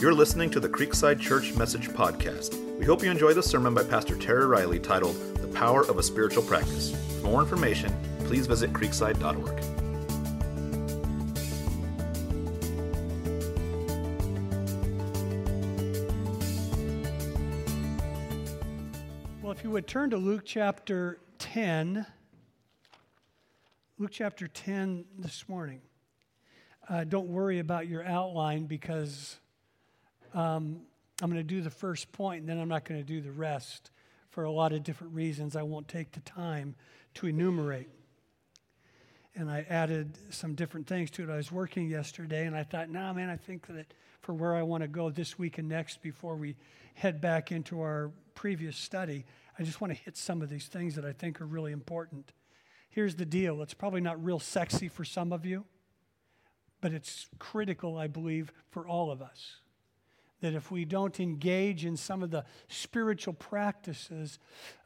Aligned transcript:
You're 0.00 0.14
listening 0.14 0.48
to 0.50 0.60
the 0.60 0.68
Creekside 0.68 1.18
Church 1.18 1.56
Message 1.56 1.88
Podcast. 1.88 2.54
We 2.78 2.86
hope 2.86 3.02
you 3.02 3.10
enjoy 3.10 3.34
the 3.34 3.42
sermon 3.42 3.74
by 3.74 3.82
Pastor 3.82 4.14
Terry 4.14 4.46
Riley 4.46 4.78
titled 4.78 5.16
The 5.38 5.48
Power 5.48 5.82
of 5.82 5.98
a 5.98 6.04
Spiritual 6.04 6.44
Practice. 6.44 6.94
For 7.20 7.26
more 7.26 7.42
information, 7.42 7.92
please 8.20 8.46
visit 8.46 8.72
creekside.org. 8.72 9.60
Well, 19.42 19.50
if 19.50 19.64
you 19.64 19.72
would 19.72 19.88
turn 19.88 20.10
to 20.10 20.16
Luke 20.16 20.42
chapter 20.44 21.18
10, 21.40 22.06
Luke 23.98 24.12
chapter 24.12 24.46
10 24.46 25.06
this 25.18 25.48
morning. 25.48 25.80
Uh, 26.88 27.02
don't 27.02 27.26
worry 27.26 27.58
about 27.58 27.88
your 27.88 28.04
outline 28.06 28.66
because 28.66 29.40
um, 30.34 30.80
I'm 31.20 31.30
going 31.30 31.40
to 31.40 31.42
do 31.42 31.60
the 31.60 31.70
first 31.70 32.12
point 32.12 32.40
and 32.40 32.48
then 32.48 32.58
I'm 32.58 32.68
not 32.68 32.84
going 32.84 33.00
to 33.00 33.06
do 33.06 33.20
the 33.20 33.32
rest 33.32 33.90
for 34.30 34.44
a 34.44 34.50
lot 34.50 34.72
of 34.72 34.84
different 34.84 35.14
reasons. 35.14 35.56
I 35.56 35.62
won't 35.62 35.88
take 35.88 36.12
the 36.12 36.20
time 36.20 36.76
to 37.14 37.26
enumerate. 37.26 37.88
And 39.34 39.50
I 39.50 39.66
added 39.68 40.18
some 40.30 40.54
different 40.54 40.86
things 40.86 41.10
to 41.12 41.22
it. 41.22 41.30
I 41.30 41.36
was 41.36 41.52
working 41.52 41.88
yesterday 41.88 42.46
and 42.46 42.56
I 42.56 42.62
thought, 42.64 42.90
nah, 42.90 43.12
man, 43.12 43.30
I 43.30 43.36
think 43.36 43.66
that 43.68 43.92
for 44.20 44.32
where 44.34 44.54
I 44.54 44.62
want 44.62 44.82
to 44.82 44.88
go 44.88 45.10
this 45.10 45.38
week 45.38 45.58
and 45.58 45.68
next 45.68 46.02
before 46.02 46.36
we 46.36 46.56
head 46.94 47.20
back 47.20 47.52
into 47.52 47.80
our 47.80 48.10
previous 48.34 48.76
study, 48.76 49.24
I 49.58 49.62
just 49.62 49.80
want 49.80 49.92
to 49.92 49.98
hit 49.98 50.16
some 50.16 50.42
of 50.42 50.48
these 50.48 50.66
things 50.66 50.94
that 50.94 51.04
I 51.04 51.12
think 51.12 51.40
are 51.40 51.46
really 51.46 51.72
important. 51.72 52.32
Here's 52.90 53.16
the 53.16 53.24
deal 53.24 53.62
it's 53.62 53.74
probably 53.74 54.00
not 54.00 54.22
real 54.24 54.38
sexy 54.38 54.88
for 54.88 55.04
some 55.04 55.32
of 55.32 55.44
you, 55.44 55.64
but 56.80 56.92
it's 56.92 57.28
critical, 57.38 57.96
I 57.96 58.06
believe, 58.06 58.52
for 58.70 58.86
all 58.86 59.10
of 59.10 59.22
us. 59.22 59.56
That 60.40 60.54
if 60.54 60.70
we 60.70 60.84
don't 60.84 61.18
engage 61.18 61.84
in 61.84 61.96
some 61.96 62.22
of 62.22 62.30
the 62.30 62.44
spiritual 62.68 63.34
practices, 63.34 64.38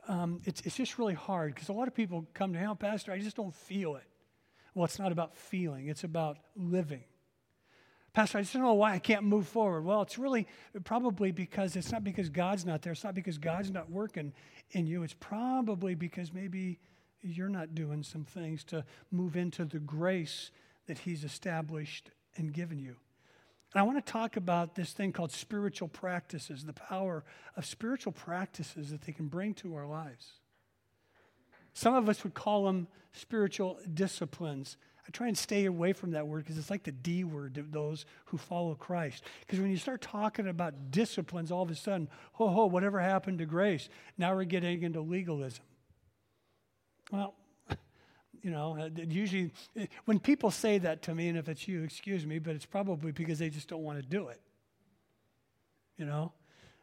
um, 0.08 0.40
it's, 0.44 0.62
it's 0.62 0.76
just 0.76 0.98
really 0.98 1.14
hard 1.14 1.54
because 1.54 1.68
a 1.68 1.72
lot 1.72 1.88
of 1.88 1.94
people 1.94 2.26
come 2.34 2.52
to 2.54 2.58
him, 2.58 2.74
Pastor, 2.76 3.12
I 3.12 3.18
just 3.18 3.36
don't 3.36 3.54
feel 3.54 3.96
it. 3.96 4.04
Well, 4.74 4.86
it's 4.86 4.98
not 4.98 5.12
about 5.12 5.36
feeling, 5.36 5.88
it's 5.88 6.04
about 6.04 6.38
living. 6.56 7.04
Pastor, 8.12 8.38
I 8.38 8.40
just 8.42 8.52
don't 8.52 8.62
know 8.62 8.74
why 8.74 8.92
I 8.92 8.98
can't 8.98 9.24
move 9.24 9.48
forward. 9.48 9.84
Well, 9.84 10.02
it's 10.02 10.18
really 10.18 10.46
probably 10.84 11.32
because 11.32 11.76
it's 11.76 11.90
not 11.90 12.04
because 12.04 12.28
God's 12.28 12.66
not 12.66 12.82
there. 12.82 12.92
It's 12.92 13.04
not 13.04 13.14
because 13.14 13.38
God's 13.38 13.70
not 13.70 13.90
working 13.90 14.34
in 14.72 14.86
you. 14.86 15.02
It's 15.02 15.16
probably 15.18 15.94
because 15.94 16.32
maybe 16.32 16.78
you're 17.22 17.48
not 17.48 17.74
doing 17.74 18.02
some 18.02 18.24
things 18.24 18.64
to 18.64 18.84
move 19.10 19.34
into 19.34 19.64
the 19.64 19.78
grace 19.78 20.50
that 20.88 20.98
He's 20.98 21.24
established 21.24 22.10
and 22.36 22.52
given 22.52 22.78
you. 22.78 22.96
And 23.74 23.80
I 23.80 23.84
want 23.84 24.04
to 24.04 24.12
talk 24.12 24.36
about 24.36 24.74
this 24.74 24.92
thing 24.92 25.12
called 25.12 25.32
spiritual 25.32 25.88
practices, 25.88 26.64
the 26.64 26.72
power 26.72 27.24
of 27.56 27.64
spiritual 27.64 28.12
practices 28.12 28.90
that 28.90 29.02
they 29.02 29.12
can 29.12 29.28
bring 29.28 29.54
to 29.54 29.74
our 29.74 29.86
lives. 29.86 30.32
Some 31.72 31.94
of 31.94 32.08
us 32.08 32.22
would 32.22 32.34
call 32.34 32.64
them 32.64 32.86
spiritual 33.12 33.78
disciplines. 33.94 34.76
I 35.06 35.10
try 35.10 35.28
and 35.28 35.36
stay 35.36 35.64
away 35.64 35.94
from 35.94 36.10
that 36.12 36.26
word 36.26 36.44
because 36.44 36.58
it's 36.58 36.70
like 36.70 36.84
the 36.84 36.92
D 36.92 37.24
word 37.24 37.54
to 37.54 37.62
those 37.62 38.04
who 38.26 38.36
follow 38.36 38.74
Christ. 38.74 39.24
Because 39.40 39.58
when 39.58 39.70
you 39.70 39.78
start 39.78 40.02
talking 40.02 40.48
about 40.48 40.90
disciplines, 40.90 41.50
all 41.50 41.62
of 41.62 41.70
a 41.70 41.74
sudden, 41.74 42.08
ho 42.34 42.48
ho, 42.48 42.66
whatever 42.66 43.00
happened 43.00 43.38
to 43.38 43.46
grace? 43.46 43.88
Now 44.18 44.34
we're 44.34 44.44
getting 44.44 44.82
into 44.82 45.00
legalism. 45.00 45.64
Well, 47.10 47.34
you 48.42 48.50
know, 48.50 48.76
uh, 48.78 48.90
usually 49.08 49.52
uh, 49.80 49.86
when 50.04 50.18
people 50.18 50.50
say 50.50 50.78
that 50.78 51.02
to 51.02 51.14
me, 51.14 51.28
and 51.28 51.38
if 51.38 51.48
it's 51.48 51.66
you, 51.68 51.82
excuse 51.82 52.26
me, 52.26 52.38
but 52.38 52.54
it's 52.54 52.66
probably 52.66 53.12
because 53.12 53.38
they 53.38 53.48
just 53.48 53.68
don't 53.68 53.82
want 53.82 54.00
to 54.00 54.06
do 54.06 54.28
it. 54.28 54.40
You 55.96 56.04
know, 56.04 56.32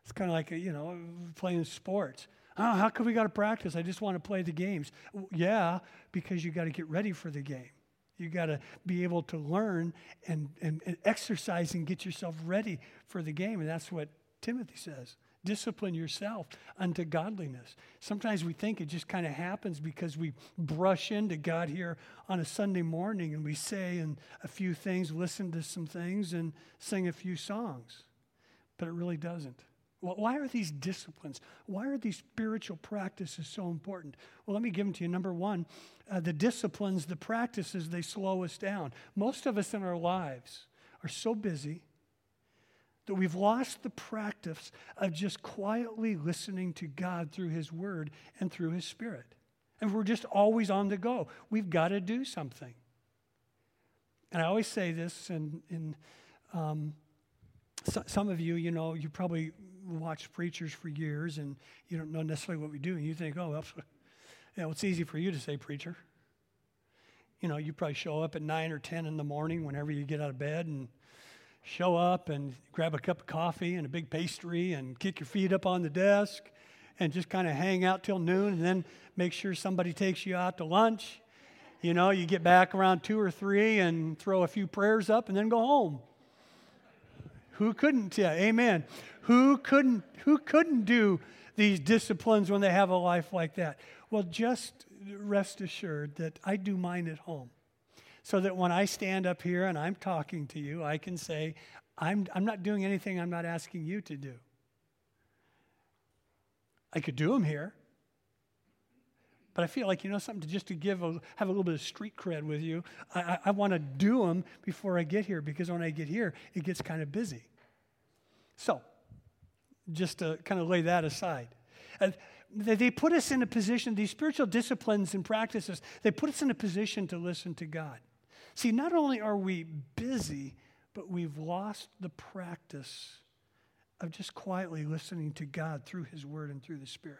it's 0.04 0.12
kind 0.12 0.30
of 0.30 0.34
like, 0.34 0.52
you 0.52 0.72
know, 0.72 0.98
playing 1.36 1.66
sports. 1.66 2.28
Oh, 2.58 2.74
how 2.74 2.90
come 2.90 3.06
we 3.06 3.14
got 3.14 3.24
to 3.24 3.30
practice? 3.30 3.76
I 3.76 3.82
just 3.82 4.02
want 4.02 4.16
to 4.16 4.20
play 4.20 4.42
the 4.42 4.52
games. 4.52 4.92
Yeah, 5.34 5.80
because 6.12 6.44
you 6.44 6.52
got 6.52 6.66
to 6.66 6.72
get 6.72 6.90
ready 6.90 7.12
for 7.12 7.30
the 7.30 7.42
game. 7.42 7.70
You 8.18 8.30
got 8.30 8.48
to 8.48 8.60
be 8.86 9.04
able 9.04 9.24
to 9.24 9.38
learn 9.38 9.94
and, 10.28 10.50
and, 10.62 10.82
and 10.86 10.98
exercise 11.06 11.74
and 11.74 11.86
get 11.86 12.06
yourself 12.06 12.36
ready 12.46 12.80
for 13.08 13.22
the 13.24 13.32
game. 13.32 13.62
And 13.62 13.70
that's 13.70 13.92
what 13.92 14.10
Timothy 14.42 14.76
says. 14.76 15.16
Discipline 15.46 15.94
yourself 15.94 16.48
unto 16.78 17.06
godliness. 17.06 17.76
Sometimes 18.02 18.44
we 18.44 18.52
think 18.52 18.82
it 18.82 18.88
just 18.88 19.08
kind 19.08 19.26
of 19.26 19.32
happens 19.32 19.80
because 19.80 20.18
we 20.18 20.34
brush 20.58 21.12
into 21.12 21.38
God 21.38 21.70
here 21.70 21.98
on 22.28 22.42
a 22.42 22.46
Sunday 22.46 22.82
morning 22.82 23.34
and 23.34 23.44
we 23.44 23.56
say 23.56 24.00
and 24.00 24.20
a 24.44 24.50
few 24.50 24.74
things, 24.74 25.12
listen 25.12 25.52
to 25.54 25.64
some 25.64 25.88
things, 25.88 26.34
and 26.34 26.52
sing 26.78 27.08
a 27.08 27.14
few 27.14 27.38
songs. 27.38 28.04
But 28.78 28.90
it 28.90 28.92
really 28.92 29.18
doesn't. 29.18 29.64
Why 30.02 30.38
are 30.38 30.48
these 30.48 30.72
disciplines? 30.72 31.42
Why 31.66 31.88
are 31.88 31.98
these 31.98 32.18
spiritual 32.18 32.78
practices 32.78 33.48
so 33.48 33.70
important? 33.70 34.16
Well, 34.46 34.54
let 34.54 34.64
me 34.64 34.70
give 34.70 34.86
them 34.86 34.94
to 34.94 35.04
you. 35.04 35.10
Number 35.10 35.34
one, 35.34 35.66
uh, 36.10 36.22
the 36.22 36.32
disciplines, 36.32 37.06
the 37.06 37.18
practices, 37.18 37.90
they 37.90 38.02
slow 38.02 38.44
us 38.44 38.58
down. 38.58 38.94
Most 39.16 39.46
of 39.46 39.58
us 39.58 39.74
in 39.74 39.84
our 39.84 39.98
lives 39.98 40.68
are 41.04 41.10
so 41.10 41.36
busy 41.36 41.82
that 43.10 43.16
we've 43.16 43.34
lost 43.34 43.82
the 43.82 43.90
practice 43.90 44.72
of 44.96 45.12
just 45.12 45.42
quietly 45.42 46.16
listening 46.16 46.74
to 46.74 46.86
God 46.86 47.32
through 47.32 47.50
His 47.50 47.72
Word 47.72 48.12
and 48.40 48.52
through 48.52 48.70
His 48.70 48.86
Spirit. 48.86 49.26
And 49.82 49.92
we're 49.92 50.04
just 50.04 50.26
always 50.26 50.70
on 50.70 50.90
the 50.90 50.98
go. 50.98 51.28
We've 51.50 51.72
got 51.72 51.88
to 51.88 52.00
do 52.02 52.24
something. 52.24 52.76
And 54.32 54.44
I 54.44 54.46
always 54.46 54.68
say 54.68 54.92
this, 54.92 55.32
and, 55.32 55.64
and 55.72 55.96
um, 56.54 56.94
so, 57.84 58.04
some 58.06 58.30
of 58.30 58.40
you, 58.40 58.54
you 58.54 58.70
know, 58.70 58.94
you 58.94 59.10
probably 59.10 59.54
watched 59.88 60.32
preachers 60.32 60.72
for 60.72 60.90
years 60.90 61.40
and 61.40 61.56
you 61.88 61.98
don't 61.98 62.12
know 62.12 62.22
necessarily 62.22 62.62
what 62.62 62.70
we 62.72 62.78
do, 62.78 62.96
and 62.96 63.04
you 63.04 63.16
think, 63.16 63.38
oh, 63.40 63.50
well, 63.50 63.66
you 64.56 64.62
know, 64.62 64.70
it's 64.70 64.84
easy 64.84 65.04
for 65.04 65.18
you 65.18 65.32
to 65.32 65.40
say 65.40 65.58
preacher. 65.58 65.98
You 67.42 67.50
know, 67.50 67.58
you 67.58 67.74
probably 67.74 67.96
show 67.96 68.22
up 68.22 68.36
at 68.36 68.44
9 68.44 68.72
or 68.72 68.78
10 68.78 69.08
in 69.08 69.18
the 69.18 69.24
morning 69.24 69.66
whenever 69.66 69.90
you 69.90 70.06
get 70.06 70.22
out 70.22 70.30
of 70.30 70.38
bed 70.38 70.68
and 70.68 70.90
show 71.62 71.96
up 71.96 72.30
and 72.30 72.56
grab 72.72 72.94
a 72.94 73.00
cup 73.00 73.20
of 73.20 73.26
coffee 73.28 73.76
and 73.76 73.86
a 73.86 73.90
big 73.90 74.10
pastry 74.10 74.74
and 74.74 74.98
kick 74.98 75.20
your 75.20 75.28
feet 75.28 75.54
up 75.54 75.66
on 75.66 75.82
the 75.82 75.90
desk 75.90 76.44
and 77.00 77.14
just 77.14 77.30
kind 77.30 77.48
of 77.48 77.54
hang 77.54 77.84
out 77.84 78.04
till 78.04 78.20
noon 78.20 78.54
and 78.54 78.64
then 78.64 78.86
make 79.16 79.34
sure 79.34 79.54
somebody 79.54 79.94
takes 79.94 80.26
you 80.26 80.36
out 80.36 80.58
to 80.58 80.66
lunch. 80.66 81.22
You 81.82 81.94
know, 81.94 82.10
you 82.10 82.26
get 82.26 82.44
back 82.44 82.76
around 82.76 83.04
two 83.04 83.20
or 83.20 83.32
three 83.32 83.80
and 83.80 84.18
throw 84.18 84.44
a 84.44 84.48
few 84.48 84.68
prayers 84.68 85.10
up 85.10 85.30
and 85.30 85.38
then 85.38 85.48
go 85.50 85.60
home. 85.60 86.00
Who 87.54 87.74
couldn't? 87.74 88.18
Yeah, 88.18 88.34
amen. 88.34 88.86
Who 89.24 89.58
couldn't? 89.58 90.04
Who 90.24 90.38
couldn't 90.38 90.86
do 90.86 91.20
these 91.56 91.80
disciplines 91.80 92.50
when 92.50 92.62
they 92.62 92.70
have 92.70 92.90
a 92.90 92.96
life 92.96 93.34
like 93.34 93.56
that? 93.56 93.80
Well, 94.10 94.24
just 94.24 94.86
rest 95.18 95.62
assured 95.62 96.16
that 96.16 96.40
I 96.44 96.56
do 96.56 96.78
mine 96.78 97.08
at 97.08 97.20
home 97.20 97.50
so 98.30 98.40
that 98.40 98.56
when 98.56 98.72
I 98.72 98.86
stand 98.86 99.26
up 99.26 99.42
here 99.42 99.66
and 99.66 99.76
I'm 99.76 99.96
talking 99.96 100.46
to 100.50 100.60
you, 100.60 100.84
I 100.84 101.00
can 101.00 101.18
say, 101.18 101.56
I'm, 101.98 102.28
I'm 102.36 102.46
not 102.46 102.62
doing 102.62 102.86
anything 102.86 103.20
I'm 103.20 103.32
not 103.32 103.44
asking 103.44 103.86
you 103.86 104.02
to 104.02 104.16
do. 104.16 104.34
I 106.94 107.00
could 107.00 107.16
do 107.16 107.34
them 107.34 107.44
here. 107.44 107.74
But 109.56 109.64
I 109.64 109.68
feel 109.68 109.88
like, 109.88 110.04
you 110.04 110.12
know, 110.12 110.20
something 110.20 110.42
to 110.42 110.48
just 110.48 110.68
to 110.68 110.76
give, 110.76 111.02
a, 111.02 111.20
have 111.38 111.48
a 111.48 111.52
little 111.52 111.64
bit 111.64 111.74
of 111.74 111.82
street 111.82 112.16
cred 112.16 112.44
with 112.44 112.62
you. 112.62 112.84
I, 113.16 113.20
I, 113.20 113.40
I 113.46 113.52
want 113.52 113.74
to 113.74 113.80
do 113.80 114.28
them 114.28 114.44
before 114.64 115.00
I 115.00 115.04
get 115.04 115.26
here 115.26 115.42
because 115.42 115.72
when 115.72 115.82
I 115.82 115.90
get 115.90 116.08
here, 116.08 116.36
it 116.54 116.64
gets 116.64 116.84
kind 116.84 117.02
of 117.02 117.12
busy. 117.12 117.48
So, 118.58 118.80
just 119.92 120.20
to 120.20 120.38
kind 120.46 120.62
of 120.62 120.68
lay 120.68 120.82
that 120.82 121.04
aside. 121.04 121.48
Uh, 122.00 122.12
they 122.56 122.92
put 122.92 123.12
us 123.12 123.32
in 123.32 123.42
a 123.42 123.48
position, 123.48 123.96
these 123.96 124.12
spiritual 124.12 124.46
disciplines 124.46 125.16
and 125.16 125.26
practices, 125.26 125.82
they 126.04 126.12
put 126.12 126.30
us 126.30 126.44
in 126.44 126.52
a 126.52 126.56
position 126.56 127.08
to 127.08 127.18
listen 127.18 127.56
to 127.56 127.66
God. 127.66 127.98
See, 128.60 128.74
not 128.74 128.92
only 128.92 129.22
are 129.22 129.38
we 129.38 129.64
busy, 129.96 130.54
but 130.94 131.10
we've 131.10 131.38
lost 131.38 131.88
the 132.02 132.10
practice 132.10 133.20
of 134.02 134.12
just 134.12 134.36
quietly 134.36 134.84
listening 134.84 135.32
to 135.36 135.46
God 135.46 135.86
through 135.86 136.04
His 136.04 136.26
Word 136.26 136.50
and 136.50 136.62
through 136.62 136.80
the 136.80 136.86
Spirit. 136.86 137.20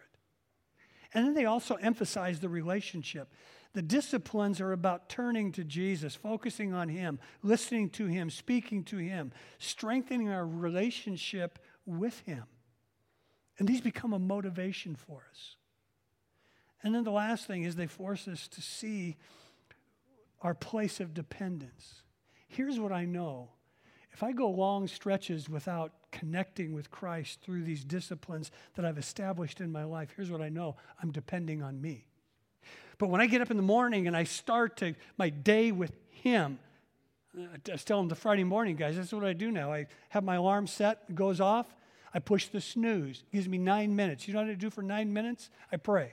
And 1.14 1.24
then 1.24 1.32
they 1.32 1.46
also 1.46 1.76
emphasize 1.76 2.40
the 2.40 2.50
relationship. 2.50 3.32
The 3.72 3.80
disciplines 3.80 4.60
are 4.60 4.72
about 4.72 5.08
turning 5.08 5.50
to 5.52 5.64
Jesus, 5.64 6.14
focusing 6.14 6.74
on 6.74 6.90
Him, 6.90 7.18
listening 7.42 7.88
to 7.92 8.04
Him, 8.04 8.28
speaking 8.28 8.84
to 8.84 8.98
Him, 8.98 9.32
strengthening 9.58 10.28
our 10.28 10.46
relationship 10.46 11.58
with 11.86 12.20
Him. 12.26 12.44
And 13.58 13.66
these 13.66 13.80
become 13.80 14.12
a 14.12 14.18
motivation 14.18 14.94
for 14.94 15.22
us. 15.30 15.56
And 16.82 16.94
then 16.94 17.04
the 17.04 17.10
last 17.10 17.46
thing 17.46 17.62
is 17.62 17.76
they 17.76 17.86
force 17.86 18.28
us 18.28 18.46
to 18.48 18.60
see 18.60 19.16
our 20.42 20.54
place 20.54 21.00
of 21.00 21.14
dependence. 21.14 22.02
Here's 22.48 22.78
what 22.78 22.92
I 22.92 23.04
know 23.04 23.50
if 24.12 24.22
I 24.22 24.32
go 24.32 24.50
long 24.50 24.88
stretches 24.88 25.48
without 25.48 25.92
connecting 26.10 26.72
with 26.72 26.90
Christ 26.90 27.40
through 27.42 27.62
these 27.62 27.84
disciplines 27.84 28.50
that 28.74 28.84
I've 28.84 28.98
established 28.98 29.60
in 29.60 29.70
my 29.70 29.84
life, 29.84 30.12
here's 30.16 30.30
what 30.30 30.42
I 30.42 30.48
know 30.48 30.76
I'm 31.02 31.12
depending 31.12 31.62
on 31.62 31.80
me. 31.80 32.06
But 32.98 33.08
when 33.08 33.20
I 33.20 33.26
get 33.26 33.40
up 33.40 33.50
in 33.50 33.56
the 33.56 33.62
morning 33.62 34.06
and 34.06 34.16
I 34.16 34.24
start 34.24 34.76
to, 34.78 34.94
my 35.16 35.30
day 35.30 35.72
with 35.72 35.92
Him, 36.10 36.58
I 37.34 37.56
telling 37.58 38.02
them 38.02 38.08
the 38.08 38.14
Friday 38.14 38.44
morning 38.44 38.76
guys, 38.76 38.96
that's 38.96 39.12
what 39.12 39.24
I 39.24 39.32
do 39.32 39.50
now. 39.50 39.72
I 39.72 39.86
have 40.10 40.24
my 40.24 40.34
alarm 40.34 40.66
set, 40.66 41.04
it 41.08 41.14
goes 41.14 41.40
off. 41.40 41.74
I 42.12 42.18
push 42.18 42.48
the 42.48 42.60
snooze. 42.60 43.20
It 43.20 43.36
gives 43.36 43.48
me 43.48 43.56
nine 43.56 43.94
minutes. 43.94 44.26
You 44.26 44.34
know 44.34 44.40
what 44.40 44.50
I 44.50 44.54
do 44.54 44.68
for 44.68 44.82
nine 44.82 45.12
minutes? 45.12 45.48
I 45.70 45.76
pray. 45.76 46.12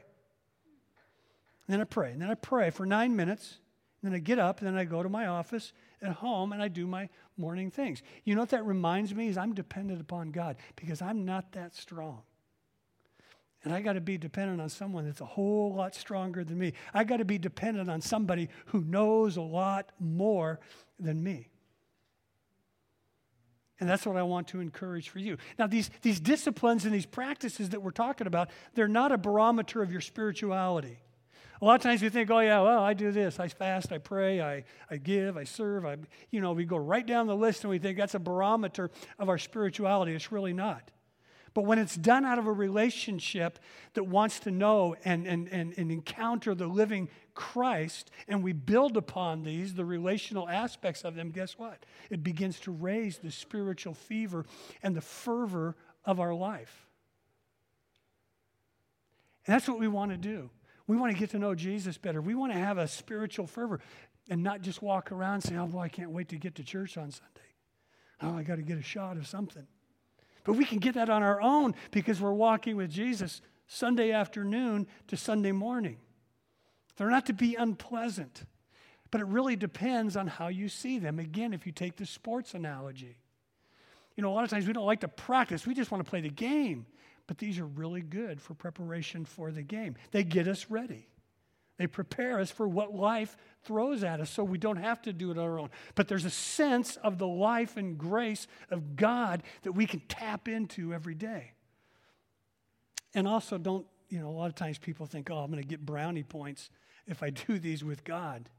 And 1.68 1.74
then 1.74 1.82
I 1.82 1.86
pray. 1.86 2.12
And 2.12 2.22
then 2.22 2.30
I 2.30 2.36
pray 2.36 2.70
for 2.70 2.86
nine 2.86 3.16
minutes. 3.16 3.58
Then 4.04 4.14
I 4.14 4.20
get 4.20 4.40
up. 4.40 4.60
And 4.60 4.68
then 4.68 4.78
I 4.78 4.86
go 4.86 5.04
to 5.04 5.10
my 5.10 5.28
office 5.28 5.74
at 6.02 6.14
home 6.14 6.54
and 6.54 6.62
I 6.62 6.68
do 6.68 6.86
my 6.86 7.10
morning 7.38 7.72
things. 7.72 8.02
You 8.24 8.36
know 8.36 8.42
what 8.42 8.50
that 8.50 8.66
reminds 8.66 9.14
me 9.14 9.28
is 9.28 9.38
I'm 9.38 9.54
dependent 9.54 10.02
upon 10.02 10.32
God 10.32 10.58
because 10.76 11.02
I'm 11.02 11.26
not 11.26 11.52
that 11.54 11.76
strong. 11.76 12.22
And 13.64 13.74
I 13.74 13.82
got 13.82 13.94
to 13.94 14.02
be 14.02 14.18
dependent 14.18 14.62
on 14.62 14.70
someone 14.70 15.06
that's 15.06 15.22
a 15.22 15.26
whole 15.26 15.74
lot 15.74 15.96
stronger 15.96 16.44
than 16.44 16.58
me. 16.58 16.74
I 16.94 17.04
got 17.04 17.18
to 17.18 17.26
be 17.26 17.38
dependent 17.38 17.90
on 17.90 18.02
somebody 18.02 18.50
who 18.68 18.82
knows 18.82 19.36
a 19.36 19.42
lot 19.42 19.92
more 20.00 20.60
than 21.00 21.24
me. 21.24 21.50
And 23.80 23.90
that's 23.90 24.06
what 24.06 24.18
I 24.18 24.24
want 24.24 24.48
to 24.50 24.60
encourage 24.60 25.10
for 25.10 25.20
you. 25.20 25.38
Now, 25.60 25.68
these, 25.68 25.92
these 26.02 26.20
disciplines 26.20 26.86
and 26.86 26.94
these 26.94 27.06
practices 27.06 27.70
that 27.70 27.82
we're 27.82 27.92
talking 27.92 28.26
about, 28.26 28.50
they're 28.74 28.88
not 28.88 29.12
a 29.12 29.18
barometer 29.18 29.82
of 29.82 29.92
your 29.92 30.02
spirituality. 30.02 31.00
A 31.60 31.66
lot 31.66 31.76
of 31.76 31.82
times 31.82 32.04
we 32.04 32.10
think, 32.10 32.30
oh, 32.30 32.40
yeah, 32.40 32.62
well, 32.62 32.84
I 32.84 32.94
do 32.94 33.12
this. 33.12 33.40
I 33.40 33.48
fast, 33.48 33.92
I 33.92 33.98
pray, 33.98 34.42
I, 34.42 34.64
I 34.92 34.98
give, 34.98 35.38
I 35.38 35.44
serve. 35.44 35.86
I, 35.86 35.98
you 36.30 36.40
know, 36.40 36.54
we 36.54 36.66
go 36.66 36.78
right 36.78 37.06
down 37.06 37.26
the 37.26 37.36
list 37.36 37.64
and 37.64 37.72
we 37.72 37.80
think 37.80 37.98
that's 37.98 38.14
a 38.14 38.20
barometer 38.20 38.92
of 39.18 39.28
our 39.28 39.40
spirituality. 39.40 40.14
It's 40.14 40.32
really 40.32 40.54
not. 40.54 40.92
But 41.56 41.66
when 41.66 41.80
it's 41.80 41.96
done 41.96 42.24
out 42.24 42.38
of 42.38 42.46
a 42.46 42.52
relationship 42.52 43.58
that 43.96 44.04
wants 44.04 44.40
to 44.42 44.52
know 44.52 44.96
and, 45.04 45.26
and, 45.26 45.48
and, 45.48 45.74
and 45.76 45.92
encounter 45.92 46.54
the 46.54 46.68
living 46.68 47.10
Christ, 47.34 48.12
and 48.28 48.44
we 48.44 48.54
build 48.54 48.96
upon 48.96 49.42
these, 49.42 49.74
the 49.74 49.86
relational 49.86 50.48
aspects 50.48 51.04
of 51.04 51.16
them, 51.16 51.32
guess 51.32 51.58
what? 51.58 51.84
It 52.12 52.24
begins 52.24 52.60
to 52.62 52.72
raise 52.72 53.18
the 53.18 53.32
spiritual 53.32 53.96
fever 53.96 54.46
and 54.84 54.96
the 54.96 55.02
fervor 55.02 55.76
of 56.06 56.20
our 56.20 56.36
life. 56.36 56.86
And 59.48 59.56
that's 59.56 59.68
what 59.68 59.80
we 59.80 59.88
want 59.88 60.12
to 60.12 60.18
do. 60.18 60.52
We 60.88 60.96
want 60.96 61.12
to 61.14 61.20
get 61.20 61.32
to 61.32 61.40
know 61.40 61.54
Jesus 61.54 61.98
better. 61.98 62.22
We 62.22 62.34
want 62.34 62.54
to 62.54 62.60
have 62.60 62.78
a 62.78 62.88
spiritual 62.88 63.46
fervor 63.46 63.82
and 64.30 64.42
not 64.42 64.62
just 64.62 64.82
walk 64.82 65.12
around 65.12 65.42
saying, 65.42 65.60
oh, 65.60 65.68
boy, 65.68 65.82
I 65.82 65.90
can't 65.90 66.12
wait 66.12 66.30
to 66.30 66.38
get 66.38 66.56
to 66.56 66.64
church 66.64 66.98
on 66.98 67.12
Sunday. 67.12 67.48
Oh, 68.22 68.38
I 68.38 68.44
got 68.44 68.56
to 68.56 68.62
get 68.62 68.78
a 68.78 68.84
shot 68.84 69.18
of 69.18 69.28
something. 69.28 69.68
But 70.44 70.54
we 70.54 70.66
can 70.66 70.80
get 70.80 70.96
that 70.96 71.10
on 71.10 71.24
our 71.24 71.42
own 71.42 71.76
because 71.92 72.22
we're 72.22 72.32
walking 72.32 72.78
with 72.78 72.90
Jesus 72.90 73.42
Sunday 73.68 74.12
afternoon 74.12 74.88
to 75.08 75.18
Sunday 75.18 75.52
morning. 75.52 75.98
They're 76.96 77.10
not 77.10 77.26
to 77.28 77.34
be 77.34 77.56
unpleasant, 77.56 78.44
but 79.12 79.22
it 79.22 79.28
really 79.28 79.56
depends 79.56 80.16
on 80.16 80.28
how 80.28 80.48
you 80.48 80.70
see 80.70 81.00
them. 81.00 81.20
Again, 81.20 81.54
if 81.54 81.66
you 81.66 81.74
take 81.74 81.98
the 81.98 82.06
sports 82.06 82.54
analogy, 82.54 83.18
you 84.16 84.24
know, 84.24 84.32
a 84.32 84.34
lot 84.34 84.46
of 84.46 84.50
times 84.50 84.66
we 84.66 84.74
don't 84.74 84.86
like 84.86 85.02
to 85.02 85.08
practice, 85.08 85.68
we 85.68 85.76
just 85.76 85.92
want 85.92 86.04
to 86.04 86.10
play 86.10 86.22
the 86.22 86.30
game. 86.30 86.88
But 87.28 87.38
these 87.38 87.60
are 87.60 87.66
really 87.66 88.02
good 88.02 88.42
for 88.42 88.54
preparation 88.54 89.26
for 89.26 89.52
the 89.52 89.62
game. 89.62 89.96
They 90.12 90.24
get 90.24 90.48
us 90.48 90.68
ready. 90.70 91.08
They 91.78 91.86
prepare 91.86 92.40
us 92.40 92.50
for 92.50 92.68
what 92.68 92.96
life 92.96 93.38
throws 93.64 94.04
at 94.04 94.20
us 94.20 94.32
so 94.32 94.44
we 94.44 94.58
don't 94.58 94.78
have 94.78 95.02
to 95.04 95.14
do 95.14 95.30
it 95.30 95.38
on 95.38 95.44
our 95.44 95.60
own. 95.60 95.70
But 95.94 96.08
there's 96.08 96.26
a 96.26 96.32
sense 96.32 96.96
of 96.98 97.20
the 97.20 97.28
life 97.28 97.78
and 97.78 97.98
grace 97.98 98.48
of 98.72 98.96
God 98.96 99.44
that 99.62 99.74
we 99.74 99.86
can 99.86 100.00
tap 100.08 100.48
into 100.48 100.94
every 100.94 101.14
day. 101.14 101.52
And 103.14 103.28
also, 103.28 103.58
don't, 103.58 103.86
you 104.10 104.20
know, 104.20 104.30
a 104.30 104.32
lot 104.32 104.48
of 104.48 104.56
times 104.56 104.78
people 104.78 105.06
think, 105.06 105.30
oh, 105.30 105.38
I'm 105.38 105.52
going 105.52 105.62
to 105.62 105.68
get 105.68 105.86
brownie 105.86 106.24
points 106.24 106.70
if 107.06 107.22
I 107.22 107.30
do 107.48 107.60
these 107.60 107.84
with 107.84 108.04
God. 108.04 108.50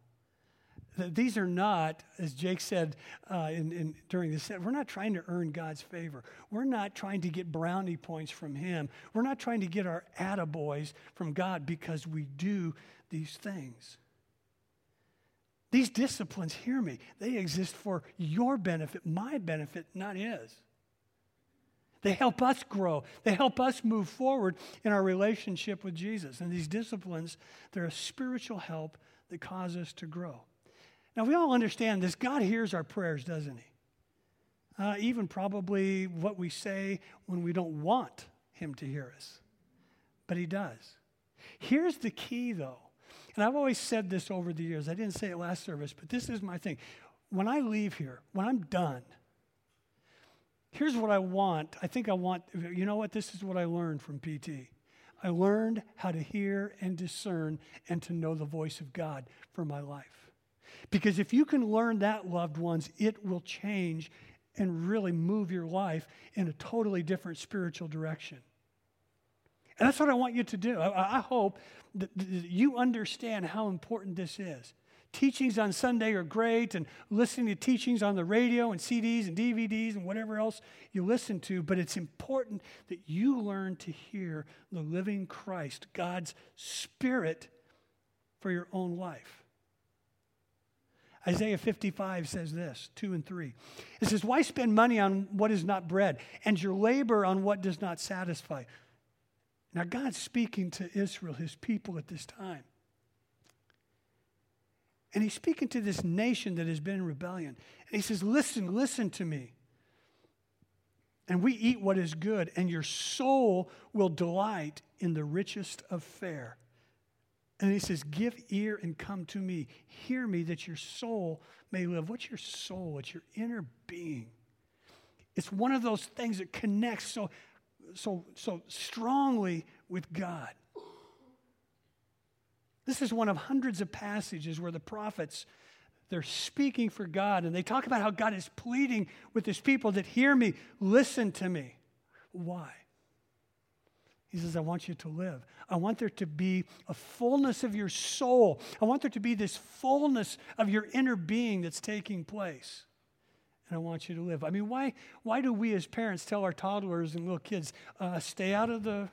These 0.99 1.37
are 1.39 1.47
not, 1.47 2.03
as 2.19 2.35
Jake 2.35 2.61
said 2.61 2.97
uh, 3.31 3.51
in, 3.53 3.73
in, 3.73 3.95
during 4.09 4.31
the 4.31 4.39
set, 4.39 4.63
we're 4.63 4.71
not 4.71 4.89
trying 4.89 5.15
to 5.15 5.23
earn 5.29 5.53
God's 5.53 5.81
favor. 5.81 6.25
We're 6.51 6.65
not 6.65 6.95
trying 6.95 7.21
to 7.23 7.29
get 7.29 7.51
brownie 7.53 7.97
points 7.97 8.31
from 8.31 8.55
Him. 8.55 8.89
We're 9.15 9.23
not 9.23 9.39
trying 9.39 9.61
to 9.61 9.67
get 9.67 9.87
our 9.87 10.05
attaboys 10.19 10.93
from 11.15 11.33
God 11.33 11.67
because 11.67 12.07
we 12.07 12.27
do 12.37 12.75
these 13.11 13.37
things. 13.37 13.99
These 15.71 15.91
disciplines, 15.91 16.55
hear 16.55 16.81
me, 16.81 16.99
they 17.19 17.37
exist 17.37 17.75
for 17.75 18.03
your 18.17 18.57
benefit, 18.57 19.05
my 19.05 19.39
benefit, 19.39 19.87
not 19.95 20.17
His. 20.17 20.55
They 22.03 22.13
help 22.13 22.43
us 22.43 22.63
grow. 22.63 23.05
They 23.25 23.35
help 23.35 23.61
us 23.61 23.83
move 23.85 24.09
forward 24.09 24.57
in 24.85 24.93
our 24.93 25.03
relationship 25.03 25.83
with 25.83 25.95
Jesus. 25.95 26.41
And 26.41 26.51
these 26.51 26.69
disciplines, 26.69 27.37
they're 27.73 27.85
a 27.85 27.93
spiritual 27.93 28.59
help 28.59 28.97
that 29.31 29.41
cause 29.41 29.77
us 29.77 29.93
to 29.95 30.07
grow. 30.07 30.43
Now, 31.19 31.25
we 31.25 31.35
all 31.35 31.53
understand 31.53 32.03
this. 32.03 32.15
God 32.15 32.41
hears 32.41 32.73
our 32.73 32.85
prayers, 32.85 33.25
doesn't 33.25 33.59
He? 33.59 34.83
Uh, 34.83 34.95
even 34.99 35.29
probably 35.29 36.07
what 36.07 36.39
we 36.39 36.49
say 36.49 37.01
when 37.27 37.43
we 37.43 37.53
don't 37.53 37.83
want 37.83 38.25
Him 38.53 38.75
to 38.77 38.87
hear 38.87 39.13
us. 39.15 39.41
But 40.27 40.39
He 40.39 40.47
does. 40.47 40.97
Here's 41.59 41.99
the 41.99 42.11
key, 42.11 42.53
though 42.53 42.79
and 43.39 43.45
I've 43.45 43.55
always 43.55 43.79
said 43.79 44.11
this 44.11 44.33
over 44.33 44.53
the 44.53 44.65
years. 44.65 44.89
I 44.89 44.95
didn't 44.95 45.15
say 45.15 45.29
it 45.29 45.39
last 45.39 45.63
service, 45.63 45.93
but 45.93 46.09
this 46.09 46.29
is 46.29 46.43
my 46.43 46.59
thing. 46.59 46.77
When 47.31 47.47
I 47.47 47.61
leave 47.61 47.95
here, 47.95 48.21
when 48.33 48.45
I'm 48.45 48.63
done, 48.63 49.03
here's 50.73 50.97
what 50.97 51.13
I 51.13 51.21
want. 51.21 51.77
I 51.81 51.87
think 51.87 52.09
I 52.09 52.15
want, 52.15 52.43
you 52.53 52.85
know 52.85 52.97
what? 52.97 53.13
This 53.13 53.37
is 53.37 53.45
what 53.45 53.57
I 53.57 53.65
learned 53.65 54.03
from 54.03 54.19
PT. 54.19 54.71
I 55.23 55.29
learned 55.29 55.85
how 55.95 56.11
to 56.11 56.19
hear 56.19 56.75
and 56.81 56.97
discern 56.97 57.61
and 57.89 58.03
to 58.03 58.13
know 58.13 58.35
the 58.35 58.45
voice 58.45 58.81
of 58.81 58.93
God 58.93 59.27
for 59.53 59.65
my 59.65 59.79
life. 59.79 60.28
Because 60.91 61.19
if 61.19 61.33
you 61.33 61.45
can 61.45 61.67
learn 61.67 62.01
that, 62.01 62.29
loved 62.29 62.57
ones, 62.57 62.91
it 62.99 63.25
will 63.25 63.41
change 63.41 64.11
and 64.57 64.89
really 64.89 65.13
move 65.13 65.51
your 65.51 65.67
life 65.67 66.07
in 66.35 66.49
a 66.49 66.53
totally 66.55 67.03
different 67.03 67.39
spiritual 67.39 67.89
direction. 67.89 68.39
And 69.79 69.87
that's 69.87 70.01
what 70.01 70.09
I 70.09 70.15
want 70.15 70.35
you 70.35 70.45
to 70.45 70.57
do. 70.57 70.81
I, 70.81 71.19
I 71.19 71.21
hope 71.21 71.59
that, 71.95 72.11
that 72.17 72.27
you 72.27 72.77
understand 72.77 73.47
how 73.47 73.69
important 73.69 74.17
this 74.17 74.41
is. 74.41 74.75
Teachings 75.13 75.59
on 75.59 75.73
Sunday 75.73 76.13
are 76.13 76.23
great, 76.23 76.75
and 76.75 76.87
listening 77.09 77.47
to 77.47 77.55
teachings 77.55 78.03
on 78.03 78.15
the 78.15 78.25
radio 78.25 78.73
and 78.73 78.81
CDs 78.81 79.27
and 79.27 79.37
DVDs 79.37 79.97
and 79.97 80.05
whatever 80.05 80.39
else 80.39 80.61
you 80.93 81.05
listen 81.05 81.41
to, 81.41 81.63
but 81.63 81.79
it's 81.79 81.97
important 81.97 82.63
that 82.89 83.01
you 83.07 83.41
learn 83.41 83.77
to 83.77 83.91
hear 83.91 84.45
the 84.71 84.81
living 84.81 85.27
Christ, 85.27 85.87
God's 85.95 86.35
Spirit, 86.57 87.49
for 88.41 88.51
your 88.51 88.69
own 88.71 88.99
life. 88.99 89.45
Isaiah 91.29 91.59
55 91.59 92.27
says 92.27 92.55
this, 92.55 92.89
2 92.97 93.13
and 93.13 93.25
3. 93.25 93.53
It 94.01 94.09
says, 94.09 94.25
Why 94.25 94.41
spend 94.41 94.75
money 94.75 94.99
on 94.99 95.29
what 95.31 95.51
is 95.51 95.63
not 95.63 95.87
bread, 95.87 96.19
and 96.45 96.61
your 96.61 96.73
labor 96.73 97.27
on 97.27 97.43
what 97.43 97.61
does 97.61 97.83
not 97.83 98.01
satisfy? 98.01 98.65
Now, 99.75 99.85
God's 99.85 100.17
speaking 100.17 100.71
to 100.73 100.89
Israel, 100.99 101.35
his 101.35 101.55
people 101.55 101.99
at 101.99 102.09
this 102.09 102.25
time. 102.25 102.65
And 105.13 105.23
he's 105.23 105.35
speaking 105.35 105.69
to 105.69 105.83
this 105.83 106.03
nation 106.03 106.55
that 106.55 106.67
has 106.67 106.81
been 106.81 106.97
in 106.97 107.05
rebellion. 107.05 107.57
And 107.91 107.97
he 107.97 108.01
says, 108.01 108.23
Listen, 108.23 108.75
listen 108.75 109.11
to 109.11 109.27
me. 109.27 109.53
And 111.29 111.43
we 111.43 111.53
eat 111.53 111.83
what 111.83 111.99
is 111.99 112.15
good, 112.15 112.51
and 112.57 112.71
your 112.71 112.83
soul 112.83 113.71
will 113.93 114.09
delight 114.09 114.81
in 114.99 115.13
the 115.13 115.25
richest 115.25 115.83
of 115.91 116.03
fare. 116.03 116.57
And 117.61 117.73
he 117.73 117.79
says, 117.79 118.03
Give 118.05 118.35
ear 118.51 118.79
and 118.83 118.97
come 118.97 119.25
to 119.27 119.39
me. 119.39 119.67
Hear 119.87 120.27
me 120.27 120.43
that 120.45 120.67
your 120.67 120.77
soul 120.77 121.43
may 121.73 121.87
live. 121.87 122.09
What's 122.09 122.31
your 122.31 122.39
soul? 122.39 122.99
It's 122.99 123.13
your 123.13 123.25
inner 123.35 123.65
being. 123.87 124.27
It's 125.35 125.53
one 125.53 125.73
of 125.73 125.83
those 125.83 126.05
things 126.05 126.39
that 126.39 126.53
connects 126.53 127.07
so 127.07 127.31
so, 127.95 128.25
so 128.35 128.63
strongly 128.69 129.67
with 129.89 130.13
God. 130.13 130.51
This 132.87 133.03
is 133.03 133.13
one 133.13 133.29
of 133.29 133.37
hundreds 133.37 133.81
of 133.81 133.93
passages 133.93 134.61
where 134.61 134.73
the 134.73 134.81
prophets 134.81 135.47
they're 136.11 136.23
speaking 136.23 136.89
for 136.89 137.07
God 137.07 137.45
and 137.45 137.55
they 137.55 137.63
talk 137.63 137.87
about 137.87 138.01
how 138.01 138.11
God 138.11 138.33
is 138.33 138.49
pleading 138.57 139.09
with 139.35 139.45
his 139.45 139.61
people 139.61 139.93
that 139.93 140.07
hear 140.07 140.35
me, 140.35 140.55
listen 140.81 141.33
to 141.33 141.49
me. 141.49 141.77
Why? 142.33 142.71
He 144.29 144.39
says, 144.39 144.57
I 144.57 144.61
want 144.61 144.89
you 144.89 144.95
to 144.95 145.09
live. 145.09 145.47
I 145.71 145.77
want 145.77 145.99
there 145.99 146.11
to 146.11 146.27
be 146.27 146.65
a 146.87 146.95
fullness 146.95 147.65
of 147.65 147.75
your 147.75 147.89
soul. 147.89 148.61
I 148.81 148.85
want 148.85 149.03
there 149.03 149.11
to 149.11 149.21
be 149.21 149.35
this 149.35 149.57
fullness 149.57 150.37
of 150.59 150.69
your 150.69 150.87
inner 150.93 151.17
being 151.17 151.63
that's 151.63 151.81
taking 151.81 152.25
place 152.25 152.85
and 153.69 153.77
I 153.77 153.79
want 153.79 154.09
you 154.09 154.15
to 154.15 154.23
live. 154.23 154.45
I 154.45 154.51
mean, 154.51 154.69
why, 154.69 154.95
why 155.23 155.41
do 155.41 155.53
we 155.53 155.75
as 155.75 155.87
parents 155.87 156.25
tell 156.25 156.43
our 156.43 156.53
toddlers 156.53 157.15
and 157.15 157.25
little 157.25 157.39
kids, 157.39 157.73
uh, 158.01 158.19
stay 158.19 158.55
out 158.55 158.71
of 158.71 158.83
the 158.83 159.09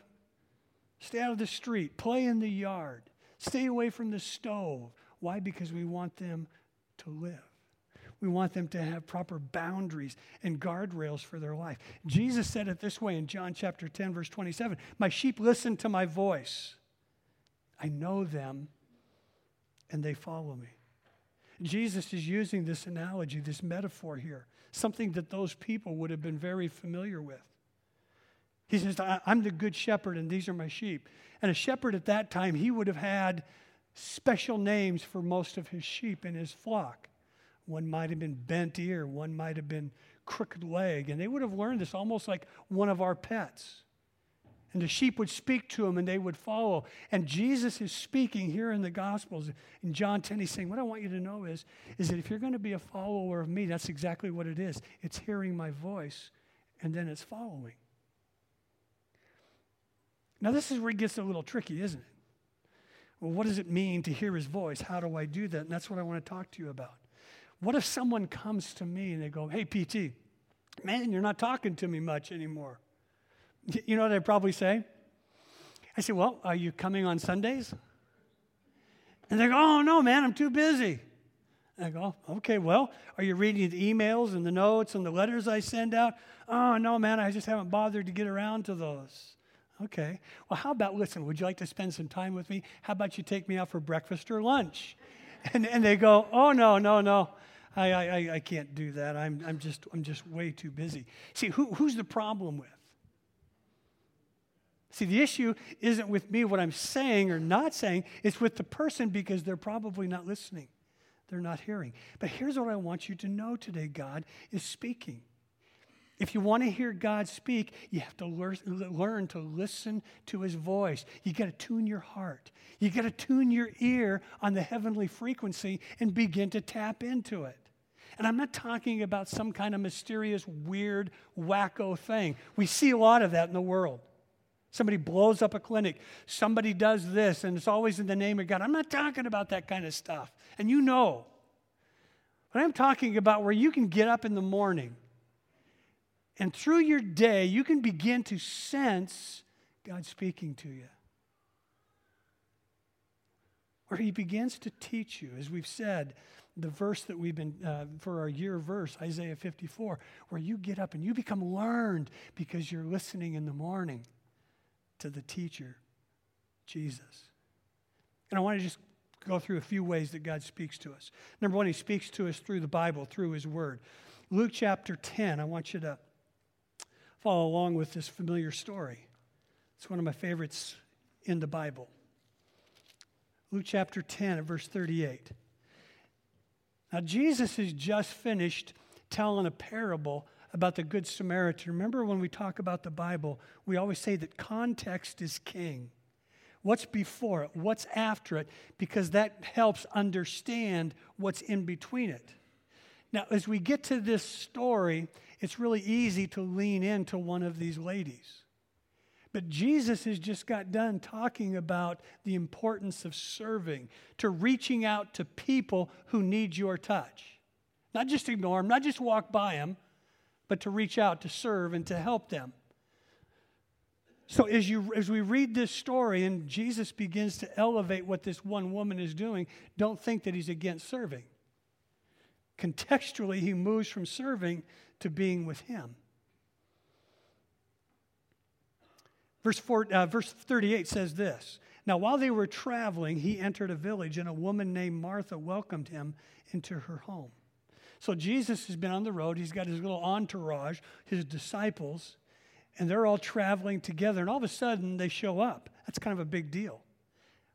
stay 0.99 1.19
out 1.19 1.31
of 1.31 1.37
the 1.37 1.47
street, 1.47 1.97
play 1.97 2.25
in 2.25 2.39
the 2.39 2.49
yard, 2.49 3.03
stay 3.37 3.65
away 3.65 3.89
from 3.89 4.11
the 4.11 4.19
stove? 4.19 4.91
Why? 5.19 5.39
Because 5.39 5.73
we 5.73 5.85
want 5.85 6.15
them 6.17 6.47
to 6.99 7.09
live. 7.09 7.43
We 8.25 8.31
want 8.31 8.53
them 8.53 8.67
to 8.69 8.81
have 8.81 9.05
proper 9.05 9.37
boundaries 9.37 10.17
and 10.41 10.59
guardrails 10.59 11.19
for 11.19 11.37
their 11.37 11.53
life. 11.53 11.77
Jesus 12.07 12.49
said 12.49 12.67
it 12.67 12.79
this 12.79 12.99
way 12.99 13.17
in 13.17 13.27
John 13.27 13.53
chapter 13.53 13.87
10, 13.87 14.15
verse 14.15 14.29
27 14.29 14.77
My 14.97 15.09
sheep 15.09 15.39
listen 15.39 15.77
to 15.77 15.89
my 15.89 16.05
voice. 16.05 16.73
I 17.79 17.87
know 17.87 18.23
them, 18.23 18.69
and 19.91 20.03
they 20.03 20.15
follow 20.15 20.55
me. 20.55 20.69
Jesus 21.61 22.15
is 22.15 22.27
using 22.27 22.65
this 22.65 22.87
analogy, 22.87 23.41
this 23.41 23.61
metaphor 23.61 24.17
here, 24.17 24.47
something 24.71 25.11
that 25.11 25.29
those 25.29 25.53
people 25.53 25.95
would 25.97 26.09
have 26.09 26.23
been 26.23 26.39
very 26.39 26.67
familiar 26.67 27.21
with. 27.21 27.43
He 28.67 28.79
says, 28.79 28.95
I'm 28.99 29.43
the 29.43 29.51
good 29.51 29.75
shepherd, 29.75 30.17
and 30.17 30.31
these 30.31 30.49
are 30.49 30.53
my 30.53 30.67
sheep. 30.67 31.09
And 31.43 31.51
a 31.51 31.53
shepherd 31.53 31.93
at 31.93 32.05
that 32.05 32.31
time, 32.31 32.55
he 32.55 32.71
would 32.71 32.87
have 32.87 32.95
had 32.95 33.43
special 33.93 34.57
names 34.57 35.03
for 35.03 35.21
most 35.21 35.57
of 35.57 35.67
his 35.67 35.83
sheep 35.83 36.25
in 36.25 36.33
his 36.33 36.51
flock. 36.51 37.07
One 37.65 37.87
might 37.87 38.09
have 38.09 38.19
been 38.19 38.35
bent 38.35 38.77
ear, 38.77 39.07
one 39.07 39.35
might 39.35 39.55
have 39.55 39.67
been 39.67 39.91
crooked 40.25 40.63
leg, 40.63 41.09
and 41.09 41.19
they 41.19 41.27
would 41.27 41.41
have 41.41 41.53
learned 41.53 41.81
this 41.81 41.93
almost 41.93 42.27
like 42.27 42.47
one 42.67 42.89
of 42.89 43.01
our 43.01 43.15
pets. 43.15 43.81
And 44.73 44.81
the 44.81 44.87
sheep 44.89 45.17
would 45.19 45.29
speak 45.29 45.69
to 45.69 45.85
him 45.85 45.97
and 45.97 46.05
they 46.05 46.17
would 46.17 46.35
follow. 46.35 46.83
And 47.09 47.25
Jesus 47.25 47.79
is 47.79 47.93
speaking 47.93 48.51
here 48.51 48.73
in 48.73 48.81
the 48.81 48.89
Gospels. 48.89 49.49
In 49.81 49.93
John 49.93 50.21
10, 50.21 50.41
he's 50.41 50.51
saying, 50.51 50.67
What 50.67 50.79
I 50.79 50.83
want 50.83 51.01
you 51.01 51.07
to 51.07 51.19
know 51.21 51.45
is, 51.45 51.63
is 51.97 52.09
that 52.09 52.19
if 52.19 52.29
you're 52.29 52.39
going 52.39 52.51
to 52.51 52.59
be 52.59 52.73
a 52.73 52.79
follower 52.79 53.39
of 53.39 53.47
me, 53.47 53.67
that's 53.67 53.87
exactly 53.87 54.31
what 54.31 54.47
it 54.47 54.59
is. 54.59 54.81
It's 55.01 55.17
hearing 55.17 55.55
my 55.55 55.71
voice 55.71 56.29
and 56.81 56.93
then 56.93 57.07
it's 57.07 57.23
following. 57.23 57.75
Now, 60.41 60.51
this 60.51 60.71
is 60.71 60.79
where 60.79 60.91
it 60.91 60.97
gets 60.97 61.17
a 61.17 61.23
little 61.23 61.41
tricky, 61.41 61.81
isn't 61.81 62.01
it? 62.01 62.05
Well, 63.21 63.31
what 63.31 63.47
does 63.47 63.59
it 63.59 63.69
mean 63.69 64.03
to 64.03 64.11
hear 64.11 64.35
his 64.35 64.47
voice? 64.47 64.81
How 64.81 64.99
do 64.99 65.15
I 65.15 65.25
do 65.25 65.47
that? 65.47 65.61
And 65.61 65.69
that's 65.69 65.89
what 65.89 65.99
I 65.99 66.03
want 66.03 66.23
to 66.23 66.29
talk 66.29 66.51
to 66.51 66.61
you 66.61 66.69
about. 66.69 66.95
What 67.59 67.75
if 67.75 67.85
someone 67.85 68.27
comes 68.27 68.73
to 68.75 68.85
me 68.85 69.13
and 69.13 69.21
they 69.21 69.29
go, 69.29 69.47
Hey, 69.47 69.65
PT, 69.65 70.13
man, 70.83 71.11
you're 71.11 71.21
not 71.21 71.37
talking 71.37 71.75
to 71.77 71.87
me 71.87 71.99
much 71.99 72.31
anymore? 72.31 72.79
You 73.85 73.95
know 73.95 74.03
what 74.03 74.11
I'd 74.11 74.25
probably 74.25 74.51
say? 74.51 74.83
I 75.97 76.01
say, 76.01 76.13
Well, 76.13 76.39
are 76.43 76.55
you 76.55 76.71
coming 76.71 77.05
on 77.05 77.19
Sundays? 77.19 77.73
And 79.29 79.39
they 79.39 79.47
go, 79.47 79.53
Oh, 79.55 79.81
no, 79.81 80.01
man, 80.01 80.23
I'm 80.23 80.33
too 80.33 80.49
busy. 80.49 80.99
And 81.77 81.85
I 81.85 81.89
go, 81.89 82.15
Okay, 82.29 82.57
well, 82.57 82.91
are 83.17 83.23
you 83.23 83.35
reading 83.35 83.69
the 83.69 83.93
emails 83.93 84.33
and 84.33 84.45
the 84.45 84.51
notes 84.51 84.95
and 84.95 85.05
the 85.05 85.11
letters 85.11 85.47
I 85.47 85.59
send 85.59 85.93
out? 85.93 86.13
Oh, 86.47 86.77
no, 86.77 86.99
man, 86.99 87.19
I 87.19 87.31
just 87.31 87.47
haven't 87.47 87.69
bothered 87.69 88.05
to 88.05 88.11
get 88.11 88.27
around 88.27 88.65
to 88.65 88.75
those. 88.75 89.35
Okay. 89.83 90.19
Well, 90.49 90.57
how 90.57 90.71
about, 90.71 90.95
listen, 90.95 91.25
would 91.25 91.39
you 91.39 91.45
like 91.45 91.57
to 91.57 91.67
spend 91.67 91.93
some 91.93 92.07
time 92.07 92.33
with 92.33 92.49
me? 92.49 92.63
How 92.81 92.93
about 92.93 93.17
you 93.17 93.23
take 93.23 93.49
me 93.49 93.57
out 93.57 93.69
for 93.69 93.79
breakfast 93.79 94.31
or 94.31 94.41
lunch? 94.41 94.95
And, 95.53 95.67
and 95.67 95.83
they 95.83 95.95
go, 95.95 96.27
Oh, 96.31 96.51
no, 96.51 96.77
no, 96.77 97.01
no. 97.01 97.29
I, 97.75 97.91
I, 97.91 98.29
I 98.35 98.39
can't 98.39 98.73
do 98.73 98.93
that. 98.93 99.17
I'm, 99.17 99.43
I'm, 99.45 99.59
just, 99.59 99.85
I'm 99.93 100.01
just 100.01 100.25
way 100.27 100.51
too 100.51 100.71
busy. 100.71 101.05
See, 101.33 101.49
who, 101.49 101.73
who's 101.73 101.95
the 101.95 102.03
problem 102.03 102.57
with? 102.57 102.69
See, 104.91 105.03
the 105.03 105.21
issue 105.21 105.55
isn't 105.81 106.07
with 106.07 106.31
me 106.31 106.45
what 106.45 106.61
I'm 106.61 106.71
saying 106.71 107.29
or 107.29 107.39
not 107.39 107.73
saying, 107.73 108.05
it's 108.23 108.39
with 108.39 108.55
the 108.55 108.63
person 108.63 109.09
because 109.09 109.43
they're 109.43 109.57
probably 109.57 110.07
not 110.07 110.25
listening. 110.25 110.69
They're 111.27 111.41
not 111.41 111.59
hearing. 111.59 111.91
But 112.19 112.29
here's 112.29 112.57
what 112.57 112.69
I 112.69 112.77
want 112.77 113.09
you 113.09 113.15
to 113.15 113.27
know 113.27 113.57
today 113.57 113.87
God 113.87 114.23
is 114.51 114.63
speaking. 114.63 115.21
If 116.17 116.33
you 116.33 116.39
want 116.39 116.63
to 116.63 116.71
hear 116.71 116.93
God 116.93 117.27
speak, 117.27 117.73
you 117.89 117.99
have 117.99 118.15
to 118.17 118.25
learn, 118.25 119.27
to 119.27 119.39
listen 119.39 120.01
to 120.27 120.41
his 120.41 120.55
voice. 120.55 121.03
You 121.23 121.33
got 121.33 121.45
to 121.45 121.51
tune 121.51 121.85
your 121.85 121.99
heart. 121.99 122.51
You 122.79 122.89
got 122.89 123.01
to 123.01 123.11
tune 123.11 123.51
your 123.51 123.69
ear 123.79 124.21
on 124.41 124.53
the 124.53 124.61
heavenly 124.61 125.07
frequency 125.07 125.81
and 125.99 126.13
begin 126.13 126.49
to 126.51 126.61
tap 126.61 127.03
into 127.03 127.43
it. 127.43 127.57
And 128.17 128.25
I'm 128.25 128.37
not 128.37 128.53
talking 128.53 129.01
about 129.01 129.27
some 129.27 129.51
kind 129.51 129.75
of 129.75 129.81
mysterious, 129.81 130.47
weird, 130.47 131.11
wacko 131.37 131.99
thing. 131.99 132.37
We 132.55 132.65
see 132.65 132.91
a 132.91 132.97
lot 132.97 133.21
of 133.21 133.31
that 133.31 133.49
in 133.49 133.53
the 133.53 133.59
world. 133.59 133.99
Somebody 134.71 134.97
blows 134.97 135.41
up 135.41 135.53
a 135.53 135.59
clinic. 135.59 135.99
Somebody 136.25 136.73
does 136.73 137.11
this, 137.11 137.43
and 137.43 137.57
it's 137.57 137.67
always 137.67 137.99
in 137.99 138.07
the 138.07 138.15
name 138.15 138.39
of 138.39 138.47
God. 138.47 138.61
I'm 138.61 138.71
not 138.71 138.89
talking 138.89 139.25
about 139.25 139.49
that 139.49 139.67
kind 139.67 139.85
of 139.85 139.93
stuff. 139.93 140.31
And 140.57 140.69
you 140.69 140.81
know. 140.81 141.25
But 142.53 142.61
I'm 142.61 142.71
talking 142.71 143.17
about 143.17 143.43
where 143.43 143.51
you 143.51 143.69
can 143.69 143.87
get 143.87 144.07
up 144.07 144.23
in 144.23 144.33
the 144.33 144.41
morning 144.41 144.95
and 146.37 146.53
through 146.53 146.79
your 146.79 146.99
day, 146.99 147.45
you 147.45 147.63
can 147.63 147.81
begin 147.81 148.23
to 148.25 148.37
sense 148.37 149.43
God 149.85 150.05
speaking 150.05 150.53
to 150.55 150.67
you. 150.67 150.87
Where 153.87 153.99
He 153.99 154.11
begins 154.11 154.59
to 154.59 154.71
teach 154.79 155.21
you, 155.21 155.31
as 155.39 155.49
we've 155.49 155.67
said, 155.67 156.15
the 156.57 156.69
verse 156.69 157.03
that 157.03 157.17
we've 157.19 157.35
been, 157.35 157.55
uh, 157.65 157.85
for 157.99 158.19
our 158.19 158.29
year 158.29 158.57
verse, 158.57 158.97
Isaiah 159.01 159.35
54, 159.35 159.99
where 160.29 160.41
you 160.41 160.57
get 160.57 160.79
up 160.79 160.93
and 160.93 161.03
you 161.03 161.13
become 161.13 161.53
learned 161.53 162.09
because 162.33 162.71
you're 162.71 162.83
listening 162.83 163.35
in 163.35 163.45
the 163.45 163.53
morning 163.53 164.05
to 164.99 165.09
the 165.09 165.21
teacher, 165.21 165.77
Jesus. 166.65 167.29
And 168.31 168.37
I 168.37 168.41
want 168.41 168.57
to 168.57 168.63
just 168.63 168.79
go 169.27 169.39
through 169.39 169.57
a 169.57 169.61
few 169.61 169.83
ways 169.83 170.11
that 170.11 170.23
God 170.23 170.43
speaks 170.43 170.77
to 170.79 170.93
us. 170.93 171.11
Number 171.41 171.57
one, 171.57 171.67
He 171.67 171.73
speaks 171.73 172.09
to 172.11 172.27
us 172.27 172.39
through 172.39 172.61
the 172.61 172.67
Bible, 172.67 173.05
through 173.05 173.31
His 173.31 173.45
Word. 173.45 173.79
Luke 174.31 174.51
chapter 174.53 174.95
10, 174.95 175.39
I 175.39 175.45
want 175.45 175.73
you 175.73 175.79
to 175.81 175.97
follow 177.25 177.47
along 177.47 177.73
with 177.73 177.91
this 177.91 178.07
familiar 178.07 178.51
story. 178.51 178.99
It's 179.77 179.89
one 179.89 179.97
of 179.97 180.05
my 180.05 180.11
favorites 180.11 180.75
in 181.23 181.39
the 181.39 181.47
Bible. 181.47 181.87
Luke 183.51 183.63
chapter 183.65 184.03
10, 184.03 184.43
verse 184.43 184.67
38. 184.67 185.31
Now, 186.93 186.99
Jesus 186.99 187.55
has 187.55 187.73
just 187.73 188.11
finished 188.11 188.73
telling 189.09 189.47
a 189.47 189.51
parable 189.51 190.27
about 190.53 190.75
the 190.75 190.83
Good 190.83 191.07
Samaritan. 191.07 191.73
Remember 191.73 192.05
when 192.05 192.19
we 192.19 192.29
talk 192.29 192.59
about 192.59 192.83
the 192.83 192.91
Bible, 192.91 193.39
we 193.65 193.75
always 193.75 193.97
say 193.97 194.15
that 194.17 194.37
context 194.37 195.19
is 195.19 195.39
king. 195.39 195.89
What's 196.61 196.85
before 196.85 197.45
it? 197.45 197.49
What's 197.55 197.87
after 197.95 198.37
it? 198.37 198.49
Because 198.77 199.09
that 199.11 199.43
helps 199.55 199.87
understand 199.95 200.93
what's 201.17 201.41
in 201.41 201.65
between 201.65 202.11
it. 202.11 202.35
Now, 203.15 203.25
as 203.31 203.47
we 203.47 203.59
get 203.59 203.83
to 203.83 204.01
this 204.01 204.23
story, 204.23 205.07
it's 205.39 205.57
really 205.57 205.79
easy 205.79 206.27
to 206.27 206.41
lean 206.41 206.83
into 206.83 207.17
one 207.17 207.43
of 207.43 207.57
these 207.57 207.77
ladies. 207.77 208.43
But 209.31 209.47
Jesus 209.47 210.03
has 210.03 210.19
just 210.19 210.45
got 210.45 210.73
done 210.73 210.99
talking 210.99 211.55
about 211.55 212.01
the 212.25 212.35
importance 212.35 213.05
of 213.05 213.15
serving, 213.15 213.87
to 214.17 214.27
reaching 214.27 214.83
out 214.83 215.13
to 215.13 215.23
people 215.23 215.89
who 216.07 216.21
need 216.23 216.57
your 216.57 216.77
touch. 216.77 217.39
Not 217.93 218.07
just 218.07 218.27
ignore 218.27 218.59
them, 218.59 218.67
not 218.67 218.83
just 218.83 218.99
walk 218.99 219.31
by 219.31 219.55
them, 219.55 219.77
but 220.49 220.59
to 220.59 220.69
reach 220.69 220.97
out, 220.97 221.21
to 221.21 221.29
serve, 221.29 221.73
and 221.73 221.87
to 221.87 221.95
help 221.95 222.27
them. 222.27 222.51
So 224.27 224.43
as, 224.43 224.69
you, 224.69 224.91
as 224.93 225.09
we 225.09 225.21
read 225.21 225.55
this 225.55 225.71
story 225.71 226.25
and 226.25 226.49
Jesus 226.49 226.91
begins 226.91 227.37
to 227.37 227.57
elevate 227.57 228.05
what 228.05 228.23
this 228.23 228.43
one 228.43 228.73
woman 228.73 228.99
is 228.99 229.13
doing, 229.13 229.47
don't 229.77 230.01
think 230.01 230.23
that 230.23 230.33
he's 230.33 230.49
against 230.49 230.89
serving. 230.89 231.23
Contextually, 232.57 233.39
he 233.39 233.53
moves 233.53 233.87
from 233.87 234.05
serving 234.05 234.63
to 234.99 235.09
being 235.09 235.45
with 235.45 235.61
him. 235.61 235.95
Verse, 239.43 239.59
four, 239.59 239.85
uh, 239.91 240.07
verse 240.07 240.33
38 240.33 240.87
says 240.87 241.15
this 241.15 241.59
Now, 241.85 241.97
while 241.97 242.17
they 242.17 242.31
were 242.31 242.47
traveling, 242.47 243.17
he 243.17 243.39
entered 243.39 243.69
a 243.69 243.75
village, 243.75 244.17
and 244.17 244.27
a 244.27 244.33
woman 244.33 244.73
named 244.73 244.99
Martha 244.99 245.37
welcomed 245.37 245.89
him 245.89 246.15
into 246.51 246.79
her 246.79 246.97
home. 247.05 247.31
So 247.99 248.15
Jesus 248.15 248.67
has 248.67 248.75
been 248.75 248.91
on 248.91 249.03
the 249.03 249.11
road. 249.11 249.37
He's 249.37 249.51
got 249.51 249.67
his 249.67 249.81
little 249.81 250.03
entourage, 250.03 250.79
his 251.05 251.23
disciples, 251.25 252.17
and 252.77 252.89
they're 252.89 253.05
all 253.05 253.17
traveling 253.17 253.81
together. 253.81 254.21
And 254.21 254.29
all 254.29 254.37
of 254.37 254.43
a 254.43 254.47
sudden, 254.47 254.97
they 254.97 255.09
show 255.09 255.39
up. 255.39 255.69
That's 255.85 255.99
kind 255.99 256.13
of 256.13 256.19
a 256.19 256.25
big 256.25 256.51
deal. 256.51 256.81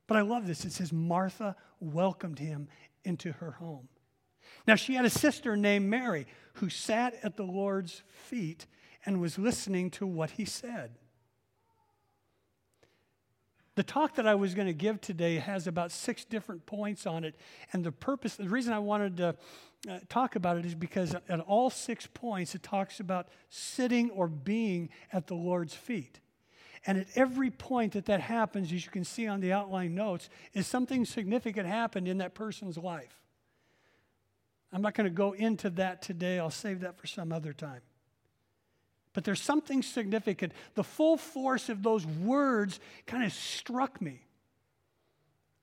But 0.06 0.16
I 0.16 0.22
love 0.22 0.46
this. 0.46 0.64
It 0.64 0.72
says, 0.72 0.92
Martha 0.92 1.56
welcomed 1.78 2.38
him 2.38 2.68
into 3.04 3.32
her 3.32 3.52
home. 3.52 3.88
Now, 4.66 4.74
she 4.74 4.94
had 4.94 5.04
a 5.04 5.10
sister 5.10 5.56
named 5.56 5.88
Mary 5.88 6.26
who 6.54 6.68
sat 6.68 7.14
at 7.22 7.36
the 7.36 7.44
Lord's 7.44 8.02
feet 8.08 8.66
and 9.06 9.20
was 9.20 9.38
listening 9.38 9.90
to 9.90 10.06
what 10.06 10.32
he 10.32 10.44
said. 10.44 10.92
The 13.76 13.82
talk 13.82 14.16
that 14.16 14.26
I 14.26 14.34
was 14.34 14.54
going 14.54 14.66
to 14.66 14.74
give 14.74 15.00
today 15.00 15.36
has 15.36 15.66
about 15.66 15.90
six 15.90 16.24
different 16.24 16.66
points 16.66 17.06
on 17.06 17.24
it. 17.24 17.36
And 17.72 17.82
the 17.82 17.92
purpose, 17.92 18.36
the 18.36 18.48
reason 18.48 18.74
I 18.74 18.78
wanted 18.78 19.16
to 19.18 19.36
uh, 19.88 19.98
talk 20.08 20.36
about 20.36 20.58
it 20.58 20.66
is 20.66 20.74
because 20.74 21.14
at 21.14 21.40
all 21.40 21.70
six 21.70 22.06
points, 22.06 22.54
it 22.54 22.62
talks 22.62 23.00
about 23.00 23.28
sitting 23.48 24.10
or 24.10 24.28
being 24.28 24.90
at 25.12 25.28
the 25.28 25.34
Lord's 25.34 25.74
feet. 25.74 26.20
And 26.86 26.98
at 26.98 27.06
every 27.14 27.50
point 27.50 27.92
that 27.92 28.06
that 28.06 28.20
happens, 28.20 28.72
as 28.72 28.84
you 28.84 28.90
can 28.90 29.04
see 29.04 29.26
on 29.26 29.40
the 29.40 29.52
outline 29.52 29.94
notes, 29.94 30.28
is 30.52 30.66
something 30.66 31.04
significant 31.04 31.66
happened 31.66 32.08
in 32.08 32.18
that 32.18 32.34
person's 32.34 32.76
life. 32.76 33.19
I'm 34.72 34.82
not 34.82 34.94
going 34.94 35.04
to 35.04 35.14
go 35.14 35.32
into 35.32 35.70
that 35.70 36.02
today. 36.02 36.38
I'll 36.38 36.50
save 36.50 36.80
that 36.80 36.96
for 36.96 37.06
some 37.06 37.32
other 37.32 37.52
time. 37.52 37.80
But 39.12 39.24
there's 39.24 39.40
something 39.40 39.82
significant. 39.82 40.52
The 40.74 40.84
full 40.84 41.16
force 41.16 41.68
of 41.68 41.82
those 41.82 42.06
words 42.06 42.78
kind 43.06 43.24
of 43.24 43.32
struck 43.32 44.00
me 44.00 44.26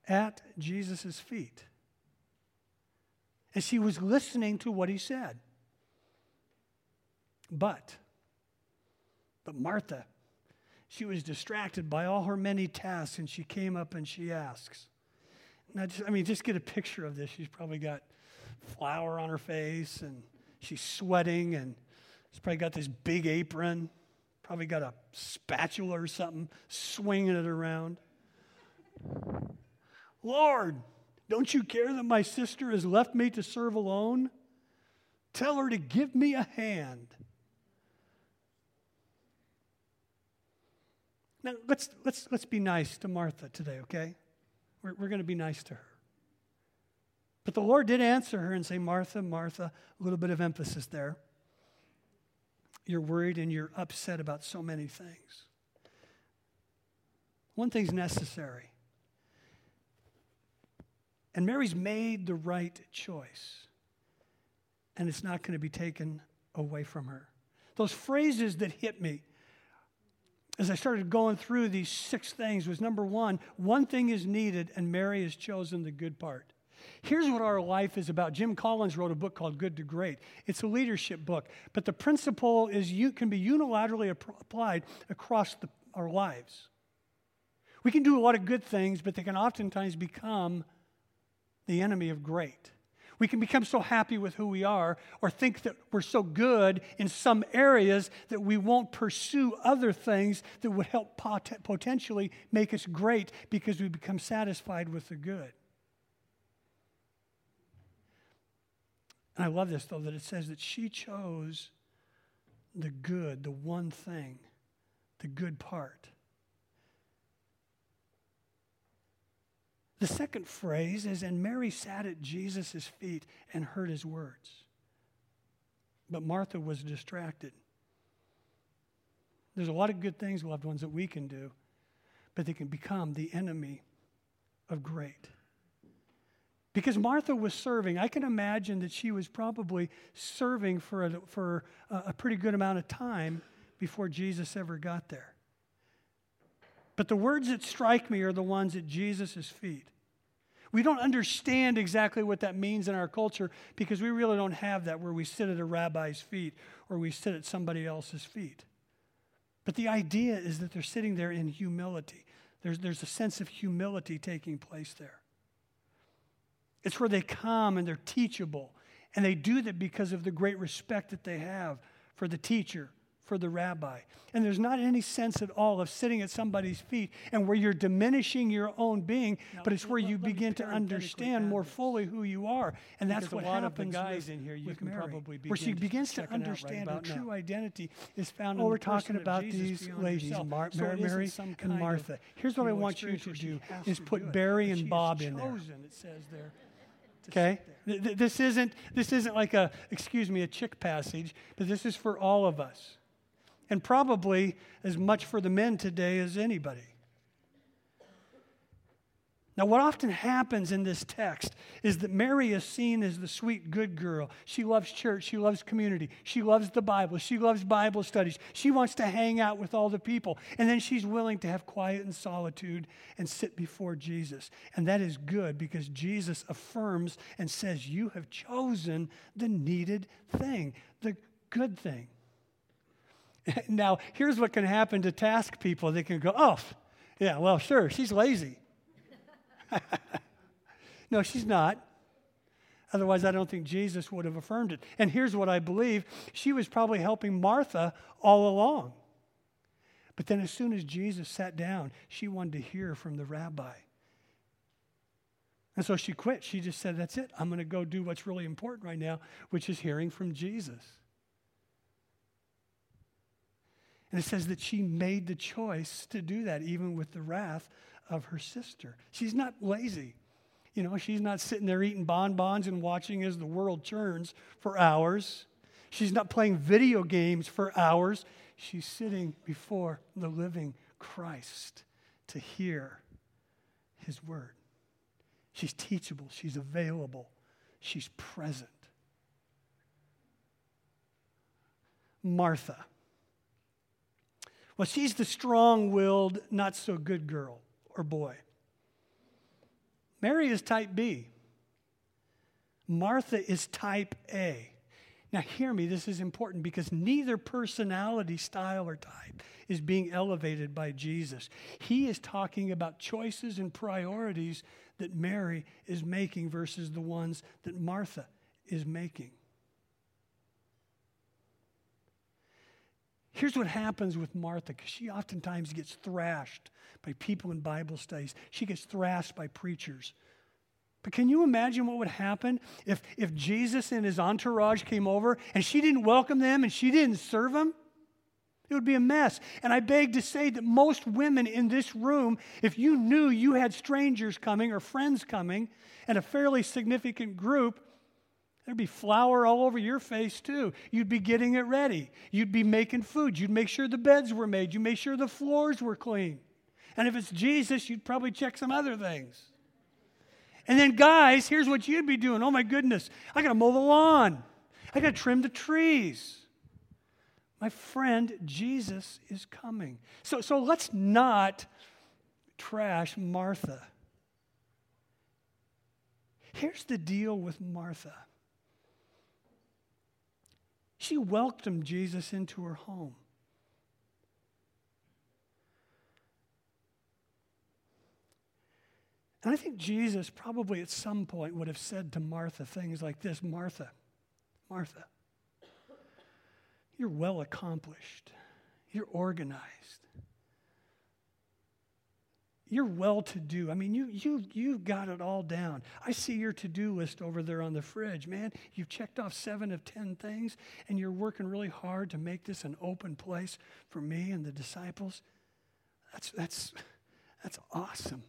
at 0.08 0.42
Jesus' 0.58 1.20
feet 1.20 1.64
as 3.56 3.64
she 3.64 3.80
was 3.80 4.02
listening 4.02 4.58
to 4.60 4.72
what 4.72 4.90
he 4.90 4.98
said. 4.98 5.40
But, 7.50 7.96
but 9.46 9.56
Martha, 9.56 10.06
she 10.90 11.06
was 11.06 11.24
distracted 11.24 11.90
by 11.90 12.06
all 12.06 12.24
her 12.26 12.36
many 12.36 12.68
tasks, 12.68 13.20
and 13.20 13.30
she 13.30 13.44
came 13.44 13.78
up 13.78 13.96
and 13.96 14.06
she 14.06 14.32
asks. 14.32 14.88
Now, 15.74 15.88
I 16.06 16.10
mean, 16.10 16.26
just 16.26 16.44
get 16.44 16.58
a 16.58 16.62
picture 16.62 17.06
of 17.06 17.16
this. 17.16 17.30
She's 17.30 17.48
probably 17.48 17.78
got 17.78 18.02
flour 18.78 19.20
on 19.20 19.30
her 19.30 19.38
face 19.38 20.02
and 20.02 20.24
she's 20.60 20.82
sweating 20.82 21.56
and 21.56 21.76
she's 22.32 22.40
probably 22.40 22.58
got 22.58 22.74
this 22.74 22.88
big 22.88 23.26
apron, 23.26 23.90
probably 24.44 24.66
got 24.66 24.82
a 24.82 24.94
spatula 25.12 26.02
or 26.02 26.08
something, 26.08 26.50
swinging 26.68 27.36
it 27.36 27.46
around. 27.46 27.98
Lord, 30.24 30.82
don't 31.30 31.54
you 31.54 31.64
care 31.64 31.94
that 31.94 32.04
my 32.04 32.22
sister 32.22 32.72
has 32.72 32.86
left 32.86 33.14
me 33.16 33.30
to 33.32 33.44
serve 33.44 33.76
alone? 33.76 34.30
Tell 35.34 35.58
her 35.58 35.70
to 35.70 35.78
give 35.78 36.16
me 36.16 36.34
a 36.34 36.44
hand. 36.56 37.08
Now, 41.44 41.54
let's, 41.68 41.90
let's, 42.04 42.28
let's 42.32 42.46
be 42.46 42.60
nice 42.60 42.98
to 43.00 43.08
Martha 43.08 43.50
today, 43.50 43.80
okay? 43.84 44.16
We're, 44.82 44.94
we're 44.96 45.08
going 45.08 45.20
to 45.20 45.26
be 45.26 45.36
nice 45.36 45.64
to 45.64 45.76
her. 45.76 45.87
But 47.48 47.54
the 47.54 47.62
Lord 47.62 47.88
did 47.88 48.02
answer 48.02 48.42
her 48.42 48.52
and 48.52 48.66
say, 48.66 48.78
Martha, 48.78 49.22
Martha, 49.22 49.72
a 49.98 50.04
little 50.04 50.18
bit 50.18 50.32
of 50.32 50.42
emphasis 50.42 50.86
there. 50.88 51.16
You're 52.86 53.00
worried 53.00 53.38
and 53.38 53.54
you're 53.54 53.72
upset 53.78 54.20
about 54.20 54.44
so 54.44 54.62
many 54.62 54.86
things. 54.88 55.46
One 57.56 57.70
thing's 57.70 57.94
necessary. 57.94 58.70
And 61.36 61.46
Mary's 61.46 61.74
made 61.74 62.28
the 62.28 62.36
right 62.36 62.78
choice. 62.92 63.68
And 64.98 65.08
it's 65.08 65.24
not 65.24 65.42
going 65.42 65.54
to 65.54 65.60
be 65.60 65.70
taken 65.70 66.22
away 66.54 66.84
from 66.84 67.08
her. 67.08 67.30
Those 67.78 67.94
phrases 67.94 68.58
that 68.58 68.74
hit 68.74 69.02
me 69.02 69.22
as 70.60 70.70
I 70.70 70.76
started 70.76 71.10
going 71.10 71.38
through 71.38 71.70
these 71.70 71.88
six 71.88 72.34
things 72.34 72.68
was 72.68 72.82
number 72.82 73.06
one, 73.06 73.40
one 73.56 73.86
thing 73.86 74.10
is 74.10 74.26
needed, 74.26 74.70
and 74.76 74.92
Mary 74.92 75.24
has 75.24 75.34
chosen 75.34 75.84
the 75.84 75.92
good 75.92 76.20
part. 76.20 76.52
Here's 77.02 77.30
what 77.30 77.42
our 77.42 77.62
life 77.62 77.98
is 77.98 78.10
about. 78.10 78.34
Jim 78.34 78.56
Collins 78.56 78.98
wrote 78.98 79.12
a 79.12 79.16
book 79.16 79.36
called 79.36 79.58
Good 79.58 79.78
to 79.78 79.84
Great. 79.84 80.20
It's 80.46 80.64
a 80.64 80.68
leadership 80.68 81.26
book, 81.26 81.48
but 81.74 81.86
the 81.86 81.94
principle 81.94 82.68
is 82.68 82.92
you 82.92 83.12
can 83.12 83.30
be 83.30 83.40
unilaterally 83.40 84.10
applied 84.10 84.84
across 85.10 85.56
the, 85.56 85.70
our 85.94 86.10
lives. 86.10 86.68
We 87.84 87.92
can 87.92 88.04
do 88.04 88.18
a 88.18 88.22
lot 88.22 88.36
of 88.36 88.46
good 88.46 88.64
things, 88.64 89.02
but 89.02 89.16
they 89.16 89.24
can 89.24 89.38
oftentimes 89.38 89.96
become 89.96 90.66
the 91.68 91.82
enemy 91.82 92.10
of 92.10 92.24
great. 92.24 92.72
We 93.20 93.28
can 93.28 93.40
become 93.40 93.66
so 93.66 93.80
happy 93.80 94.18
with 94.18 94.36
who 94.36 94.48
we 94.48 94.64
are 94.64 94.98
or 95.22 95.30
think 95.30 95.64
that 95.64 95.76
we're 95.92 96.02
so 96.02 96.22
good 96.22 96.82
in 96.98 97.08
some 97.08 97.44
areas 97.52 98.12
that 98.30 98.42
we 98.42 98.58
won't 98.58 98.92
pursue 98.92 99.54
other 99.64 99.92
things 99.92 100.44
that 100.62 100.70
would 100.70 100.86
help 100.88 101.18
pot- 101.18 101.52
potentially 101.64 102.32
make 102.52 102.74
us 102.74 102.86
great 102.86 103.32
because 103.50 103.82
we 103.82 103.90
become 103.90 104.20
satisfied 104.20 104.90
with 104.90 105.10
the 105.10 105.16
good. 105.16 105.52
And 109.38 109.46
I 109.46 109.50
love 109.50 109.70
this, 109.70 109.86
though, 109.86 110.00
that 110.00 110.16
it 110.16 110.24
says 110.24 110.48
that 110.48 110.60
she 110.60 110.90
chose 110.90 111.70
the 112.74 112.90
good, 112.90 113.44
the 113.44 113.52
one 113.52 113.92
thing, 113.92 114.40
the 115.20 115.28
good 115.28 115.60
part. 115.60 116.10
The 120.00 120.08
second 120.08 120.48
phrase 120.48 121.06
is, 121.06 121.24
and 121.24 121.42
Mary 121.42 121.70
sat 121.70 122.06
at 122.06 122.22
Jesus' 122.22 122.92
feet 123.00 123.26
and 123.54 123.64
heard 123.64 123.90
his 123.90 124.06
words. 124.06 124.64
But 126.10 126.24
Martha 126.24 126.60
was 126.60 126.82
distracted. 126.84 127.52
There's 129.56 129.70
a 129.70 129.74
lot 129.74 129.90
of 129.90 130.00
good 130.00 130.20
things, 130.20 130.44
loved 130.44 130.66
ones, 130.66 130.82
that 130.82 130.90
we 130.90 131.08
can 131.08 131.28
do, 131.28 131.52
but 132.36 132.46
they 132.46 132.54
can 132.54 132.68
become 132.68 133.14
the 133.14 133.32
enemy 133.34 133.82
of 134.70 134.84
great. 134.84 135.28
Because 136.78 136.96
Martha 136.96 137.36
was 137.36 137.56
serving, 137.56 137.98
I 137.98 138.08
can 138.08 138.24
imagine 138.24 138.82
that 138.82 138.92
she 138.92 139.10
was 139.10 139.28
probably 139.28 139.90
serving 140.14 140.78
for 140.78 141.06
a, 141.06 141.12
for 141.26 141.64
a 141.90 142.14
pretty 142.14 142.36
good 142.36 142.54
amount 142.54 142.78
of 142.78 142.88
time 142.88 143.42
before 143.80 144.08
Jesus 144.08 144.56
ever 144.56 144.78
got 144.78 145.10
there. 145.10 145.34
But 146.96 147.08
the 147.08 147.16
words 147.16 147.48
that 147.48 147.64
strike 147.64 148.12
me 148.12 148.22
are 148.22 148.32
the 148.32 148.44
ones 148.44 148.76
at 148.76 148.86
Jesus' 148.86 149.48
feet. 149.48 149.88
We 150.72 150.84
don't 150.84 151.00
understand 151.00 151.80
exactly 151.80 152.22
what 152.22 152.42
that 152.42 152.56
means 152.56 152.88
in 152.88 152.94
our 152.94 153.08
culture 153.08 153.50
because 153.76 154.00
we 154.00 154.12
really 154.12 154.38
don't 154.38 154.52
have 154.52 154.86
that 154.86 155.00
where 155.00 155.14
we 155.14 155.24
sit 155.24 155.50
at 155.50 155.58
a 155.58 155.66
rabbi's 155.66 156.22
feet 156.22 156.54
or 156.92 157.00
we 157.00 157.10
sit 157.10 157.34
at 157.34 157.44
somebody 157.44 157.88
else's 157.88 158.24
feet. 158.24 158.66
But 159.66 159.74
the 159.74 159.88
idea 159.88 160.36
is 160.36 160.60
that 160.60 160.74
they're 160.74 160.84
sitting 160.84 161.16
there 161.16 161.32
in 161.32 161.48
humility. 161.48 162.24
There's, 162.62 162.78
there's 162.78 163.02
a 163.02 163.08
sense 163.08 163.42
of 163.42 163.48
humility 163.48 164.20
taking 164.20 164.60
place 164.60 164.94
there. 164.94 165.22
It's 166.84 167.00
where 167.00 167.10
they 167.10 167.22
come 167.22 167.78
and 167.78 167.88
they're 167.88 168.00
teachable. 168.06 168.72
And 169.16 169.26
they 169.26 169.36
do 169.36 169.62
that 169.64 169.80
because 169.80 170.14
of 170.14 170.24
the 170.24 170.32
great 170.32 170.60
respect 170.60 171.10
that 171.10 171.24
they 171.24 171.40
have 171.40 171.80
for 172.16 172.28
the 172.28 172.38
teacher 172.38 172.92
for 173.28 173.38
the 173.38 173.50
rabbi. 173.50 174.00
And 174.34 174.44
there's 174.44 174.60
not 174.60 174.80
any 174.80 175.02
sense 175.02 175.42
at 175.42 175.50
all 175.52 175.82
of 175.82 175.90
sitting 175.90 176.22
at 176.22 176.30
somebody's 176.30 176.80
feet 176.80 177.12
and 177.32 177.48
where 177.48 177.56
you're 177.56 177.74
diminishing 177.74 178.50
your 178.50 178.74
own 178.78 179.02
being, 179.02 179.38
now, 179.54 179.62
but 179.64 179.74
it's 179.74 179.88
where 179.88 180.00
you 180.00 180.18
begin 180.18 180.54
to 180.56 180.66
understand 180.66 181.48
more 181.48 181.64
fully 181.64 182.06
who 182.06 182.24
you 182.24 182.48
are. 182.48 182.74
And 183.00 183.10
that's 183.10 183.32
what 183.32 183.44
happens 183.44 183.94
guys 183.94 184.30
in 184.30 184.40
here 184.40 184.56
you 184.56 184.74
can 184.76 184.88
Mary, 184.88 185.00
probably 185.00 185.40
where 185.46 185.58
she 185.58 185.74
begins 185.74 186.14
to 186.14 186.32
understand 186.32 186.88
right 186.88 187.06
her 187.06 187.16
true 187.16 187.26
now. 187.26 187.32
identity 187.32 187.90
is 188.16 188.32
found 188.32 188.60
oh, 188.60 188.64
in 188.64 188.70
we're 188.70 188.78
talking 188.78 189.18
about 189.18 189.42
these 189.44 189.90
ladies, 189.98 190.34
Mar- 190.46 190.70
so 190.72 190.84
Mary, 190.84 191.02
Mary 191.02 191.32
and 191.62 191.80
Martha. 191.80 192.20
Here's 192.36 192.58
what 192.58 192.68
I 192.68 192.74
want 192.74 193.02
you 193.02 193.18
to 193.18 193.34
do 193.34 193.60
is 193.86 194.00
put 194.00 194.32
Barry 194.32 194.72
and 194.72 194.90
Bob 194.90 195.22
in 195.22 195.36
there. 195.36 195.56
It 195.84 195.94
says 195.94 196.24
there. 196.32 196.52
Okay? 197.30 197.60
This 197.86 198.40
isn't, 198.40 198.74
this 198.94 199.14
isn't 199.14 199.34
like 199.34 199.54
a, 199.54 199.72
excuse 199.92 200.30
me, 200.30 200.42
a 200.42 200.48
chick 200.48 200.80
passage, 200.80 201.34
but 201.56 201.68
this 201.68 201.86
is 201.86 201.96
for 201.96 202.20
all 202.20 202.46
of 202.46 202.60
us 202.60 202.98
and 203.70 203.84
probably 203.84 204.56
as 204.84 204.98
much 204.98 205.26
for 205.26 205.42
the 205.42 205.50
men 205.50 205.78
today 205.78 206.20
as 206.20 206.38
anybody. 206.38 206.82
Now, 209.58 209.66
what 209.66 209.82
often 209.82 210.12
happens 210.12 210.72
in 210.72 210.84
this 210.84 211.04
text 211.04 211.56
is 211.82 211.98
that 212.00 212.12
Mary 212.12 212.54
is 212.54 212.64
seen 212.64 213.02
as 213.02 213.20
the 213.20 213.28
sweet, 213.28 213.72
good 213.72 213.96
girl. 213.96 214.30
She 214.46 214.64
loves 214.64 214.92
church. 214.92 215.24
She 215.24 215.38
loves 215.38 215.64
community. 215.64 216.12
She 216.24 216.44
loves 216.44 216.70
the 216.70 216.84
Bible. 216.84 217.18
She 217.18 217.40
loves 217.40 217.64
Bible 217.64 218.04
studies. 218.04 218.38
She 218.54 218.70
wants 218.70 218.94
to 218.96 219.06
hang 219.08 219.40
out 219.40 219.58
with 219.58 219.74
all 219.74 219.90
the 219.90 219.98
people. 219.98 220.38
And 220.60 220.70
then 220.70 220.80
she's 220.80 221.08
willing 221.08 221.40
to 221.40 221.48
have 221.48 221.66
quiet 221.66 222.04
and 222.04 222.14
solitude 222.14 222.86
and 223.18 223.28
sit 223.28 223.56
before 223.56 223.96
Jesus. 223.96 224.52
And 224.76 224.88
that 224.88 225.02
is 225.02 225.18
good 225.18 225.58
because 225.58 225.88
Jesus 225.88 226.46
affirms 226.48 227.18
and 227.40 227.50
says, 227.50 227.90
You 227.90 228.10
have 228.10 228.30
chosen 228.30 229.10
the 229.36 229.50
needed 229.50 230.06
thing, 230.38 230.76
the 231.02 231.18
good 231.50 231.80
thing. 231.80 232.10
now, 233.68 233.98
here's 234.14 234.40
what 234.40 234.54
can 234.54 234.66
happen 234.66 235.02
to 235.02 235.12
task 235.12 235.60
people 235.60 235.92
they 235.92 236.04
can 236.04 236.20
go, 236.20 236.32
oh, 236.36 236.60
yeah, 237.20 237.40
well, 237.40 237.58
sure, 237.58 237.90
she's 237.90 238.12
lazy. 238.12 238.60
no, 241.12 241.24
she's 241.24 241.46
not. 241.46 241.84
Otherwise, 242.94 243.26
I 243.26 243.32
don't 243.32 243.50
think 243.50 243.66
Jesus 243.66 244.12
would 244.12 244.26
have 244.26 244.38
affirmed 244.38 244.72
it. 244.72 244.82
And 244.98 245.12
here's 245.12 245.36
what 245.36 245.50
I 245.50 245.60
believe 245.60 246.06
she 246.34 246.54
was 246.54 246.68
probably 246.68 247.00
helping 247.00 247.42
Martha 247.42 247.94
all 248.22 248.50
along. 248.50 248.94
But 250.16 250.28
then, 250.28 250.40
as 250.40 250.52
soon 250.52 250.74
as 250.74 250.84
Jesus 250.84 251.30
sat 251.30 251.56
down, 251.56 251.92
she 252.08 252.28
wanted 252.28 252.54
to 252.54 252.60
hear 252.60 252.96
from 252.96 253.18
the 253.18 253.26
rabbi. 253.26 253.74
And 255.76 255.86
so 255.86 255.96
she 255.96 256.14
quit. 256.14 256.44
She 256.44 256.60
just 256.60 256.80
said, 256.80 256.98
That's 256.98 257.18
it. 257.18 257.30
I'm 257.38 257.50
going 257.50 257.60
to 257.60 257.66
go 257.66 257.86
do 257.86 258.04
what's 258.04 258.26
really 258.26 258.46
important 258.46 258.86
right 258.86 258.98
now, 258.98 259.20
which 259.52 259.70
is 259.70 259.80
hearing 259.80 260.10
from 260.10 260.34
Jesus. 260.34 260.82
And 264.12 264.20
it 264.20 264.24
says 264.24 264.48
that 264.48 264.62
she 264.62 264.82
made 264.82 265.28
the 265.28 265.36
choice 265.36 266.08
to 266.08 266.22
do 266.22 266.46
that, 266.46 266.62
even 266.62 266.96
with 266.96 267.12
the 267.12 267.22
wrath 267.22 267.70
of 268.10 268.26
her 268.26 268.40
sister. 268.40 268.96
She's 269.12 269.34
not 269.34 269.56
lazy. 269.62 270.16
You 270.74 270.84
know, 270.84 270.98
she's 270.98 271.22
not 271.22 271.40
sitting 271.40 271.66
there 271.66 271.82
eating 271.82 272.06
bonbons 272.06 272.68
and 272.68 272.82
watching 272.82 273.24
as 273.24 273.38
the 273.38 273.46
world 273.46 273.84
turns 273.84 274.34
for 274.60 274.78
hours. 274.78 275.46
She's 275.90 276.12
not 276.12 276.30
playing 276.30 276.58
video 276.58 277.04
games 277.04 277.48
for 277.48 277.78
hours. 277.78 278.26
She's 278.56 278.86
sitting 278.86 279.34
before 279.46 280.00
the 280.16 280.28
living 280.28 280.76
Christ 281.00 281.84
to 282.28 282.40
hear 282.40 283.00
his 283.98 284.24
word. 284.24 284.52
She's 285.54 285.74
teachable, 285.74 286.28
she's 286.30 286.56
available, 286.56 287.30
she's 287.80 288.10
present. 288.18 288.70
Martha. 292.22 292.86
Well, 294.78 294.86
she's 294.86 295.16
the 295.16 295.26
strong 295.26 295.92
willed, 295.92 296.40
not 296.52 296.76
so 296.76 296.98
good 296.98 297.26
girl 297.26 297.62
or 297.98 298.04
boy. 298.04 298.36
Mary 300.22 300.48
is 300.48 300.62
type 300.62 300.90
B. 300.94 301.28
Martha 302.88 303.50
is 303.50 303.68
type 303.68 304.16
A. 304.34 304.72
Now, 305.34 305.42
hear 305.42 305.74
me, 305.74 305.88
this 305.88 306.08
is 306.08 306.22
important 306.22 306.64
because 306.64 306.92
neither 306.92 307.38
personality 307.38 308.38
style 308.38 308.88
or 308.88 308.96
type 308.96 309.44
is 309.68 309.82
being 309.82 310.12
elevated 310.12 310.74
by 310.74 310.92
Jesus. 310.92 311.50
He 311.80 312.08
is 312.08 312.18
talking 312.20 312.72
about 312.72 313.00
choices 313.00 313.60
and 313.60 313.74
priorities 313.74 314.64
that 315.00 315.14
Mary 315.14 315.66
is 315.86 316.04
making 316.04 316.50
versus 316.50 316.92
the 316.92 317.02
ones 317.02 317.44
that 317.64 317.80
Martha 317.80 318.26
is 318.68 318.86
making. 318.86 319.32
Here's 323.38 323.56
what 323.56 323.68
happens 323.68 324.18
with 324.18 324.34
Martha, 324.34 324.74
because 324.74 324.90
she 324.90 325.12
oftentimes 325.12 325.72
gets 325.72 325.94
thrashed 325.94 326.72
by 327.06 327.14
people 327.20 327.52
in 327.52 327.60
Bible 327.60 327.96
studies. 327.96 328.34
She 328.50 328.66
gets 328.66 328.82
thrashed 328.82 329.36
by 329.36 329.46
preachers. 329.46 330.14
But 331.04 331.14
can 331.14 331.30
you 331.30 331.44
imagine 331.44 331.86
what 331.86 331.98
would 331.98 332.08
happen 332.08 332.60
if, 332.88 333.00
if 333.16 333.36
Jesus 333.36 333.92
and 333.92 334.04
his 334.04 334.18
entourage 334.18 334.86
came 334.86 335.08
over 335.08 335.38
and 335.54 335.64
she 335.64 335.82
didn't 335.82 336.02
welcome 336.02 336.40
them 336.40 336.64
and 336.64 336.74
she 336.74 336.90
didn't 336.90 337.18
serve 337.18 337.54
them? 337.54 337.76
It 338.72 338.74
would 338.74 338.84
be 338.84 338.96
a 338.96 339.00
mess. 339.00 339.40
And 339.62 339.72
I 339.72 339.82
beg 339.82 340.14
to 340.14 340.22
say 340.24 340.50
that 340.50 340.64
most 340.64 341.06
women 341.06 341.46
in 341.46 341.68
this 341.68 341.96
room, 341.96 342.40
if 342.64 342.80
you 342.80 342.98
knew 342.98 343.30
you 343.30 343.54
had 343.54 343.72
strangers 343.72 344.40
coming 344.40 344.72
or 344.72 344.80
friends 344.80 345.24
coming 345.24 345.70
and 346.08 346.18
a 346.18 346.24
fairly 346.24 346.64
significant 346.64 347.38
group, 347.38 347.80
There'd 348.68 348.76
be 348.76 348.86
flour 348.86 349.46
all 349.46 349.64
over 349.64 349.78
your 349.78 349.98
face, 349.98 350.42
too. 350.42 350.74
You'd 350.92 351.08
be 351.08 351.20
getting 351.20 351.54
it 351.54 351.62
ready. 351.62 352.12
You'd 352.32 352.52
be 352.52 352.66
making 352.66 353.04
food. 353.04 353.40
You'd 353.40 353.50
make 353.50 353.70
sure 353.70 353.88
the 353.88 353.98
beds 353.98 354.34
were 354.34 354.46
made. 354.46 354.74
You'd 354.74 354.84
make 354.84 354.98
sure 354.98 355.16
the 355.16 355.30
floors 355.30 355.82
were 355.82 355.96
clean. 355.96 356.40
And 356.98 357.08
if 357.08 357.16
it's 357.16 357.32
Jesus, 357.32 357.90
you'd 357.90 358.04
probably 358.04 358.30
check 358.30 358.58
some 358.58 358.70
other 358.70 358.98
things. 358.98 359.42
And 360.68 360.78
then, 360.78 360.98
guys, 360.98 361.48
here's 361.48 361.70
what 361.70 361.88
you'd 361.88 362.06
be 362.06 362.18
doing. 362.18 362.44
Oh, 362.44 362.52
my 362.52 362.62
goodness. 362.62 363.10
I 363.34 363.42
got 363.42 363.48
to 363.48 363.54
mow 363.54 363.72
the 363.72 363.80
lawn, 363.80 364.44
I 364.94 365.00
got 365.00 365.16
to 365.16 365.22
trim 365.22 365.42
the 365.42 365.50
trees. 365.50 366.36
My 367.62 367.70
friend, 367.70 368.34
Jesus 368.44 369.22
is 369.30 369.46
coming. 369.46 369.98
So, 370.24 370.42
so 370.42 370.60
let's 370.60 370.94
not 370.94 371.66
trash 372.58 373.16
Martha. 373.18 373.82
Here's 376.54 376.84
the 376.84 376.98
deal 376.98 377.40
with 377.40 377.62
Martha 377.62 378.14
she 380.98 381.18
welcomed 381.18 381.86
Jesus 381.86 382.34
into 382.34 382.64
her 382.64 382.74
home. 382.74 383.16
And 389.44 389.54
I 389.54 389.56
think 389.58 389.78
Jesus 389.78 390.30
probably 390.30 390.82
at 390.82 390.90
some 390.90 391.26
point 391.26 391.56
would 391.56 391.68
have 391.68 391.78
said 391.78 392.12
to 392.14 392.20
Martha 392.20 392.66
things 392.66 393.02
like 393.02 393.22
this 393.22 393.42
Martha, 393.42 393.92
Martha, 394.70 395.06
you're 396.98 397.08
well 397.08 397.40
accomplished, 397.40 398.32
you're 398.92 399.08
organized, 399.12 399.62
you're 402.70 402.86
well 402.86 403.22
to 403.22 403.40
do. 403.40 403.72
I 403.72 403.74
mean, 403.74 403.94
you, 403.94 404.08
you, 404.08 404.44
you've 404.52 404.84
got 404.84 405.10
it 405.10 405.22
all 405.22 405.44
down. 405.44 405.84
I 406.06 406.12
see 406.12 406.34
your 406.34 406.54
to 406.54 406.68
do 406.68 406.96
list 406.96 407.22
over 407.22 407.42
there 407.42 407.62
on 407.62 407.74
the 407.74 407.82
fridge. 407.82 408.28
Man, 408.28 408.52
you've 408.74 408.90
checked 408.90 409.20
off 409.20 409.34
seven 409.34 409.72
of 409.72 409.86
10 409.86 410.16
things, 410.16 410.58
and 410.90 411.00
you're 411.00 411.12
working 411.12 411.48
really 411.48 411.70
hard 411.70 412.10
to 412.12 412.18
make 412.18 412.44
this 412.44 412.64
an 412.64 412.76
open 412.82 413.16
place 413.16 413.58
for 413.90 414.02
me 414.02 414.32
and 414.32 414.46
the 414.46 414.52
disciples. 414.52 415.22
That's, 416.12 416.32
that's, 416.32 416.74
that's 417.44 417.60
awesome. 417.72 418.24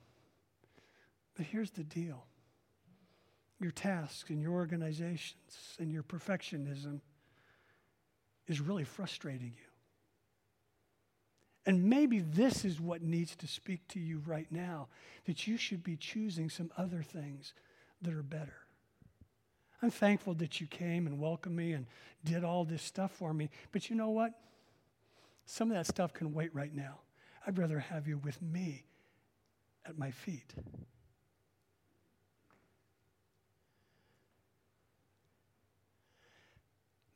But 1.37 1.47
here's 1.47 1.71
the 1.71 1.85
deal 1.85 2.25
your 3.61 3.73
tasks 3.73 4.31
and 4.31 4.41
your 4.41 4.53
organizations 4.53 5.35
and 5.81 5.91
your 5.91 6.05
perfectionism 6.05 7.01
is 8.47 8.61
really 8.61 8.85
frustrating 8.85 9.53
you. 9.57 9.68
And 11.67 11.85
maybe 11.85 12.21
this 12.21 12.65
is 12.65 12.81
what 12.81 13.03
needs 13.03 13.37
to 13.37 13.47
speak 13.47 13.87
to 13.89 14.01
you 14.01 14.23
right 14.27 14.51
now 14.51 14.89
that 15.27 15.47
you 15.47 15.57
should 15.57 15.83
be 15.83 15.97
choosing 15.97 16.49
some 16.49 16.71
other 16.77 17.03
things 17.03 17.53
that 18.01 18.15
are 18.15 18.23
better. 18.23 18.57
I'm 19.83 19.91
thankful 19.91 20.35
that 20.35 20.61
you 20.61 20.67
came 20.67 21.07
and 21.07 21.21
welcomed 21.21 21.57
me 21.57 21.73
and 21.73 21.87
did 22.25 22.43
all 22.43 22.65
this 22.65 22.83
stuff 22.83 23.13
for 23.13 23.33
me. 23.33 23.51
But 23.71 23.91
you 23.91 23.97
know 23.97 24.11
what? 24.11 24.33
Some 25.47 25.71
of 25.71 25.77
that 25.77 25.87
stuff 25.87 26.13
can 26.13 26.33
wait 26.33 26.55
right 26.55 26.75
now. 26.75 27.01
I'd 27.47 27.59
rather 27.59 27.79
have 27.79 28.09
you 28.09 28.19
with 28.19 28.41
me 28.43 28.85
at 29.87 29.99
my 29.99 30.11
feet. 30.11 30.55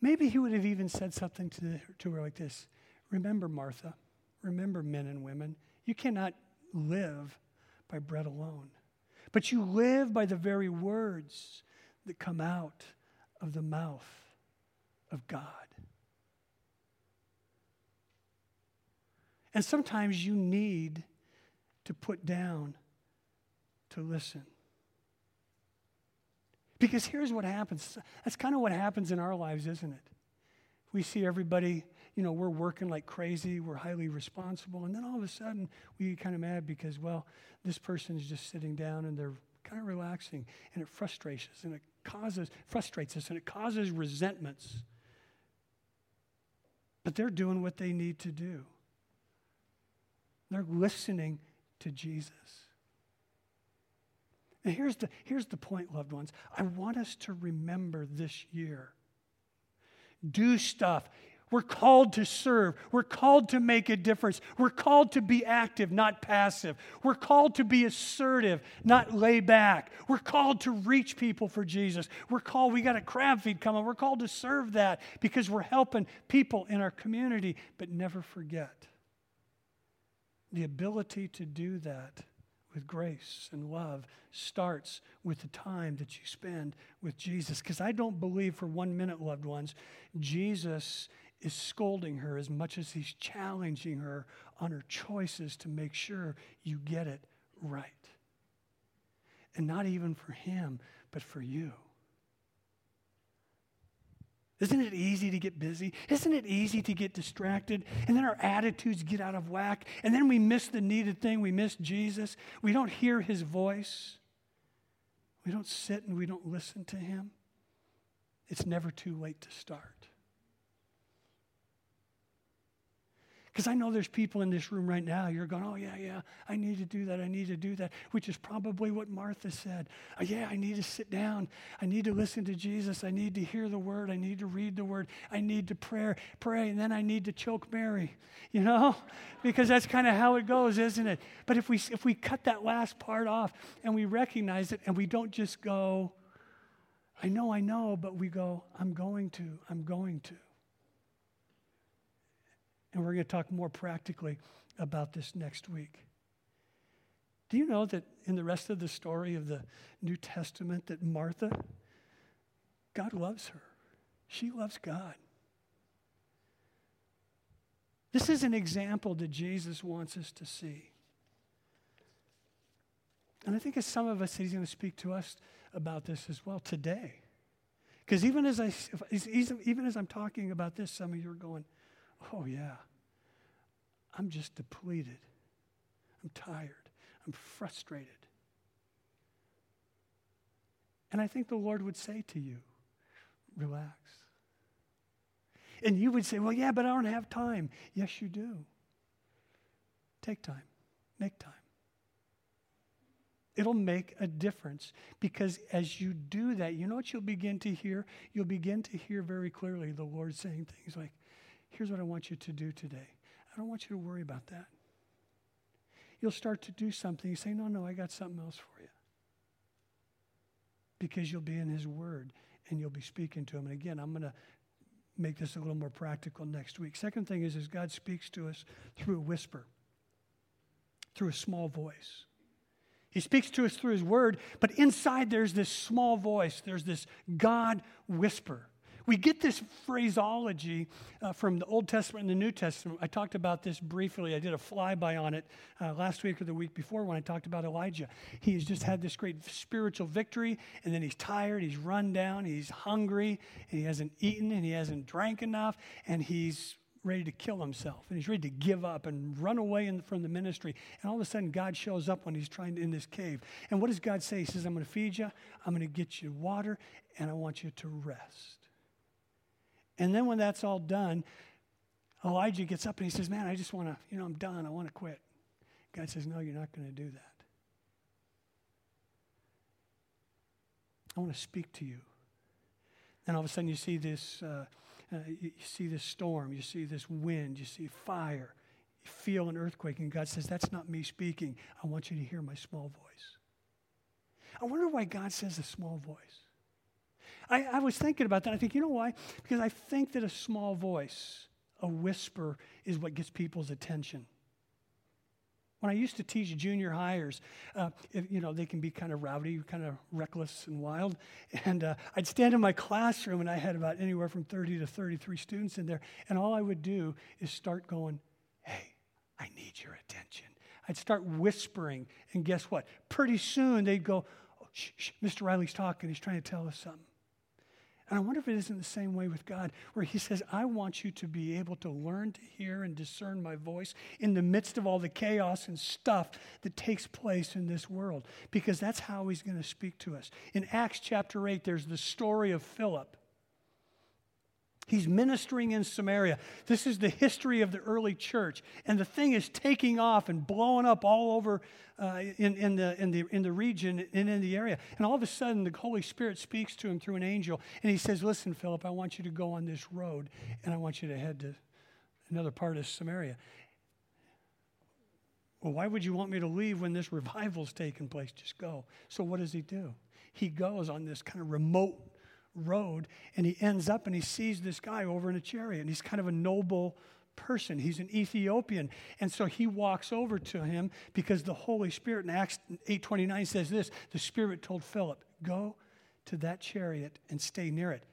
Maybe 0.00 0.28
he 0.28 0.38
would 0.38 0.52
have 0.52 0.66
even 0.66 0.88
said 0.88 1.14
something 1.14 1.48
to, 1.50 1.80
to 2.00 2.10
her 2.12 2.20
like 2.20 2.34
this 2.34 2.66
Remember, 3.10 3.46
Martha, 3.46 3.94
Remember, 4.42 4.82
men 4.82 5.06
and 5.06 5.22
women, 5.22 5.56
you 5.84 5.94
cannot 5.94 6.34
live 6.74 7.38
by 7.88 7.98
bread 7.98 8.26
alone, 8.26 8.70
but 9.30 9.52
you 9.52 9.62
live 9.62 10.12
by 10.12 10.26
the 10.26 10.36
very 10.36 10.68
words 10.68 11.62
that 12.06 12.18
come 12.18 12.40
out 12.40 12.84
of 13.40 13.52
the 13.52 13.62
mouth 13.62 14.06
of 15.10 15.26
God. 15.26 15.46
And 19.54 19.64
sometimes 19.64 20.24
you 20.24 20.34
need 20.34 21.04
to 21.84 21.94
put 21.94 22.24
down 22.24 22.74
to 23.90 24.00
listen. 24.00 24.44
Because 26.78 27.04
here's 27.04 27.32
what 27.32 27.44
happens. 27.44 27.98
That's 28.24 28.36
kind 28.36 28.54
of 28.54 28.60
what 28.60 28.72
happens 28.72 29.12
in 29.12 29.18
our 29.18 29.36
lives, 29.36 29.66
isn't 29.66 29.92
it? 29.92 30.10
We 30.92 31.02
see 31.02 31.24
everybody 31.24 31.84
you 32.14 32.22
know, 32.22 32.32
we're 32.32 32.48
working 32.48 32.88
like 32.88 33.06
crazy, 33.06 33.60
we're 33.60 33.74
highly 33.74 34.08
responsible, 34.08 34.84
and 34.84 34.94
then 34.94 35.04
all 35.04 35.16
of 35.16 35.22
a 35.22 35.28
sudden 35.28 35.68
we 35.98 36.10
get 36.10 36.20
kind 36.20 36.34
of 36.34 36.40
mad 36.40 36.66
because, 36.66 36.98
well, 36.98 37.26
this 37.64 37.78
person 37.78 38.16
is 38.16 38.26
just 38.26 38.50
sitting 38.50 38.74
down 38.74 39.04
and 39.04 39.16
they're 39.16 39.34
kind 39.64 39.80
of 39.80 39.86
relaxing, 39.86 40.44
and 40.74 40.82
it 40.82 40.88
frustrates 40.88 41.48
us, 41.54 41.64
and 41.64 41.74
it 41.74 41.82
causes 42.04 42.50
frustrates 42.68 43.16
us, 43.16 43.28
and 43.28 43.38
it 43.38 43.46
causes 43.46 43.90
resentments. 43.90 44.76
But 47.04 47.14
they're 47.14 47.30
doing 47.30 47.62
what 47.62 47.78
they 47.78 47.92
need 47.92 48.18
to 48.20 48.28
do. 48.28 48.64
They're 50.50 50.66
listening 50.68 51.38
to 51.80 51.90
Jesus. 51.90 52.30
And 54.64 54.74
here's 54.74 54.96
the, 54.96 55.08
here's 55.24 55.46
the 55.46 55.56
point, 55.56 55.94
loved 55.94 56.12
ones. 56.12 56.32
I 56.56 56.62
want 56.62 56.96
us 56.96 57.16
to 57.16 57.32
remember 57.32 58.06
this 58.08 58.44
year. 58.52 58.90
Do 60.28 60.58
stuff. 60.58 61.08
We're 61.52 61.62
called 61.62 62.14
to 62.14 62.24
serve. 62.24 62.74
We're 62.90 63.02
called 63.02 63.50
to 63.50 63.60
make 63.60 63.90
a 63.90 63.96
difference. 63.96 64.40
We're 64.58 64.70
called 64.70 65.12
to 65.12 65.20
be 65.20 65.44
active, 65.44 65.92
not 65.92 66.22
passive. 66.22 66.76
We're 67.02 67.14
called 67.14 67.56
to 67.56 67.64
be 67.64 67.84
assertive, 67.84 68.62
not 68.82 69.14
lay 69.14 69.40
back. 69.40 69.92
We're 70.08 70.18
called 70.18 70.62
to 70.62 70.70
reach 70.72 71.16
people 71.16 71.48
for 71.48 71.64
Jesus. 71.64 72.08
We're 72.30 72.40
called, 72.40 72.72
we 72.72 72.80
got 72.80 72.96
a 72.96 73.02
crab 73.02 73.42
feed 73.42 73.60
coming. 73.60 73.84
We're 73.84 73.94
called 73.94 74.20
to 74.20 74.28
serve 74.28 74.72
that 74.72 75.02
because 75.20 75.50
we're 75.50 75.60
helping 75.60 76.06
people 76.26 76.66
in 76.70 76.80
our 76.80 76.90
community. 76.90 77.56
But 77.76 77.90
never 77.90 78.22
forget 78.22 78.88
the 80.50 80.64
ability 80.64 81.28
to 81.28 81.44
do 81.44 81.78
that 81.80 82.22
with 82.74 82.86
grace 82.86 83.50
and 83.52 83.70
love 83.70 84.06
starts 84.30 85.02
with 85.22 85.40
the 85.40 85.48
time 85.48 85.96
that 85.96 86.18
you 86.18 86.24
spend 86.24 86.74
with 87.02 87.16
Jesus. 87.16 87.60
Because 87.60 87.80
I 87.80 87.92
don't 87.92 88.18
believe 88.18 88.54
for 88.54 88.66
one 88.66 88.96
minute, 88.96 89.20
loved 89.20 89.44
ones, 89.44 89.74
Jesus 90.18 91.08
is 91.42 91.52
scolding 91.52 92.18
her 92.18 92.38
as 92.38 92.48
much 92.48 92.78
as 92.78 92.92
he's 92.92 93.12
challenging 93.14 93.98
her 93.98 94.26
on 94.60 94.70
her 94.70 94.84
choices 94.88 95.56
to 95.58 95.68
make 95.68 95.92
sure 95.92 96.36
you 96.62 96.78
get 96.78 97.06
it 97.06 97.26
right. 97.60 97.90
And 99.54 99.66
not 99.66 99.86
even 99.86 100.14
for 100.14 100.32
him, 100.32 100.80
but 101.10 101.22
for 101.22 101.42
you. 101.42 101.72
Isn't 104.60 104.80
it 104.80 104.94
easy 104.94 105.32
to 105.32 105.40
get 105.40 105.58
busy? 105.58 105.92
Isn't 106.08 106.32
it 106.32 106.46
easy 106.46 106.82
to 106.82 106.94
get 106.94 107.12
distracted? 107.12 107.84
And 108.06 108.16
then 108.16 108.24
our 108.24 108.36
attitudes 108.40 109.02
get 109.02 109.20
out 109.20 109.34
of 109.34 109.50
whack. 109.50 109.86
And 110.04 110.14
then 110.14 110.28
we 110.28 110.38
miss 110.38 110.68
the 110.68 110.80
needed 110.80 111.20
thing. 111.20 111.40
We 111.40 111.50
miss 111.50 111.74
Jesus. 111.74 112.36
We 112.62 112.72
don't 112.72 112.88
hear 112.88 113.20
his 113.20 113.42
voice. 113.42 114.18
We 115.44 115.50
don't 115.50 115.66
sit 115.66 116.06
and 116.06 116.16
we 116.16 116.26
don't 116.26 116.46
listen 116.46 116.84
to 116.86 116.96
him. 116.96 117.32
It's 118.46 118.64
never 118.64 118.92
too 118.92 119.16
late 119.16 119.40
to 119.40 119.50
start. 119.50 120.06
Because 123.52 123.66
I 123.66 123.74
know 123.74 123.90
there's 123.90 124.08
people 124.08 124.40
in 124.40 124.48
this 124.48 124.72
room 124.72 124.86
right 124.88 125.04
now, 125.04 125.28
you're 125.28 125.46
going, 125.46 125.62
oh, 125.62 125.74
yeah, 125.74 125.94
yeah, 126.00 126.20
I 126.48 126.56
need 126.56 126.78
to 126.78 126.86
do 126.86 127.04
that, 127.04 127.20
I 127.20 127.28
need 127.28 127.48
to 127.48 127.56
do 127.56 127.76
that, 127.76 127.92
which 128.12 128.26
is 128.30 128.38
probably 128.38 128.90
what 128.90 129.10
Martha 129.10 129.50
said. 129.50 129.90
Oh, 130.18 130.22
yeah, 130.22 130.48
I 130.50 130.56
need 130.56 130.76
to 130.76 130.82
sit 130.82 131.10
down, 131.10 131.48
I 131.80 131.84
need 131.84 132.06
to 132.06 132.14
listen 132.14 132.46
to 132.46 132.54
Jesus, 132.54 133.04
I 133.04 133.10
need 133.10 133.34
to 133.34 133.42
hear 133.42 133.68
the 133.68 133.78
word, 133.78 134.10
I 134.10 134.16
need 134.16 134.38
to 134.38 134.46
read 134.46 134.76
the 134.76 134.86
word, 134.86 135.08
I 135.30 135.40
need 135.40 135.68
to 135.68 135.74
pray, 135.74 136.14
pray, 136.40 136.70
and 136.70 136.80
then 136.80 136.92
I 136.92 137.02
need 137.02 137.26
to 137.26 137.32
choke 137.32 137.70
Mary, 137.70 138.16
you 138.52 138.62
know? 138.62 138.96
Because 139.42 139.68
that's 139.68 139.86
kind 139.86 140.06
of 140.06 140.14
how 140.14 140.36
it 140.36 140.46
goes, 140.46 140.78
isn't 140.78 141.06
it? 141.06 141.20
But 141.44 141.58
if 141.58 141.68
we, 141.68 141.76
if 141.76 142.06
we 142.06 142.14
cut 142.14 142.44
that 142.44 142.64
last 142.64 142.98
part 142.98 143.26
off 143.26 143.52
and 143.84 143.94
we 143.94 144.06
recognize 144.06 144.72
it 144.72 144.80
and 144.86 144.96
we 144.96 145.04
don't 145.04 145.30
just 145.30 145.60
go, 145.60 146.12
I 147.22 147.28
know, 147.28 147.52
I 147.52 147.60
know, 147.60 147.98
but 148.00 148.16
we 148.16 148.28
go, 148.28 148.64
I'm 148.80 148.94
going 148.94 149.28
to, 149.30 149.58
I'm 149.68 149.84
going 149.84 150.20
to. 150.20 150.34
And 152.92 153.04
we're 153.04 153.14
going 153.14 153.24
to 153.24 153.30
talk 153.30 153.50
more 153.50 153.68
practically 153.68 154.38
about 154.78 155.12
this 155.12 155.34
next 155.34 155.68
week. 155.68 156.00
Do 157.48 157.56
you 157.56 157.66
know 157.66 157.86
that 157.86 158.04
in 158.24 158.36
the 158.36 158.44
rest 158.44 158.70
of 158.70 158.78
the 158.78 158.88
story 158.88 159.34
of 159.34 159.46
the 159.46 159.62
New 160.00 160.16
Testament 160.16 160.86
that 160.86 161.02
Martha 161.02 161.50
God 162.94 163.12
loves 163.12 163.48
her. 163.48 163.62
She 164.26 164.50
loves 164.50 164.78
God. 164.78 165.14
This 168.12 168.28
is 168.28 168.42
an 168.42 168.52
example 168.52 169.14
that 169.14 169.30
Jesus 169.30 169.82
wants 169.82 170.16
us 170.16 170.32
to 170.32 170.44
see. 170.44 170.90
And 173.46 173.56
I 173.56 173.58
think 173.58 173.76
as 173.76 173.86
some 173.86 174.06
of 174.06 174.20
us, 174.20 174.36
he's 174.36 174.52
going 174.52 174.64
to 174.64 174.70
speak 174.70 174.96
to 174.96 175.12
us 175.12 175.36
about 175.74 176.04
this 176.04 176.26
as 176.28 176.44
well 176.44 176.60
today. 176.60 177.14
Because 178.04 178.24
even 178.24 178.44
as 178.44 178.60
I, 178.60 178.72
even 179.10 179.86
as 179.86 179.96
I'm 179.96 180.06
talking 180.06 180.50
about 180.50 180.76
this, 180.76 180.90
some 180.90 181.12
of 181.12 181.22
you 181.22 181.30
are 181.30 181.34
going, 181.34 181.64
"Oh 182.32 182.44
yeah, 182.44 182.76
I'm 184.14 184.28
just 184.28 184.54
depleted. 184.54 185.18
I'm 186.22 186.30
tired. 186.34 186.90
I'm 187.26 187.32
frustrated." 187.32 188.08
And 191.10 191.20
I 191.20 191.26
think 191.26 191.48
the 191.48 191.56
Lord 191.56 191.82
would 191.82 191.96
say 191.96 192.22
to 192.28 192.40
you, 192.40 192.58
"Relax." 193.56 193.96
And 195.84 195.98
you 195.98 196.12
would 196.12 196.24
say, 196.24 196.38
"Well, 196.38 196.52
yeah, 196.52 196.72
but 196.72 196.86
I 196.86 196.88
don't 196.88 197.04
have 197.06 197.28
time." 197.28 197.70
Yes, 197.92 198.22
you 198.22 198.28
do. 198.28 198.64
Take 200.20 200.42
time. 200.42 200.62
Make 201.18 201.38
time. 201.38 201.52
It'll 203.54 203.74
make 203.74 204.14
a 204.18 204.26
difference 204.26 204.92
because 205.20 205.58
as 205.72 206.00
you 206.00 206.14
do 206.14 206.54
that, 206.54 206.74
you 206.74 206.86
know 206.86 206.94
what 206.94 207.12
you'll 207.12 207.20
begin 207.20 207.58
to 207.60 207.74
hear? 207.74 208.06
You'll 208.32 208.46
begin 208.46 208.82
to 208.84 208.96
hear 208.96 209.20
very 209.22 209.50
clearly 209.50 209.92
the 209.92 210.04
Lord 210.04 210.34
saying 210.34 210.66
things 210.66 210.96
like, 210.96 211.12
Here's 211.72 211.90
what 211.90 212.00
I 212.00 212.04
want 212.04 212.30
you 212.30 212.36
to 212.36 212.52
do 212.52 212.70
today. 212.70 213.08
I 213.52 213.56
don't 213.56 213.68
want 213.68 213.88
you 213.88 213.96
to 213.96 213.98
worry 213.98 214.22
about 214.22 214.46
that. 214.48 214.66
You'll 216.20 216.30
start 216.30 216.62
to 216.62 216.72
do 216.72 216.90
something. 216.90 217.28
You 217.28 217.36
say, 217.36 217.52
No, 217.52 217.66
no, 217.66 217.86
I 217.86 217.94
got 217.94 218.12
something 218.12 218.38
else 218.38 218.56
for 218.56 218.82
you. 218.82 218.88
Because 220.98 221.32
you'll 221.32 221.40
be 221.40 221.56
in 221.56 221.68
His 221.68 221.86
Word 221.86 222.32
and 222.70 222.78
you'll 222.78 222.90
be 222.90 223.00
speaking 223.00 223.44
to 223.46 223.56
Him. 223.56 223.64
And 223.66 223.72
again, 223.72 223.98
I'm 223.98 224.12
going 224.12 224.22
to 224.22 224.32
make 225.18 225.38
this 225.38 225.56
a 225.56 225.58
little 225.58 225.74
more 225.74 225.90
practical 225.90 226.44
next 226.46 226.78
week. 226.78 226.94
Second 226.94 227.26
thing 227.26 227.42
is, 227.42 227.56
is 227.56 227.66
God 227.66 227.90
speaks 227.90 228.30
to 228.30 228.48
us 228.48 228.64
through 228.96 229.16
a 229.16 229.20
whisper, 229.20 229.66
through 231.14 231.28
a 231.28 231.34
small 231.34 231.68
voice. 231.68 232.24
He 233.10 233.20
speaks 233.20 233.50
to 233.50 233.66
us 233.66 233.76
through 233.76 233.92
His 233.92 234.02
Word, 234.02 234.38
but 234.60 234.70
inside 234.72 235.30
there's 235.30 235.54
this 235.54 235.68
small 235.68 236.16
voice, 236.16 236.62
there's 236.64 236.84
this 236.84 237.06
God 237.36 237.82
whisper. 238.06 238.68
We 239.06 239.16
get 239.16 239.40
this 239.40 239.62
phraseology 239.84 240.86
uh, 241.20 241.32
from 241.32 241.58
the 241.58 241.64
Old 241.66 241.88
Testament 241.88 242.22
and 242.22 242.30
the 242.30 242.34
New 242.34 242.52
Testament. 242.52 242.98
I 243.02 243.06
talked 243.06 243.34
about 243.34 243.62
this 243.62 243.80
briefly. 243.80 244.34
I 244.34 244.38
did 244.38 244.54
a 244.54 244.58
flyby 244.58 245.20
on 245.20 245.34
it 245.34 245.44
uh, 245.80 245.92
last 245.94 246.22
week 246.22 246.40
or 246.40 246.44
the 246.44 246.54
week 246.54 246.74
before 246.74 247.04
when 247.04 247.16
I 247.16 247.20
talked 247.20 247.46
about 247.46 247.64
Elijah. 247.64 248.08
He 248.40 248.54
has 248.54 248.64
just 248.64 248.82
had 248.82 249.02
this 249.02 249.16
great 249.16 249.44
spiritual 249.44 250.06
victory, 250.06 250.58
and 250.84 250.94
then 250.94 251.02
he's 251.02 251.14
tired, 251.14 251.62
he's 251.62 251.76
run 251.76 252.12
down, 252.12 252.44
he's 252.44 252.70
hungry, 252.70 253.40
and 253.70 253.80
he 253.80 253.84
hasn't 253.84 254.12
eaten, 254.20 254.52
and 254.52 254.64
he 254.64 254.70
hasn't 254.70 255.06
drank 255.06 255.42
enough, 255.42 255.76
and 256.06 256.22
he's 256.22 256.76
ready 257.04 257.24
to 257.24 257.32
kill 257.32 257.60
himself 257.60 258.04
and 258.08 258.16
he's 258.16 258.28
ready 258.28 258.42
to 258.42 258.50
give 258.50 258.84
up 258.84 259.06
and 259.06 259.36
run 259.38 259.58
away 259.58 259.86
in, 259.86 260.00
from 260.02 260.22
the 260.22 260.28
ministry. 260.28 260.74
And 261.00 261.10
all 261.10 261.16
of 261.16 261.22
a 261.22 261.24
sudden, 261.24 261.50
God 261.50 261.76
shows 261.76 262.08
up 262.08 262.24
when 262.24 262.34
he's 262.34 262.48
trying 262.48 262.76
to, 262.76 262.82
in 262.82 262.90
this 262.90 263.06
cave. 263.06 263.40
And 263.70 263.80
what 263.80 263.88
does 263.88 264.00
God 264.00 264.22
say? 264.22 264.40
He 264.40 264.44
says, 264.44 264.64
I'm 264.64 264.72
going 264.72 264.84
to 264.84 264.90
feed 264.90 265.18
you, 265.18 265.30
I'm 265.66 265.74
going 265.74 265.86
to 265.86 265.92
get 265.92 266.22
you 266.22 266.32
water, 266.32 266.78
and 267.18 267.28
I 267.28 267.32
want 267.32 267.64
you 267.64 267.70
to 267.70 267.88
rest. 267.88 268.61
And 269.98 270.14
then 270.14 270.26
when 270.26 270.38
that's 270.38 270.64
all 270.64 270.78
done, 270.78 271.24
Elijah 272.24 272.64
gets 272.64 272.86
up 272.86 272.98
and 272.98 273.04
he 273.04 273.10
says, 273.10 273.28
Man, 273.28 273.46
I 273.46 273.54
just 273.54 273.72
want 273.72 273.88
to, 273.88 273.96
you 274.10 274.18
know, 274.18 274.24
I'm 274.24 274.34
done. 274.34 274.66
I 274.66 274.70
want 274.70 274.88
to 274.88 274.92
quit. 274.92 275.20
God 275.92 276.08
says, 276.08 276.26
No, 276.26 276.38
you're 276.38 276.54
not 276.54 276.72
going 276.72 276.86
to 276.86 276.94
do 276.94 277.10
that. 277.10 277.32
I 281.16 281.20
want 281.20 281.32
to 281.32 281.38
speak 281.38 281.72
to 281.74 281.84
you. 281.84 281.98
Then 283.26 283.36
all 283.36 283.40
of 283.40 283.46
a 283.46 283.48
sudden, 283.48 283.68
you 283.68 283.76
see 283.76 283.98
this. 283.98 284.42
Uh, 284.42 284.64
uh, 285.12 285.18
you 285.40 285.50
see 285.62 285.88
this 285.88 286.02
storm, 286.02 286.54
you 286.54 286.62
see 286.62 286.86
this 286.86 287.08
wind, 287.10 287.58
you 287.58 287.66
see 287.66 287.86
fire, 287.86 288.54
you 289.04 289.10
feel 289.10 289.50
an 289.50 289.58
earthquake, 289.58 289.98
and 289.98 290.10
God 290.10 290.26
says, 290.26 290.46
That's 290.46 290.72
not 290.72 290.88
me 290.88 291.02
speaking. 291.02 291.56
I 291.82 291.86
want 291.86 292.10
you 292.10 292.16
to 292.16 292.24
hear 292.24 292.40
my 292.40 292.54
small 292.54 292.88
voice. 292.88 293.36
I 294.60 294.64
wonder 294.64 294.88
why 294.88 295.04
God 295.04 295.32
says 295.32 295.58
a 295.58 295.62
small 295.62 296.00
voice. 296.06 296.16
I, 297.52 297.66
I 297.70 297.78
was 297.80 297.98
thinking 297.98 298.24
about 298.24 298.44
that. 298.44 298.54
I 298.54 298.56
think, 298.56 298.74
you 298.74 298.80
know 298.80 298.88
why? 298.88 299.12
Because 299.42 299.60
I 299.60 299.68
think 299.68 300.12
that 300.12 300.24
a 300.24 300.28
small 300.28 300.74
voice, 300.74 301.48
a 301.80 301.86
whisper, 301.86 302.56
is 302.86 302.98
what 302.98 303.14
gets 303.14 303.28
people's 303.28 303.70
attention. 303.70 304.24
When 305.80 305.90
I 305.90 305.92
used 305.92 306.16
to 306.16 306.22
teach 306.22 306.56
junior 306.56 306.90
hires, 306.90 307.42
uh, 307.76 307.90
if, 308.12 308.30
you 308.30 308.40
know, 308.40 308.54
they 308.54 308.64
can 308.64 308.80
be 308.80 308.90
kind 308.90 309.12
of 309.12 309.22
rowdy, 309.22 309.60
kind 309.66 309.84
of 309.84 309.96
reckless 310.12 310.66
and 310.66 310.80
wild. 310.80 311.16
And 311.66 311.84
uh, 311.84 311.94
I'd 312.16 312.26
stand 312.26 312.54
in 312.54 312.60
my 312.60 312.72
classroom 312.72 313.40
and 313.40 313.50
I 313.50 313.56
had 313.56 313.76
about 313.76 314.00
anywhere 314.00 314.30
from 314.30 314.44
30 314.44 314.78
to 314.78 314.86
33 314.86 315.36
students 315.36 315.76
in 315.76 315.84
there. 315.84 316.00
And 316.30 316.38
all 316.38 316.54
I 316.54 316.62
would 316.62 316.80
do 316.80 317.14
is 317.38 317.50
start 317.50 317.86
going, 317.86 318.18
hey, 318.62 318.94
I 319.38 319.48
need 319.54 319.74
your 319.82 319.98
attention. 320.08 320.46
I'd 320.88 320.96
start 320.96 321.22
whispering. 321.24 322.06
And 322.32 322.44
guess 322.44 322.64
what? 322.64 322.86
Pretty 323.10 323.36
soon 323.36 323.84
they'd 323.84 324.04
go, 324.04 324.24
oh, 324.62 324.66
shh, 324.72 324.92
shh, 324.96 325.10
Mr. 325.22 325.42
Riley's 325.42 325.74
talking. 325.74 326.08
He's 326.08 326.20
trying 326.20 326.40
to 326.40 326.50
tell 326.50 326.66
us 326.66 326.78
something. 326.78 327.02
And 328.10 328.18
I 328.18 328.20
wonder 328.20 328.40
if 328.40 328.48
it 328.48 328.56
isn't 328.56 328.78
the 328.78 328.84
same 328.84 329.14
way 329.14 329.28
with 329.28 329.46
God, 329.46 329.72
where 329.94 330.04
He 330.04 330.18
says, 330.18 330.42
I 330.52 330.64
want 330.64 331.04
you 331.04 331.10
to 331.12 331.26
be 331.26 331.56
able 331.58 331.76
to 331.76 331.90
learn 331.90 332.32
to 332.32 332.40
hear 332.58 332.82
and 332.82 332.94
discern 332.94 333.42
my 333.42 333.56
voice 333.56 333.94
in 334.20 334.34
the 334.34 334.42
midst 334.42 334.76
of 334.76 334.86
all 334.86 334.98
the 334.98 335.08
chaos 335.08 335.68
and 335.68 335.78
stuff 335.78 336.30
that 336.62 336.76
takes 336.76 337.06
place 337.06 337.56
in 337.56 337.66
this 337.66 337.88
world, 337.88 338.26
because 338.50 338.78
that's 338.78 339.00
how 339.00 339.28
He's 339.28 339.42
going 339.42 339.56
to 339.56 339.62
speak 339.62 339.98
to 339.98 340.16
us. 340.16 340.30
In 340.52 340.66
Acts 340.72 341.00
chapter 341.00 341.48
8, 341.48 341.64
there's 341.64 341.86
the 341.86 341.96
story 341.96 342.50
of 342.50 342.62
Philip. 342.62 343.16
He's 344.88 345.06
ministering 345.06 345.72
in 345.72 345.84
Samaria. 345.84 346.38
This 346.66 346.86
is 346.86 346.98
the 346.98 347.08
history 347.08 347.60
of 347.60 347.70
the 347.72 347.78
early 347.78 348.14
church. 348.14 348.62
And 348.84 348.98
the 348.98 349.04
thing 349.04 349.32
is 349.32 349.48
taking 349.48 349.98
off 349.98 350.28
and 350.28 350.46
blowing 350.46 350.86
up 350.86 351.04
all 351.04 351.36
over 351.36 351.60
uh, 351.98 352.22
in, 352.36 352.56
in, 352.56 352.76
the, 352.76 353.00
in, 353.00 353.10
the, 353.10 353.24
in 353.30 353.42
the 353.42 353.52
region 353.52 354.06
and 354.12 354.28
in 354.28 354.40
the 354.40 354.56
area. 354.56 354.78
And 354.98 355.06
all 355.06 355.14
of 355.14 355.22
a 355.22 355.26
sudden, 355.26 355.64
the 355.64 355.72
Holy 355.76 356.02
Spirit 356.02 356.36
speaks 356.38 356.74
to 356.76 356.88
him 356.88 356.98
through 356.98 357.16
an 357.16 357.22
angel. 357.22 357.60
And 357.82 357.90
he 357.90 357.96
says, 357.96 358.22
Listen, 358.22 358.54
Philip, 358.54 358.84
I 358.84 358.90
want 358.90 359.18
you 359.18 359.24
to 359.24 359.30
go 359.30 359.52
on 359.52 359.64
this 359.64 359.92
road 359.92 360.28
and 360.64 360.74
I 360.74 360.76
want 360.76 361.00
you 361.00 361.08
to 361.08 361.16
head 361.16 361.40
to 361.40 361.54
another 362.28 362.50
part 362.50 362.76
of 362.76 362.86
Samaria. 362.86 363.36
Well, 365.62 365.74
why 365.74 365.86
would 365.86 366.04
you 366.04 366.12
want 366.12 366.30
me 366.30 366.40
to 366.40 366.48
leave 366.48 366.80
when 366.80 366.92
this 366.92 367.12
revival's 367.12 367.72
taking 367.72 368.08
place? 368.08 368.32
Just 368.32 368.58
go. 368.58 368.84
So, 369.08 369.22
what 369.22 369.38
does 369.38 369.52
he 369.52 369.62
do? 369.62 369.94
He 370.32 370.48
goes 370.48 370.88
on 370.88 371.04
this 371.04 371.22
kind 371.22 371.40
of 371.40 371.50
remote 371.50 371.94
road 372.54 373.08
and 373.36 373.46
he 373.46 373.56
ends 373.60 373.88
up 373.88 374.06
and 374.06 374.14
he 374.14 374.20
sees 374.20 374.60
this 374.60 374.80
guy 374.80 375.04
over 375.04 375.30
in 375.30 375.36
a 375.36 375.40
chariot 375.40 375.80
and 375.80 375.88
he's 375.88 376.02
kind 376.02 376.20
of 376.20 376.26
a 376.26 376.32
noble 376.32 376.96
person. 377.36 377.78
He's 377.78 377.98
an 377.98 378.08
ethiopian. 378.14 378.90
And 379.20 379.32
so 379.32 379.46
he 379.46 379.66
walks 379.66 380.12
over 380.12 380.38
to 380.38 380.64
him 380.64 380.90
because 381.14 381.42
the 381.42 381.54
holy 381.54 381.90
spirit 381.90 382.24
in 382.24 382.30
acts 382.30 382.58
8.29 382.88 383.46
says 383.46 383.70
this 383.70 383.90
the 384.10 384.18
spirit 384.18 384.62
told 384.62 384.82
philip 384.82 385.24
go 385.42 385.76
to 386.26 386.36
that 386.38 386.60
chariot 386.60 387.18
and 387.30 387.40
stay 387.40 387.70
near 387.70 387.90
it 387.92 388.04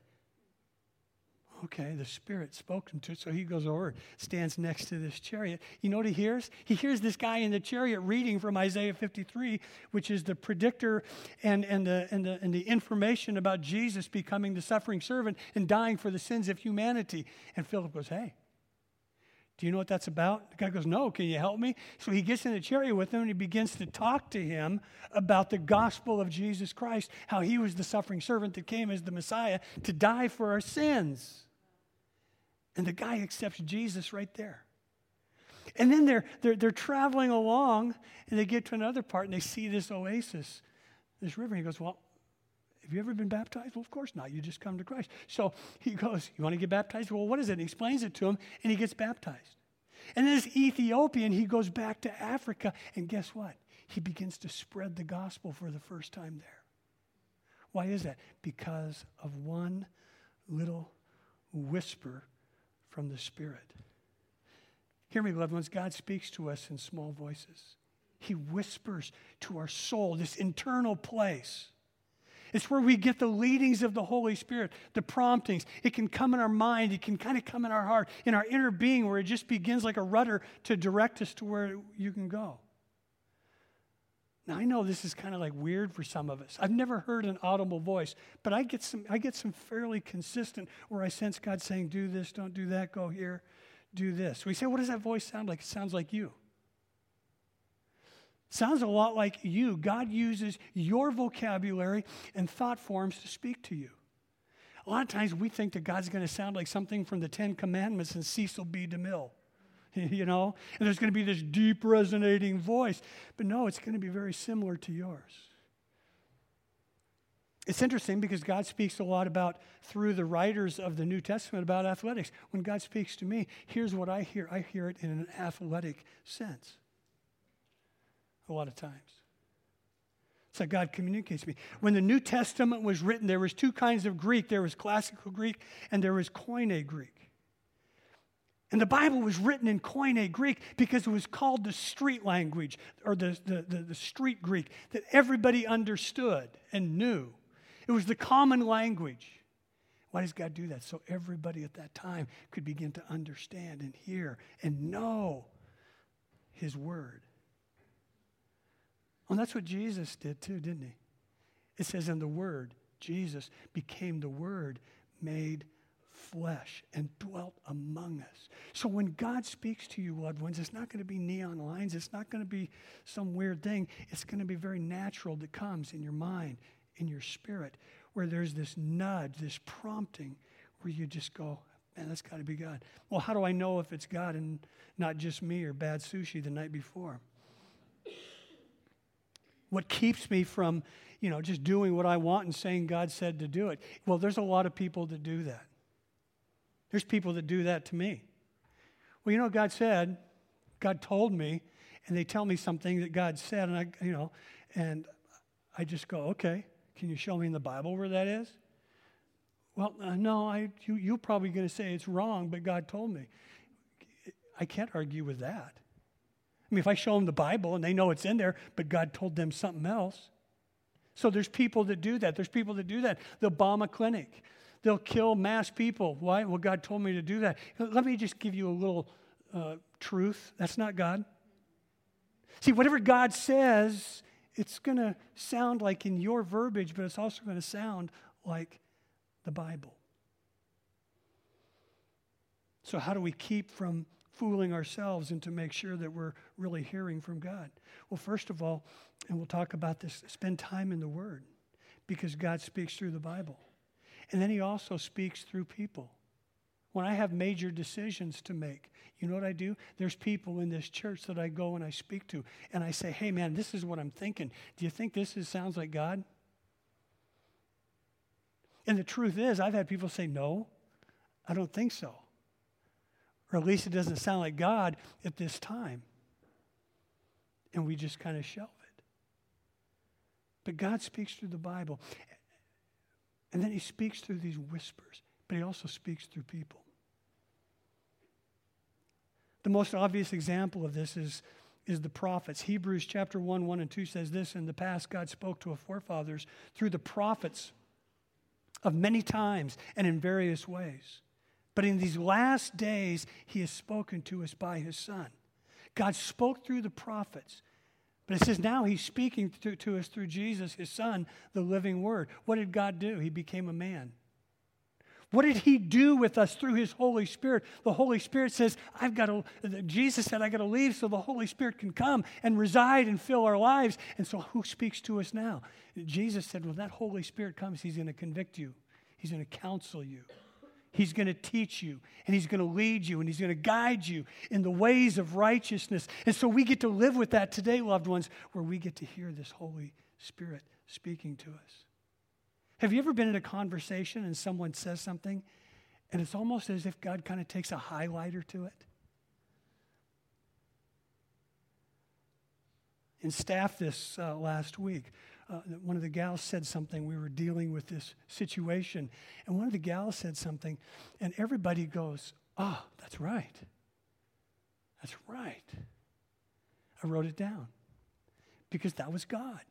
Okay, 1.66 1.94
the 1.98 2.06
Spirit 2.06 2.54
spoke 2.54 2.90
to 3.02 3.16
so 3.16 3.32
he 3.32 3.44
goes 3.44 3.68
over, 3.68 3.94
stands 4.18 4.58
next 4.58 4.86
to 4.86 4.98
this 4.98 5.20
chariot. 5.20 5.62
You 5.82 5.90
know 5.90 5.98
what 5.98 6.06
he 6.06 6.14
hears? 6.14 6.50
He 6.64 6.76
hears 6.76 7.02
this 7.02 7.18
guy 7.18 7.40
in 7.40 7.52
the 7.52 7.60
chariot 7.60 8.00
reading 8.00 8.40
from 8.40 8.56
Isaiah 8.56 8.94
53, 8.94 9.60
which 9.92 10.10
is 10.10 10.24
the 10.24 10.36
predictor 10.36 11.04
and, 11.44 11.66
and, 11.66 11.86
the, 11.86 12.08
and, 12.12 12.26
the, 12.26 12.40
and 12.42 12.54
the 12.54 12.62
information 12.62 13.36
about 13.36 13.60
Jesus 13.60 14.08
becoming 14.08 14.54
the 14.54 14.62
suffering 14.62 15.02
servant 15.02 15.38
and 15.54 15.68
dying 15.68 15.98
for 15.98 16.10
the 16.10 16.20
sins 16.20 16.48
of 16.48 16.60
humanity. 16.60 17.26
And 17.58 17.68
Philip 17.68 17.94
goes, 17.94 18.08
Hey, 18.08 18.36
do 19.58 19.66
you 19.66 19.74
know 19.74 19.78
what 19.78 19.88
that's 19.88 20.08
about? 20.08 20.52
The 20.52 20.58
guy 20.58 20.70
goes, 20.70 20.86
No, 20.86 21.12
can 21.12 21.26
you 21.26 21.38
help 21.38 21.60
me? 21.60 21.76
So 21.98 22.12
he 22.12 22.22
gets 22.22 22.46
in 22.46 22.54
the 22.54 22.62
chariot 22.62 22.96
with 22.96 23.12
him 23.12 23.22
and 23.22 23.30
he 23.30 23.34
begins 23.34 23.76
to 23.76 23.86
talk 23.86 24.32
to 24.32 24.42
him 24.42 24.80
about 25.12 25.50
the 25.50 25.58
gospel 25.58 26.22
of 26.22 26.30
Jesus 26.30 26.72
Christ, 26.72 27.12
how 27.28 27.42
he 27.42 27.58
was 27.58 27.76
the 27.76 27.84
suffering 27.84 28.22
servant 28.22 28.54
that 28.54 28.66
came 28.66 28.90
as 28.90 29.02
the 29.02 29.12
Messiah 29.12 29.60
to 29.84 29.92
die 29.92 30.30
for 30.30 30.52
our 30.52 30.62
sins. 30.62 31.48
And 32.76 32.86
the 32.86 32.94
guy 32.94 33.22
accepts 33.22 33.60
Jesus 33.60 34.14
right 34.14 34.34
there. 34.36 34.64
And 35.76 35.92
then 35.92 36.06
they're, 36.06 36.26
they're, 36.42 36.56
they're 36.56 36.72
traveling 36.72 37.32
along 37.32 37.96
and 38.30 38.40
they 38.40 38.46
get 38.46 38.66
to 38.66 38.76
another 38.76 39.02
part 39.02 39.26
and 39.26 39.34
they 39.34 39.40
see 39.40 39.68
this 39.68 39.92
oasis, 39.92 40.62
this 41.22 41.38
river. 41.38 41.56
And 41.56 41.64
he 41.64 41.66
goes, 41.66 41.80
Well, 41.80 42.00
have 42.82 42.94
you 42.94 43.00
ever 43.00 43.14
been 43.14 43.28
baptized? 43.28 43.76
Well, 43.76 43.82
of 43.82 43.92
course 43.92 44.16
not. 44.16 44.32
You 44.32 44.42
just 44.42 44.60
come 44.60 44.78
to 44.78 44.84
Christ. 44.84 45.10
So 45.28 45.54
he 45.80 45.92
goes, 45.92 46.30
You 46.38 46.44
want 46.44 46.54
to 46.54 46.60
get 46.60 46.70
baptized? 46.70 47.12
Well, 47.12 47.28
what 47.28 47.40
is 47.40 47.50
it? 47.50 47.54
And 47.54 47.62
he 47.62 47.66
explains 47.66 48.04
it 48.04 48.14
to 48.16 48.28
him 48.28 48.38
and 48.64 48.72
he 48.72 48.78
gets 48.78 48.94
baptized. 48.94 49.56
And 50.16 50.26
this 50.26 50.48
Ethiopian, 50.56 51.32
he 51.32 51.46
goes 51.46 51.70
back 51.70 52.02
to 52.02 52.22
Africa. 52.22 52.74
And 52.96 53.08
guess 53.08 53.36
what? 53.36 53.56
He 53.88 54.00
begins 54.00 54.38
to 54.40 54.50
spread 54.50 54.96
the 54.96 55.04
gospel 55.04 55.52
for 55.52 55.70
the 55.70 55.80
first 55.80 56.14
time 56.14 56.38
there. 56.40 56.64
Why 57.72 57.86
is 57.86 58.04
that? 58.04 58.18
Because 58.42 59.06
of 59.22 59.36
one 59.36 59.86
little 60.48 60.92
whisper 61.54 62.24
from 63.00 63.08
the 63.08 63.18
Spirit. 63.18 63.74
Hear 65.08 65.24
me, 65.24 65.32
loved 65.32 65.54
ones. 65.54 65.70
God 65.70 65.94
speaks 65.94 66.30
to 66.32 66.50
us 66.50 66.68
in 66.70 66.78
small 66.78 67.14
voices. 67.18 67.78
He 68.20 68.34
whispers 68.34 69.14
to 69.40 69.58
our 69.58 69.70
soul, 69.70 70.18
this 70.18 70.36
internal 70.36 70.98
place. 70.98 71.68
It's 72.52 72.70
where 72.70 72.82
we 72.82 72.98
get 72.98 73.18
the 73.18 73.26
leadings 73.26 73.84
of 73.84 73.94
the 73.94 74.04
Holy 74.04 74.36
Spirit, 74.36 74.74
the 74.92 75.02
promptings. 75.02 75.66
It 75.82 75.94
can 75.94 76.10
come 76.10 76.34
in 76.34 76.42
our 76.42 76.50
mind, 76.50 76.92
it 76.92 77.02
can 77.02 77.18
kind 77.18 77.38
of 77.38 77.46
come 77.46 77.64
in 77.64 77.72
our 77.72 77.86
heart, 77.86 78.10
in 78.26 78.34
our 78.34 78.44
inner 78.44 78.70
being, 78.70 79.08
where 79.08 79.18
it 79.18 79.24
just 79.24 79.48
begins 79.48 79.86
like 79.86 79.96
a 79.96 80.02
rudder 80.02 80.42
to 80.66 80.76
direct 80.76 81.22
us 81.22 81.34
to 81.36 81.46
where 81.46 81.78
you 81.96 82.12
can 82.12 82.28
go. 82.28 82.60
Now 84.50 84.58
I 84.58 84.66
know 84.66 84.84
this 84.84 85.06
is 85.06 85.14
kind 85.14 85.36
of 85.36 85.42
like 85.42 85.54
weird 85.56 85.94
for 85.94 86.04
some 86.04 86.28
of 86.28 86.42
us. 86.42 86.58
I've 86.60 86.72
never 86.72 87.02
heard 87.02 87.24
an 87.24 87.38
audible 87.44 87.80
voice, 87.80 88.16
but 88.42 88.52
I 88.52 88.64
get 88.64 88.82
some 88.82 89.06
I 89.08 89.20
get 89.20 89.36
some 89.36 89.52
fairly 89.52 90.02
consistent 90.02 90.70
where 90.90 91.04
I 91.04 91.10
sense 91.10 91.38
God 91.38 91.62
saying, 91.62 91.90
do 91.90 92.08
this, 92.08 92.32
don't 92.32 92.52
do 92.52 92.66
that, 92.70 92.92
go 92.92 93.10
here, 93.10 93.44
do 93.94 94.12
this. 94.12 94.48
We 94.48 94.56
say, 94.56 94.66
what 94.66 94.78
does 94.80 94.88
that 94.88 95.02
voice 95.02 95.24
sound 95.24 95.48
like? 95.48 95.60
It 95.60 95.68
sounds 95.68 95.94
like 95.94 96.12
you. 96.12 96.32
Sounds 98.50 98.82
a 98.82 98.88
lot 98.88 99.16
like 99.16 99.38
you. 99.44 99.78
God 99.78 100.10
uses 100.10 100.58
your 100.74 101.12
vocabulary 101.12 102.04
and 102.34 102.50
thought 102.50 102.80
forms 102.80 103.20
to 103.20 103.28
speak 103.28 103.62
to 103.64 103.76
you. 103.76 103.92
A 104.88 104.90
lot 104.90 105.04
of 105.04 105.10
times 105.10 105.36
we 105.36 105.50
think 105.50 105.74
that 105.74 105.84
God's 105.84 106.10
going 106.10 106.24
to 106.24 106.28
sound 106.28 106.56
like 106.56 106.66
something 106.66 107.06
from 107.06 107.20
the 107.20 107.28
Ten 107.28 107.54
Commandments 107.54 108.16
and 108.16 108.26
Cecil 108.26 108.66
B. 108.66 108.88
DeMille, 108.88 109.30
you 109.94 110.26
know? 110.26 110.56
And 110.80 110.88
there's 110.88 111.00
going 111.00 111.12
to 111.12 111.14
be 111.14 111.24
this 111.24 111.42
deep 111.42 111.84
resonating 111.84 112.60
voice. 112.60 113.02
But 113.38 113.46
no, 113.46 113.68
it's 113.68 113.80
going 113.80 113.94
to 113.94 114.00
be 114.00 114.10
very 114.10 114.34
similar 114.34 114.78
to 114.78 114.92
yours. 114.92 115.50
It's 117.68 117.82
interesting 117.82 118.20
because 118.20 118.44
God 118.44 118.66
speaks 118.66 119.00
a 119.00 119.04
lot 119.04 119.28
about, 119.28 119.58
through 119.84 120.14
the 120.14 120.26
writers 120.26 120.80
of 120.80 120.98
the 120.98 121.06
New 121.06 121.22
Testament, 121.22 121.62
about 121.62 121.86
athletics. 121.86 122.32
When 122.50 122.64
God 122.64 122.82
speaks 122.82 123.16
to 123.18 123.26
me, 123.26 123.48
here's 123.68 123.94
what 123.94 124.10
I 124.10 124.24
hear 124.24 124.48
I 124.52 124.60
hear 124.60 124.90
it 124.90 124.98
in 125.02 125.12
an 125.12 125.28
athletic 125.38 126.04
sense 126.24 126.78
a 128.48 128.54
lot 128.54 128.68
of 128.68 128.76
times. 128.76 129.20
Like 130.60 130.70
God 130.70 130.92
communicates 130.92 131.48
me. 131.48 131.56
When 131.80 131.94
the 131.94 132.02
New 132.02 132.20
Testament 132.20 132.84
was 132.84 133.02
written, 133.02 133.28
there 133.28 133.40
was 133.40 133.54
two 133.54 133.72
kinds 133.72 134.06
of 134.06 134.18
Greek. 134.18 134.50
There 134.50 134.62
was 134.62 134.76
classical 134.76 135.32
Greek 135.32 135.62
and 135.92 136.04
there 136.04 136.14
was 136.14 136.30
Koine 136.30 136.86
Greek. 136.86 137.29
And 138.72 138.80
the 138.80 138.86
Bible 138.86 139.22
was 139.22 139.40
written 139.40 139.68
in 139.68 139.80
Koine 139.80 140.32
Greek 140.32 140.60
because 140.78 141.08
it 141.08 141.10
was 141.10 141.26
called 141.26 141.64
the 141.64 141.74
street 141.74 142.24
language 142.24 142.78
or 143.04 143.16
the, 143.16 143.38
the, 143.46 143.66
the, 143.68 143.78
the, 143.82 143.96
street 143.96 144.44
Greek 144.44 144.70
that 144.92 145.04
everybody 145.12 145.66
understood 145.66 146.50
and 146.72 146.98
knew. 146.98 147.34
It 147.88 147.92
was 147.92 148.06
the 148.06 148.14
common 148.16 148.62
language. 148.62 149.42
Why 150.12 150.22
does 150.22 150.34
God 150.34 150.54
do 150.54 150.68
that? 150.68 150.84
So 150.84 151.02
everybody 151.08 151.64
at 151.64 151.74
that 151.76 151.96
time 151.96 152.28
could 152.52 152.64
begin 152.64 152.92
to 152.94 153.04
understand 153.10 153.82
and 153.82 153.96
hear 153.96 154.38
and 154.62 154.92
know 154.92 155.46
His 156.52 156.78
Word. 156.78 157.24
Well, 159.28 159.38
that's 159.38 159.56
what 159.56 159.66
Jesus 159.66 160.16
did 160.16 160.42
too, 160.42 160.60
didn't 160.60 160.82
he? 160.82 160.96
It 161.78 161.86
says, 161.86 162.10
in 162.10 162.20
the 162.20 162.28
Word, 162.28 162.76
Jesus 163.00 163.50
became 163.74 164.20
the 164.20 164.30
Word 164.30 164.80
made 165.22 165.66
flesh 166.20 166.84
and 166.94 167.10
dwelt 167.20 167.54
among 167.68 168.22
us. 168.22 168.50
So 168.74 168.88
when 168.88 169.14
God 169.18 169.46
speaks 169.46 169.88
to 169.90 170.02
you, 170.02 170.14
loved 170.14 170.42
ones, 170.42 170.60
it's 170.60 170.74
not 170.74 170.90
going 170.90 171.00
to 171.00 171.06
be 171.06 171.18
neon 171.18 171.58
lines. 171.58 171.96
It's 171.96 172.12
not 172.14 172.30
going 172.30 172.44
to 172.44 172.50
be 172.50 172.70
some 173.06 173.34
weird 173.34 173.64
thing. 173.64 173.88
It's 174.10 174.24
going 174.24 174.40
to 174.40 174.46
be 174.46 174.56
very 174.56 174.80
natural 174.80 175.36
that 175.38 175.52
comes 175.52 175.94
in 175.94 176.02
your 176.02 176.12
mind, 176.12 176.58
in 176.98 177.08
your 177.08 177.22
spirit, 177.22 177.78
where 178.14 178.28
there's 178.28 178.54
this 178.54 178.76
nudge, 178.78 179.38
this 179.38 179.60
prompting, 179.66 180.36
where 180.82 180.92
you 180.92 181.08
just 181.08 181.34
go, 181.34 181.60
man, 181.98 182.10
that's 182.10 182.22
got 182.22 182.38
to 182.38 182.44
be 182.44 182.56
God. 182.56 182.84
Well, 183.10 183.22
how 183.22 183.34
do 183.34 183.44
I 183.44 183.52
know 183.52 183.80
if 183.80 183.92
it's 183.94 184.06
God 184.06 184.36
and 184.36 184.60
not 184.98 185.18
just 185.18 185.42
me 185.42 185.64
or 185.64 185.74
bad 185.74 186.02
sushi 186.02 186.44
the 186.44 186.50
night 186.50 186.72
before? 186.72 187.20
What 189.70 189.88
keeps 189.88 190.30
me 190.30 190.44
from, 190.44 190.84
you 191.22 191.30
know, 191.30 191.42
just 191.42 191.64
doing 191.64 191.96
what 191.96 192.06
I 192.06 192.18
want 192.18 192.46
and 192.46 192.56
saying 192.56 192.88
God 192.88 193.12
said 193.12 193.40
to 193.40 193.48
do 193.48 193.70
it? 193.70 193.80
Well, 194.06 194.18
there's 194.18 194.38
a 194.38 194.42
lot 194.42 194.66
of 194.66 194.74
people 194.74 195.06
that 195.08 195.22
do 195.24 195.44
that. 195.44 195.66
There's 196.92 197.04
people 197.04 197.34
that 197.34 197.48
do 197.48 197.64
that 197.64 197.86
to 197.86 197.96
me. 197.96 198.24
Well, 199.24 199.34
you 199.34 199.38
know 199.38 199.50
God 199.50 199.72
said? 199.72 200.18
God 200.80 201.02
told 201.02 201.34
me, 201.34 201.62
and 202.08 202.18
they 202.18 202.24
tell 202.24 202.46
me 202.46 202.56
something 202.56 203.02
that 203.02 203.12
God 203.12 203.38
said, 203.38 203.70
and 203.70 203.78
I, 203.78 203.88
you 204.04 204.12
know, 204.12 204.32
and 204.76 205.06
I 205.78 205.84
just 205.84 206.08
go, 206.08 206.30
okay, 206.30 206.66
can 206.96 207.10
you 207.10 207.16
show 207.16 207.38
me 207.38 207.48
in 207.48 207.54
the 207.54 207.60
Bible 207.60 207.96
where 207.96 208.10
that 208.10 208.28
is? 208.28 208.50
Well, 209.76 209.94
uh, 210.02 210.16
no, 210.16 210.48
I, 210.48 210.72
you, 210.86 210.96
you're 210.96 211.18
probably 211.18 211.50
going 211.50 211.68
to 211.68 211.74
say 211.74 211.94
it's 211.94 212.08
wrong, 212.08 212.50
but 212.50 212.64
God 212.64 212.88
told 212.88 213.14
me. 213.14 213.28
I 214.60 214.66
can't 214.66 214.90
argue 214.94 215.24
with 215.24 215.40
that. 215.40 215.74
I 215.76 216.76
mean, 216.76 216.80
if 216.80 216.88
I 216.88 216.94
show 216.94 217.16
them 217.16 217.26
the 217.26 217.32
Bible 217.32 217.76
and 217.76 217.84
they 217.84 217.94
know 217.94 218.12
it's 218.12 218.26
in 218.26 218.38
there, 218.38 218.56
but 218.76 218.90
God 218.90 219.14
told 219.14 219.36
them 219.36 219.52
something 219.52 219.86
else. 219.86 220.30
So 221.16 221.30
there's 221.30 221.48
people 221.48 221.86
that 221.86 222.02
do 222.02 222.20
that. 222.20 222.36
There's 222.36 222.50
people 222.50 222.74
that 222.76 222.88
do 222.88 223.02
that. 223.02 223.20
They'll 223.40 223.50
bomb 223.50 223.82
a 223.82 223.88
clinic. 223.88 224.44
They'll 224.82 224.98
kill 224.98 225.36
mass 225.36 225.70
people. 225.70 226.16
Why? 226.20 226.46
Well, 226.46 226.58
God 226.58 226.84
told 226.84 227.02
me 227.02 227.14
to 227.14 227.22
do 227.22 227.42
that. 227.42 227.58
Let 227.78 228.06
me 228.06 228.16
just 228.16 228.40
give 228.40 228.56
you 228.56 228.70
a 228.70 228.72
little 228.72 229.08
uh, 229.54 229.76
truth. 230.00 230.54
That's 230.58 230.78
not 230.78 230.96
God. 230.96 231.26
See, 232.62 232.72
whatever 232.72 233.00
God 233.00 233.34
says, 233.34 234.24
it's 234.56 234.80
going 234.80 234.98
to 234.98 235.16
sound 235.36 235.82
like 235.82 236.06
in 236.06 236.20
your 236.20 236.44
verbiage, 236.44 236.94
but 236.96 237.06
it's 237.06 237.18
also 237.18 237.44
going 237.44 237.58
to 237.58 237.62
sound 237.62 238.12
like 238.46 238.80
the 239.46 239.52
Bible. 239.52 239.96
So, 242.84 243.00
how 243.00 243.14
do 243.14 243.22
we 243.22 243.32
keep 243.32 243.70
from 243.70 244.06
fooling 244.32 244.74
ourselves 244.74 245.32
and 245.32 245.42
to 245.44 245.52
make 245.52 245.72
sure 245.74 245.96
that 245.98 246.12
we're 246.12 246.34
really 246.58 246.84
hearing 246.84 247.22
from 247.22 247.40
God? 247.40 247.70
Well, 248.10 248.18
first 248.18 248.50
of 248.50 248.62
all, 248.62 248.86
and 249.28 249.38
we'll 249.38 249.46
talk 249.46 249.74
about 249.74 250.00
this, 250.00 250.24
spend 250.28 250.60
time 250.60 250.92
in 250.92 251.00
the 251.00 251.08
Word 251.08 251.44
because 252.08 252.36
God 252.36 252.62
speaks 252.62 252.96
through 252.96 253.12
the 253.12 253.20
Bible. 253.20 253.60
And 254.32 254.42
then 254.42 254.50
He 254.50 254.62
also 254.62 254.98
speaks 254.98 255.44
through 255.44 255.66
people. 255.66 256.12
When 256.92 257.06
I 257.06 257.14
have 257.14 257.32
major 257.32 257.72
decisions 257.72 258.42
to 258.44 258.54
make, 258.54 258.92
you 259.20 259.28
know 259.28 259.36
what 259.36 259.44
I 259.44 259.54
do? 259.54 259.76
There's 259.98 260.16
people 260.16 260.60
in 260.60 260.70
this 260.70 260.90
church 260.90 261.24
that 261.24 261.38
I 261.38 261.48
go 261.48 261.76
and 261.76 261.84
I 261.84 261.92
speak 261.92 262.26
to, 262.28 262.44
and 262.74 262.84
I 262.84 262.92
say, 262.92 263.12
hey, 263.12 263.32
man, 263.32 263.54
this 263.54 263.74
is 263.74 263.86
what 263.86 264.00
I'm 264.00 264.12
thinking. 264.12 264.52
Do 264.78 264.86
you 264.86 264.92
think 264.92 265.14
this 265.14 265.38
is, 265.38 265.48
sounds 265.48 265.78
like 265.78 265.92
God? 265.92 266.24
And 268.88 268.98
the 268.98 269.04
truth 269.04 269.38
is, 269.38 269.60
I've 269.60 269.76
had 269.76 269.88
people 269.88 270.10
say, 270.10 270.26
no, 270.26 270.68
I 271.48 271.54
don't 271.54 271.72
think 271.72 271.92
so 271.92 272.16
or 273.52 273.60
at 273.60 273.66
least 273.66 273.88
it 273.88 273.92
doesn't 273.92 274.18
sound 274.18 274.40
like 274.40 274.56
God 274.56 274.96
at 275.26 275.38
this 275.38 275.60
time. 275.60 276.04
And 277.74 277.86
we 277.86 277.96
just 277.96 278.20
kind 278.20 278.38
of 278.38 278.46
shelve 278.46 278.70
it. 278.84 279.04
But 280.64 280.78
God 280.78 281.02
speaks 281.02 281.34
through 281.34 281.50
the 281.50 281.58
Bible. 281.58 282.00
And 283.52 283.64
then 283.64 283.72
he 283.72 283.80
speaks 283.80 284.20
through 284.20 284.40
these 284.40 284.58
whispers, 284.58 285.22
but 285.48 285.58
he 285.58 285.64
also 285.64 285.88
speaks 285.88 286.26
through 286.26 286.44
people. 286.44 286.82
The 289.64 289.70
most 289.70 289.94
obvious 289.94 290.34
example 290.34 290.86
of 290.86 290.94
this 290.94 291.18
is, 291.18 291.42
is 291.86 292.02
the 292.02 292.10
prophets. 292.10 292.62
Hebrews 292.62 293.06
chapter 293.06 293.40
1, 293.40 293.66
1 293.68 293.80
and 293.80 293.90
2 293.90 294.06
says 294.06 294.32
this 294.32 294.56
In 294.56 294.66
the 294.66 294.74
past, 294.74 295.10
God 295.10 295.30
spoke 295.30 295.60
to 295.62 295.72
our 295.72 295.78
forefathers 295.78 296.46
through 296.76 296.92
the 296.92 297.00
prophets 297.00 297.72
of 298.84 298.94
many 298.94 299.22
times 299.22 299.78
and 299.96 300.08
in 300.08 300.20
various 300.20 300.68
ways. 300.68 301.22
But 301.76 301.86
in 301.86 301.98
these 301.98 302.18
last 302.18 302.78
days, 302.78 303.26
he 303.46 303.62
has 303.62 303.72
spoken 303.72 304.22
to 304.24 304.44
us 304.44 304.54
by 304.54 304.80
his 304.80 304.98
son. 304.98 305.28
God 305.96 306.16
spoke 306.16 306.66
through 306.66 306.82
the 306.82 306.90
prophets. 306.90 307.62
But 308.30 308.44
it 308.44 308.46
says 308.46 308.60
now 308.60 308.84
he's 308.84 309.02
speaking 309.02 309.52
to, 309.62 309.76
to 309.76 309.98
us 309.98 310.08
through 310.08 310.28
Jesus, 310.28 310.76
his 310.76 310.92
son, 310.92 311.26
the 311.54 311.62
living 311.62 312.04
word. 312.04 312.30
What 312.46 312.58
did 312.58 312.72
God 312.72 313.00
do? 313.00 313.18
He 313.18 313.32
became 313.32 313.68
a 313.70 313.74
man. 313.74 314.12
What 315.32 315.46
did 315.46 315.58
he 315.58 315.80
do 315.80 316.16
with 316.16 316.38
us 316.38 316.54
through 316.54 316.76
his 316.76 316.92
Holy 316.92 317.26
Spirit? 317.26 317.64
The 317.84 317.94
Holy 317.94 318.20
Spirit 318.20 318.52
says, 318.52 318.78
I've 319.02 319.16
got 319.16 319.26
to, 319.26 319.44
Jesus 319.82 320.28
said, 320.28 320.44
I've 320.44 320.52
got 320.52 320.60
to 320.60 320.64
leave 320.64 320.94
so 320.94 321.08
the 321.08 321.18
Holy 321.18 321.48
Spirit 321.48 321.80
can 321.80 321.92
come 321.92 322.24
and 322.44 322.60
reside 322.60 323.08
and 323.08 323.20
fill 323.20 323.46
our 323.46 323.58
lives. 323.58 323.98
And 324.20 324.28
so 324.28 324.42
who 324.54 324.62
speaks 324.62 325.02
to 325.02 325.20
us 325.20 325.34
now? 325.34 325.64
Jesus 326.06 326.46
said, 326.46 326.68
when 326.68 326.76
that 326.76 326.92
Holy 326.92 327.24
Spirit 327.24 327.58
comes, 327.58 327.82
he's 327.82 327.96
going 327.96 328.06
to 328.06 328.14
convict 328.14 328.60
you, 328.60 328.76
he's 329.18 329.32
going 329.32 329.44
to 329.44 329.58
counsel 329.58 330.04
you. 330.04 330.22
He's 330.92 331.14
going 331.14 331.28
to 331.28 331.34
teach 331.34 331.84
you 331.84 332.00
and 332.26 332.34
He's 332.34 332.48
going 332.48 332.60
to 332.60 332.66
lead 332.66 333.08
you 333.08 333.20
and 333.20 333.30
He's 333.30 333.40
going 333.40 333.50
to 333.50 333.56
guide 333.56 334.08
you 334.08 334.26
in 334.50 334.64
the 334.64 334.72
ways 334.72 335.18
of 335.18 335.36
righteousness. 335.36 336.08
And 336.26 336.36
so 336.36 336.48
we 336.48 336.64
get 336.64 336.80
to 336.82 336.90
live 336.90 337.16
with 337.16 337.32
that 337.32 337.52
today, 337.52 337.82
loved 337.82 338.08
ones, 338.08 338.30
where 338.54 338.64
we 338.64 338.80
get 338.80 338.96
to 338.98 339.06
hear 339.06 339.32
this 339.32 339.52
Holy 339.52 339.94
Spirit 340.18 340.64
speaking 340.88 341.36
to 341.38 341.50
us. 341.52 341.86
Have 342.78 342.94
you 342.94 343.00
ever 343.00 343.14
been 343.14 343.28
in 343.28 343.36
a 343.36 343.42
conversation 343.42 344.24
and 344.24 344.36
someone 344.36 344.74
says 344.74 345.02
something 345.02 345.44
and 346.12 346.22
it's 346.22 346.34
almost 346.34 346.70
as 346.70 346.86
if 346.86 347.00
God 347.02 347.24
kind 347.24 347.40
of 347.40 347.48
takes 347.48 347.72
a 347.72 347.76
highlighter 347.76 348.46
to 348.48 348.66
it? 348.66 348.86
In 353.22 353.32
staff 353.32 353.78
this 353.78 354.18
uh, 354.18 354.36
last 354.38 354.80
week, 354.80 355.12
uh, 355.50 355.62
one 355.84 355.96
of 355.96 356.02
the 356.02 356.10
gals 356.10 356.42
said 356.42 356.66
something. 356.66 357.06
We 357.06 357.18
were 357.18 357.30
dealing 357.30 357.72
with 357.72 357.88
this 357.88 358.14
situation, 358.28 359.10
and 359.48 359.58
one 359.58 359.66
of 359.66 359.72
the 359.72 359.80
gals 359.80 360.16
said 360.16 360.38
something, 360.38 360.78
and 361.20 361.34
everybody 361.38 361.86
goes, 361.86 362.34
Oh, 362.58 362.84
that's 363.00 363.20
right. 363.22 363.56
That's 365.02 365.16
right. 365.28 365.64
I 367.02 367.08
wrote 367.08 367.26
it 367.26 367.38
down 367.38 367.68
because 368.70 368.94
that 368.96 369.12
was 369.12 369.26
God. 369.26 369.62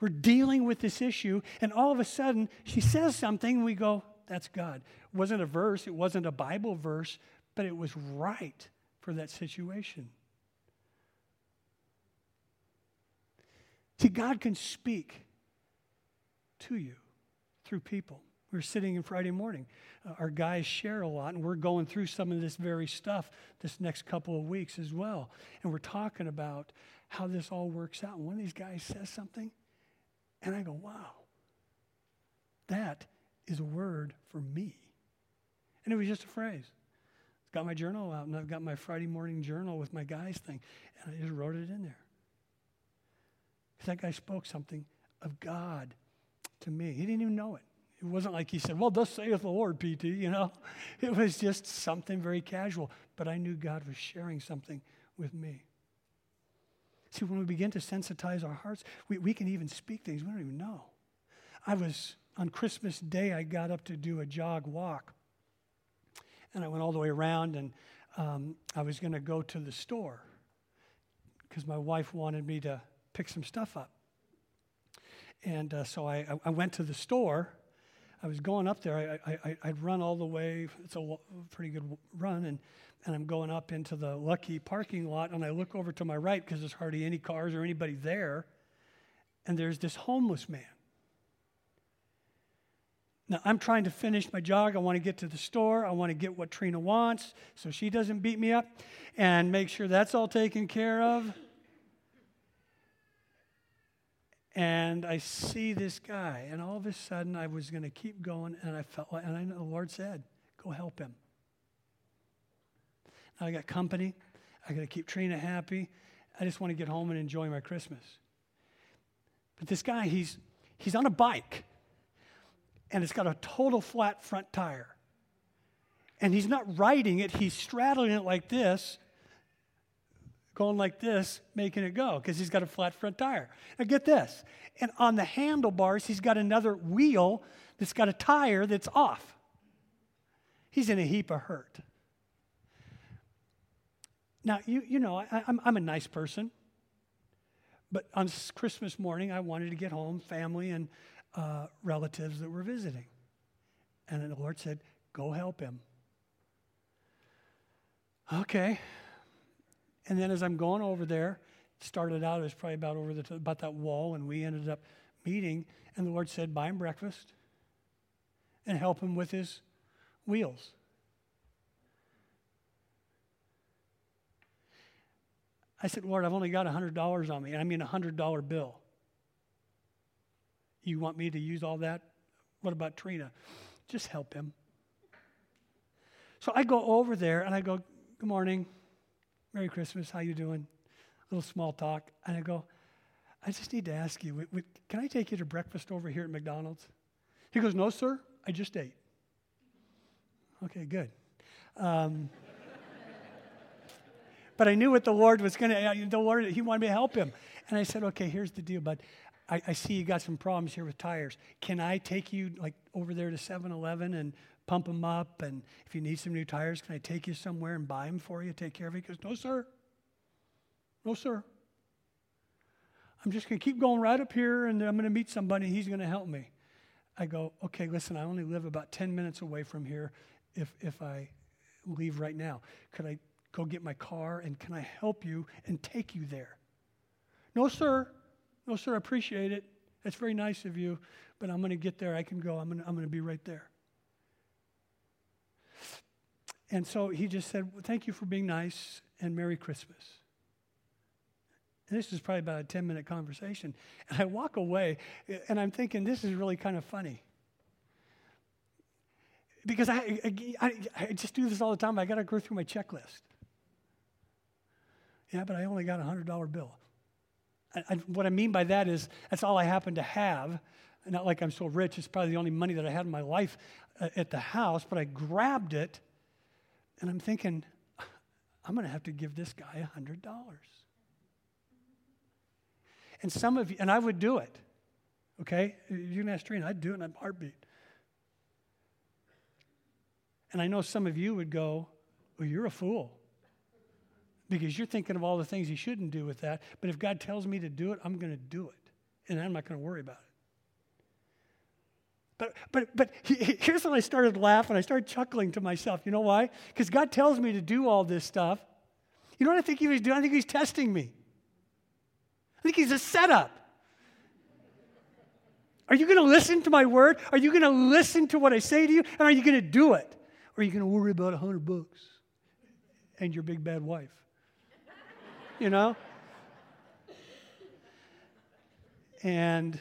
We're 0.00 0.10
dealing 0.10 0.64
with 0.64 0.80
this 0.80 1.00
issue, 1.00 1.40
and 1.60 1.72
all 1.72 1.90
of 1.90 1.98
a 1.98 2.04
sudden 2.04 2.48
she 2.64 2.80
says 2.80 3.16
something, 3.16 3.56
and 3.56 3.64
we 3.64 3.74
go, 3.74 4.02
That's 4.28 4.48
God. 4.48 4.82
It 5.12 5.16
wasn't 5.16 5.42
a 5.42 5.46
verse, 5.46 5.86
it 5.86 5.94
wasn't 5.94 6.26
a 6.26 6.32
Bible 6.32 6.76
verse, 6.76 7.18
but 7.54 7.64
it 7.64 7.76
was 7.76 7.96
right 7.96 8.68
for 9.00 9.14
that 9.14 9.30
situation. 9.30 10.10
See, 13.98 14.08
God 14.08 14.40
can 14.40 14.54
speak 14.54 15.24
to 16.60 16.76
you 16.76 16.94
through 17.64 17.80
people. 17.80 18.20
We 18.52 18.58
are 18.58 18.62
sitting 18.62 18.94
in 18.94 19.02
Friday 19.02 19.30
morning. 19.30 19.66
Uh, 20.08 20.14
our 20.18 20.30
guys 20.30 20.66
share 20.66 21.02
a 21.02 21.08
lot, 21.08 21.34
and 21.34 21.42
we're 21.42 21.56
going 21.56 21.86
through 21.86 22.06
some 22.06 22.30
of 22.30 22.40
this 22.40 22.56
very 22.56 22.86
stuff 22.86 23.30
this 23.60 23.80
next 23.80 24.02
couple 24.06 24.38
of 24.38 24.46
weeks 24.46 24.78
as 24.78 24.92
well. 24.92 25.30
And 25.62 25.72
we're 25.72 25.78
talking 25.78 26.28
about 26.28 26.72
how 27.08 27.26
this 27.26 27.48
all 27.50 27.68
works 27.68 28.04
out. 28.04 28.16
And 28.16 28.26
one 28.26 28.34
of 28.34 28.40
these 28.40 28.52
guys 28.52 28.82
says 28.82 29.10
something, 29.10 29.50
and 30.42 30.54
I 30.54 30.62
go, 30.62 30.72
wow, 30.72 31.12
that 32.68 33.06
is 33.46 33.60
a 33.60 33.64
word 33.64 34.14
for 34.30 34.40
me. 34.40 34.76
And 35.84 35.92
it 35.92 35.96
was 35.96 36.06
just 36.06 36.24
a 36.24 36.28
phrase. 36.28 36.64
I've 37.48 37.52
got 37.52 37.66
my 37.66 37.74
journal 37.74 38.12
out, 38.12 38.26
and 38.26 38.36
I've 38.36 38.48
got 38.48 38.62
my 38.62 38.74
Friday 38.74 39.06
morning 39.06 39.42
journal 39.42 39.78
with 39.78 39.92
my 39.92 40.04
guys 40.04 40.36
thing, 40.38 40.60
and 41.02 41.14
I 41.14 41.18
just 41.18 41.32
wrote 41.32 41.56
it 41.56 41.70
in 41.70 41.82
there. 41.82 41.96
Because 43.76 43.86
that 43.86 44.02
guy 44.02 44.10
spoke 44.10 44.46
something 44.46 44.84
of 45.22 45.38
God 45.40 45.94
to 46.60 46.70
me. 46.70 46.92
He 46.92 47.06
didn't 47.06 47.22
even 47.22 47.36
know 47.36 47.56
it. 47.56 47.62
It 47.98 48.04
wasn't 48.04 48.34
like 48.34 48.50
he 48.50 48.58
said, 48.58 48.78
Well, 48.78 48.90
thus 48.90 49.10
saith 49.10 49.42
the 49.42 49.48
Lord, 49.48 49.80
PT, 49.80 50.04
you 50.04 50.30
know. 50.30 50.52
It 51.00 51.14
was 51.16 51.38
just 51.38 51.66
something 51.66 52.20
very 52.20 52.40
casual. 52.40 52.90
But 53.16 53.28
I 53.28 53.38
knew 53.38 53.54
God 53.54 53.86
was 53.86 53.96
sharing 53.96 54.40
something 54.40 54.82
with 55.18 55.32
me. 55.32 55.62
See, 57.10 57.24
when 57.24 57.38
we 57.38 57.44
begin 57.44 57.70
to 57.70 57.78
sensitize 57.78 58.44
our 58.44 58.54
hearts, 58.54 58.84
we, 59.08 59.16
we 59.18 59.32
can 59.32 59.48
even 59.48 59.68
speak 59.68 60.04
things 60.04 60.22
we 60.22 60.30
don't 60.30 60.40
even 60.40 60.58
know. 60.58 60.82
I 61.66 61.74
was, 61.74 62.16
on 62.36 62.50
Christmas 62.50 63.00
Day, 63.00 63.32
I 63.32 63.42
got 63.42 63.70
up 63.70 63.84
to 63.84 63.96
do 63.96 64.20
a 64.20 64.26
jog 64.26 64.66
walk. 64.66 65.14
And 66.54 66.62
I 66.62 66.68
went 66.68 66.82
all 66.82 66.92
the 66.92 66.98
way 66.98 67.08
around, 67.08 67.56
and 67.56 67.72
um, 68.16 68.56
I 68.74 68.82
was 68.82 68.98
going 68.98 69.12
to 69.12 69.20
go 69.20 69.42
to 69.42 69.58
the 69.58 69.72
store 69.72 70.22
because 71.48 71.66
my 71.66 71.78
wife 71.78 72.14
wanted 72.14 72.46
me 72.46 72.60
to 72.60 72.80
pick 73.16 73.30
some 73.30 73.42
stuff 73.42 73.78
up. 73.78 73.90
And 75.42 75.72
uh, 75.72 75.84
so 75.84 76.06
I, 76.06 76.26
I 76.44 76.50
went 76.50 76.74
to 76.74 76.82
the 76.82 76.92
store. 76.92 77.48
I 78.22 78.26
was 78.26 78.40
going 78.40 78.68
up 78.68 78.82
there. 78.82 79.18
I, 79.26 79.38
I, 79.44 79.56
I'd 79.64 79.82
run 79.82 80.02
all 80.02 80.16
the 80.16 80.26
way. 80.26 80.68
It's 80.84 80.96
a 80.96 81.16
pretty 81.50 81.70
good 81.70 81.96
run. 82.18 82.44
And, 82.44 82.58
and 83.06 83.14
I'm 83.14 83.24
going 83.24 83.50
up 83.50 83.72
into 83.72 83.96
the 83.96 84.16
Lucky 84.16 84.58
parking 84.58 85.08
lot. 85.08 85.30
And 85.30 85.42
I 85.44 85.50
look 85.50 85.74
over 85.74 85.92
to 85.92 86.04
my 86.04 86.16
right 86.16 86.44
because 86.44 86.60
there's 86.60 86.74
hardly 86.74 87.04
any 87.04 87.16
cars 87.16 87.54
or 87.54 87.62
anybody 87.62 87.94
there. 87.94 88.44
And 89.46 89.58
there's 89.58 89.78
this 89.78 89.94
homeless 89.94 90.46
man. 90.46 90.62
Now, 93.28 93.40
I'm 93.44 93.58
trying 93.58 93.84
to 93.84 93.90
finish 93.90 94.30
my 94.30 94.40
jog. 94.40 94.76
I 94.76 94.78
want 94.78 94.96
to 94.96 95.00
get 95.00 95.18
to 95.18 95.26
the 95.26 95.38
store. 95.38 95.86
I 95.86 95.92
want 95.92 96.10
to 96.10 96.14
get 96.14 96.36
what 96.36 96.50
Trina 96.50 96.78
wants 96.78 97.32
so 97.54 97.70
she 97.70 97.88
doesn't 97.88 98.18
beat 98.18 98.38
me 98.38 98.52
up 98.52 98.66
and 99.16 99.50
make 99.50 99.70
sure 99.70 99.88
that's 99.88 100.14
all 100.14 100.28
taken 100.28 100.68
care 100.68 101.00
of. 101.00 101.34
And 104.56 105.04
I 105.04 105.18
see 105.18 105.74
this 105.74 105.98
guy, 105.98 106.48
and 106.50 106.62
all 106.62 106.78
of 106.78 106.86
a 106.86 106.92
sudden 106.92 107.36
I 107.36 107.46
was 107.46 107.70
going 107.70 107.82
to 107.82 107.90
keep 107.90 108.22
going, 108.22 108.56
and 108.62 108.74
I 108.74 108.82
felt 108.82 109.12
like, 109.12 109.22
and 109.26 109.36
I 109.36 109.44
know 109.44 109.56
the 109.56 109.62
Lord 109.62 109.90
said, 109.90 110.22
go 110.64 110.70
help 110.70 110.98
him. 110.98 111.14
Now 113.38 113.48
I 113.48 113.50
got 113.50 113.66
company. 113.66 114.14
I 114.66 114.72
got 114.72 114.80
to 114.80 114.86
keep 114.86 115.06
Trina 115.06 115.36
happy. 115.36 115.90
I 116.40 116.46
just 116.46 116.58
want 116.58 116.70
to 116.70 116.74
get 116.74 116.88
home 116.88 117.10
and 117.10 117.20
enjoy 117.20 117.50
my 117.50 117.60
Christmas. 117.60 118.02
But 119.58 119.68
this 119.68 119.82
guy, 119.82 120.06
he's, 120.06 120.38
he's 120.78 120.94
on 120.94 121.04
a 121.04 121.10
bike, 121.10 121.64
and 122.90 123.04
it's 123.04 123.12
got 123.12 123.26
a 123.26 123.36
total 123.42 123.82
flat 123.82 124.24
front 124.24 124.50
tire. 124.54 124.88
And 126.18 126.32
he's 126.32 126.48
not 126.48 126.78
riding 126.78 127.18
it, 127.18 127.30
he's 127.30 127.52
straddling 127.52 128.10
it 128.10 128.22
like 128.22 128.48
this, 128.48 128.96
going 130.56 130.76
like 130.76 130.98
this, 130.98 131.40
making 131.54 131.84
it 131.84 131.92
go 131.92 132.18
because 132.18 132.38
he's 132.38 132.50
got 132.50 132.62
a 132.62 132.66
flat 132.66 132.94
front 132.94 133.18
tire. 133.18 133.48
Now, 133.78 133.84
get 133.84 134.04
this. 134.04 134.42
And 134.80 134.90
on 134.98 135.14
the 135.14 135.24
handlebars, 135.24 136.06
he's 136.06 136.20
got 136.20 136.36
another 136.36 136.74
wheel 136.74 137.42
that's 137.78 137.92
got 137.92 138.08
a 138.08 138.12
tire 138.12 138.66
that's 138.66 138.88
off. 138.94 139.36
He's 140.70 140.90
in 140.90 140.98
a 140.98 141.04
heap 141.04 141.30
of 141.30 141.42
hurt. 141.42 141.78
Now, 144.44 144.60
you, 144.64 144.82
you 144.88 144.98
know, 144.98 145.18
I, 145.18 145.44
I'm, 145.46 145.60
I'm 145.64 145.76
a 145.76 145.80
nice 145.80 146.06
person. 146.06 146.50
But 147.92 148.08
on 148.14 148.28
Christmas 148.54 148.98
morning, 148.98 149.30
I 149.30 149.40
wanted 149.40 149.70
to 149.70 149.76
get 149.76 149.92
home, 149.92 150.20
family 150.20 150.70
and 150.70 150.88
uh, 151.34 151.66
relatives 151.82 152.40
that 152.40 152.50
were 152.50 152.62
visiting. 152.62 153.04
And 154.08 154.30
the 154.30 154.36
Lord 154.36 154.58
said, 154.58 154.80
Go 155.12 155.32
help 155.32 155.60
him. 155.60 155.80
Okay, 158.32 158.80
and 160.08 160.18
then 160.18 160.30
as 160.30 160.42
I'm 160.42 160.56
going 160.56 160.82
over 160.82 161.04
there, 161.04 161.38
started 161.80 162.22
out, 162.22 162.40
it 162.40 162.42
was 162.42 162.54
probably 162.54 162.74
about 162.74 162.96
over 162.96 163.14
the, 163.14 163.34
about 163.34 163.58
that 163.60 163.74
wall, 163.74 164.14
and 164.14 164.26
we 164.26 164.44
ended 164.44 164.68
up 164.68 164.80
meeting, 165.24 165.64
and 165.96 166.06
the 166.06 166.10
Lord 166.10 166.28
said, 166.28 166.54
buy 166.54 166.68
him 166.68 166.78
breakfast 166.78 167.32
and 168.66 168.78
help 168.78 169.00
him 169.00 169.14
with 169.14 169.30
his 169.30 169.60
wheels. 170.26 170.72
I 175.82 175.88
said, 175.88 176.04
Lord, 176.04 176.24
I've 176.24 176.32
only 176.32 176.48
got 176.48 176.66
$100 176.66 177.30
on 177.30 177.42
me. 177.42 177.54
I 177.54 177.64
mean, 177.64 177.82
a 177.82 177.86
$100 177.86 178.48
bill. 178.48 178.78
You 180.82 180.98
want 181.00 181.18
me 181.18 181.30
to 181.30 181.38
use 181.38 181.62
all 181.62 181.78
that? 181.78 182.02
What 182.62 182.72
about 182.72 182.96
Trina? 182.96 183.30
Just 183.88 184.06
help 184.06 184.32
him. 184.32 184.52
So 186.40 186.52
I 186.54 186.64
go 186.64 186.82
over 186.84 187.16
there 187.16 187.42
and 187.42 187.54
I 187.54 187.60
go, 187.60 187.80
Good 188.18 188.28
morning. 188.28 188.66
Merry 189.56 189.70
Christmas, 189.70 190.10
how 190.10 190.18
you 190.18 190.34
doing? 190.34 190.66
A 191.18 191.34
little 191.34 191.40
small 191.40 191.72
talk. 191.72 192.10
And 192.26 192.36
I 192.36 192.42
go, 192.42 192.64
I 193.42 193.50
just 193.50 193.72
need 193.72 193.86
to 193.86 193.92
ask 193.94 194.22
you, 194.22 194.46
can 194.86 195.00
I 195.00 195.06
take 195.06 195.30
you 195.30 195.38
to 195.38 195.46
breakfast 195.46 195.90
over 195.90 196.10
here 196.10 196.24
at 196.24 196.28
McDonald's? 196.28 196.86
He 197.52 197.60
goes, 197.60 197.74
No, 197.74 197.88
sir, 197.88 198.20
I 198.46 198.52
just 198.52 198.76
ate. 198.76 198.92
Okay, 200.62 200.84
good. 200.84 201.10
Um, 201.78 202.28
but 204.58 204.68
I 204.68 204.74
knew 204.74 204.90
what 204.90 205.04
the 205.04 205.14
Lord 205.14 205.40
was 205.40 205.56
going 205.56 205.70
to, 205.70 206.06
the 206.06 206.18
Lord, 206.18 206.44
He 206.44 206.60
wanted 206.60 206.82
me 206.82 206.88
to 206.88 206.92
help 206.92 207.14
him. 207.14 207.32
And 207.70 207.78
I 207.78 207.82
said, 207.82 208.04
Okay, 208.04 208.28
here's 208.28 208.50
the 208.50 208.60
deal, 208.60 208.82
bud. 208.82 208.98
I, 209.48 209.62
I 209.68 209.72
see 209.72 209.94
you 209.94 210.04
got 210.04 210.20
some 210.20 210.36
problems 210.36 210.74
here 210.74 210.84
with 210.84 210.98
tires. 210.98 211.38
Can 211.62 211.80
I 211.80 211.96
take 211.96 212.30
you 212.30 212.50
like 212.58 212.74
over 212.92 213.14
there 213.14 213.30
to 213.30 213.38
7 213.38 213.72
Eleven 213.72 214.12
and 214.12 214.34
pump 214.66 214.86
them 214.86 215.04
up. 215.04 215.42
And 215.42 215.62
if 215.86 215.94
you 215.94 216.00
need 216.00 216.18
some 216.18 216.32
new 216.32 216.44
tires, 216.44 216.82
can 216.82 216.94
I 216.94 216.98
take 216.98 217.26
you 217.26 217.34
somewhere 217.34 217.74
and 217.74 217.86
buy 217.86 218.06
them 218.06 218.18
for 218.18 218.42
you, 218.42 218.52
take 218.52 218.74
care 218.74 218.88
of 218.88 218.94
it? 218.94 218.98
He 218.98 219.02
goes, 219.02 219.16
No, 219.22 219.34
sir. 219.34 219.66
No, 221.04 221.14
sir. 221.14 221.42
I'm 223.24 223.32
just 223.32 223.48
going 223.48 223.58
to 223.58 223.64
keep 223.64 223.80
going 223.80 224.00
right 224.00 224.20
up 224.20 224.32
here 224.32 224.66
and 224.66 224.82
I'm 224.82 224.96
going 224.96 225.04
to 225.04 225.10
meet 225.10 225.30
somebody. 225.30 225.68
He's 225.68 225.88
going 225.88 226.00
to 226.00 226.06
help 226.06 226.28
me. 226.28 226.50
I 227.16 227.26
go, 227.26 227.52
Okay, 227.64 227.86
listen, 227.86 228.16
I 228.16 228.24
only 228.24 228.44
live 228.44 228.64
about 228.64 228.92
10 228.92 229.14
minutes 229.14 229.40
away 229.40 229.62
from 229.62 229.84
here 229.84 230.12
if, 230.54 230.74
if 230.80 231.02
I 231.02 231.28
leave 231.86 232.20
right 232.20 232.36
now. 232.36 232.60
Could 232.92 233.06
I 233.06 233.18
go 233.52 233.64
get 233.64 233.82
my 233.82 233.94
car 233.94 234.40
and 234.40 234.58
can 234.58 234.74
I 234.74 234.86
help 235.00 235.24
you 235.24 235.46
and 235.66 235.82
take 235.82 236.14
you 236.14 236.26
there? 236.26 236.56
No, 237.54 237.68
sir. 237.68 238.08
No, 238.66 238.76
sir, 238.76 238.94
I 238.94 238.96
appreciate 238.96 239.52
it. 239.52 239.64
That's 240.02 240.16
very 240.16 240.34
nice 240.34 240.64
of 240.64 240.76
you, 240.76 240.98
but 241.38 241.50
I'm 241.50 241.60
going 241.60 241.70
to 241.70 241.76
get 241.76 241.98
there. 241.98 242.14
I 242.14 242.22
can 242.22 242.38
go. 242.38 242.58
I'm 242.58 242.68
going 242.68 242.80
to, 242.80 242.86
I'm 242.86 242.94
going 242.94 243.06
to 243.06 243.10
be 243.10 243.20
right 243.20 243.42
there. 243.44 243.70
And 246.70 246.86
so 246.86 247.08
he 247.08 247.28
just 247.28 247.48
said, 247.48 247.72
well, 247.72 247.82
Thank 247.84 248.06
you 248.06 248.12
for 248.12 248.26
being 248.26 248.46
nice 248.46 249.02
and 249.20 249.34
Merry 249.34 249.56
Christmas. 249.56 250.02
And 251.88 251.98
this 251.98 252.12
is 252.12 252.20
probably 252.20 252.40
about 252.40 252.60
a 252.60 252.64
10 252.64 252.86
minute 252.86 253.06
conversation. 253.06 253.74
And 254.10 254.20
I 254.20 254.24
walk 254.24 254.56
away 254.56 254.98
and 255.48 255.60
I'm 255.60 255.70
thinking, 255.70 256.04
This 256.04 256.24
is 256.24 256.34
really 256.34 256.56
kind 256.56 256.76
of 256.76 256.84
funny. 256.84 257.22
Because 259.64 259.88
I, 259.88 260.20
I, 260.60 260.72
I 260.96 261.06
just 261.12 261.34
do 261.34 261.48
this 261.48 261.60
all 261.60 261.72
the 261.72 261.76
time. 261.76 261.98
I 261.98 262.04
got 262.04 262.16
to 262.16 262.24
go 262.24 262.38
through 262.38 262.54
my 262.54 262.62
checklist. 262.62 263.22
Yeah, 265.32 265.42
but 265.44 265.56
I 265.56 265.64
only 265.64 265.82
got 265.82 265.98
a 265.98 266.04
$100 266.04 266.52
bill. 266.52 266.70
I, 267.74 267.94
what 268.06 268.26
I 268.26 268.30
mean 268.30 268.52
by 268.52 268.64
that 268.64 268.88
is 268.88 269.08
that's 269.28 269.42
all 269.42 269.58
I 269.58 269.64
happen 269.64 269.96
to 269.96 270.02
have. 270.02 270.60
Not 271.04 271.26
like 271.26 271.42
I'm 271.42 271.50
so 271.50 271.66
rich, 271.66 271.98
it's 271.98 272.08
probably 272.08 272.30
the 272.30 272.36
only 272.36 272.50
money 272.50 272.74
that 272.74 272.86
I 272.86 272.90
had 272.90 273.06
in 273.06 273.12
my 273.12 273.20
life 273.20 273.58
uh, 274.00 274.08
at 274.16 274.30
the 274.30 274.38
house, 274.40 274.84
but 274.88 274.98
I 274.98 275.04
grabbed 275.04 275.74
it 275.74 276.00
and 277.00 277.10
I'm 277.10 277.20
thinking, 277.20 277.64
I'm 278.64 278.74
going 278.74 278.86
to 278.86 278.92
have 278.92 279.04
to 279.04 279.12
give 279.12 279.34
this 279.34 279.52
guy 279.52 279.86
$100. 279.96 280.18
And 283.22 283.32
some 283.32 283.56
of 283.56 283.70
you, 283.70 283.76
and 283.78 283.90
I 283.90 283.98
would 283.98 284.18
do 284.18 284.38
it, 284.38 284.58
okay? 285.40 285.76
You 285.88 286.22
can 286.22 286.28
ask 286.28 286.46
Trina, 286.46 286.66
I'd 286.66 286.80
do 286.80 286.92
it 286.92 286.94
in 286.94 287.02
a 287.02 287.10
heartbeat. 287.18 287.54
And 290.52 290.60
I 290.60 290.66
know 290.66 290.80
some 290.80 291.06
of 291.06 291.16
you 291.16 291.34
would 291.34 291.50
go, 291.50 291.88
Well, 292.38 292.48
you're 292.48 292.66
a 292.66 292.70
fool. 292.70 293.12
Because 294.48 294.78
you're 294.78 294.86
thinking 294.86 295.16
of 295.16 295.24
all 295.24 295.38
the 295.38 295.44
things 295.44 295.68
you 295.68 295.76
shouldn't 295.76 296.12
do 296.12 296.24
with 296.24 296.40
that. 296.42 296.62
But 296.80 296.88
if 296.88 296.98
God 296.98 297.20
tells 297.20 297.46
me 297.46 297.58
to 297.58 297.68
do 297.68 297.92
it, 297.92 297.98
I'm 298.04 298.16
going 298.16 298.32
to 298.32 298.38
do 298.38 298.68
it. 298.68 298.90
and 299.28 299.40
I'm 299.40 299.52
not 299.52 299.64
going 299.64 299.80
to 299.80 299.84
worry 299.84 300.00
about 300.00 300.18
it. 300.18 300.25
But, 302.38 302.54
but, 302.70 302.94
but 302.94 303.10
here's 303.22 303.84
when 303.84 303.94
I 303.94 304.00
started 304.00 304.36
laughing. 304.36 304.76
I 304.76 304.82
started 304.82 305.06
chuckling 305.06 305.52
to 305.52 305.60
myself. 305.60 306.02
You 306.04 306.12
know 306.12 306.20
why? 306.20 306.50
Because 306.68 306.90
God 306.90 307.10
tells 307.10 307.38
me 307.40 307.52
to 307.52 307.62
do 307.62 307.88
all 307.88 308.04
this 308.04 308.24
stuff. 308.24 308.58
You 309.38 309.46
know 309.46 309.52
what 309.52 309.58
I 309.58 309.62
think 309.62 309.78
he 309.78 309.88
was 309.88 310.00
doing? 310.00 310.18
I 310.18 310.20
think 310.20 310.34
he's 310.34 310.44
testing 310.44 310.92
me. 310.92 311.12
I 312.58 312.62
think 312.62 312.76
he's 312.76 312.92
a 312.92 312.98
setup. 312.98 313.52
Are 315.88 315.94
you 315.94 316.06
going 316.06 316.18
to 316.18 316.24
listen 316.24 316.62
to 316.62 316.70
my 316.70 316.84
word? 316.84 317.18
Are 317.32 317.38
you 317.38 317.50
going 317.50 317.62
to 317.62 317.70
listen 317.70 318.26
to 318.28 318.38
what 318.38 318.52
I 318.52 318.58
say 318.58 318.86
to 318.86 318.92
you? 318.92 319.02
And 319.12 319.20
are 319.20 319.30
you 319.30 319.42
going 319.42 319.54
to 319.54 319.60
do 319.60 319.94
it? 319.94 320.12
Or 320.56 320.60
are 320.60 320.64
you 320.64 320.70
going 320.70 320.80
to 320.80 320.86
worry 320.86 321.12
about 321.12 321.32
a 321.32 321.38
hundred 321.38 321.64
bucks 321.64 322.00
and 323.18 323.32
your 323.34 323.42
big 323.42 323.62
bad 323.62 323.82
wife? 323.82 324.10
You 325.58 325.70
know? 325.70 325.96
And 329.22 329.80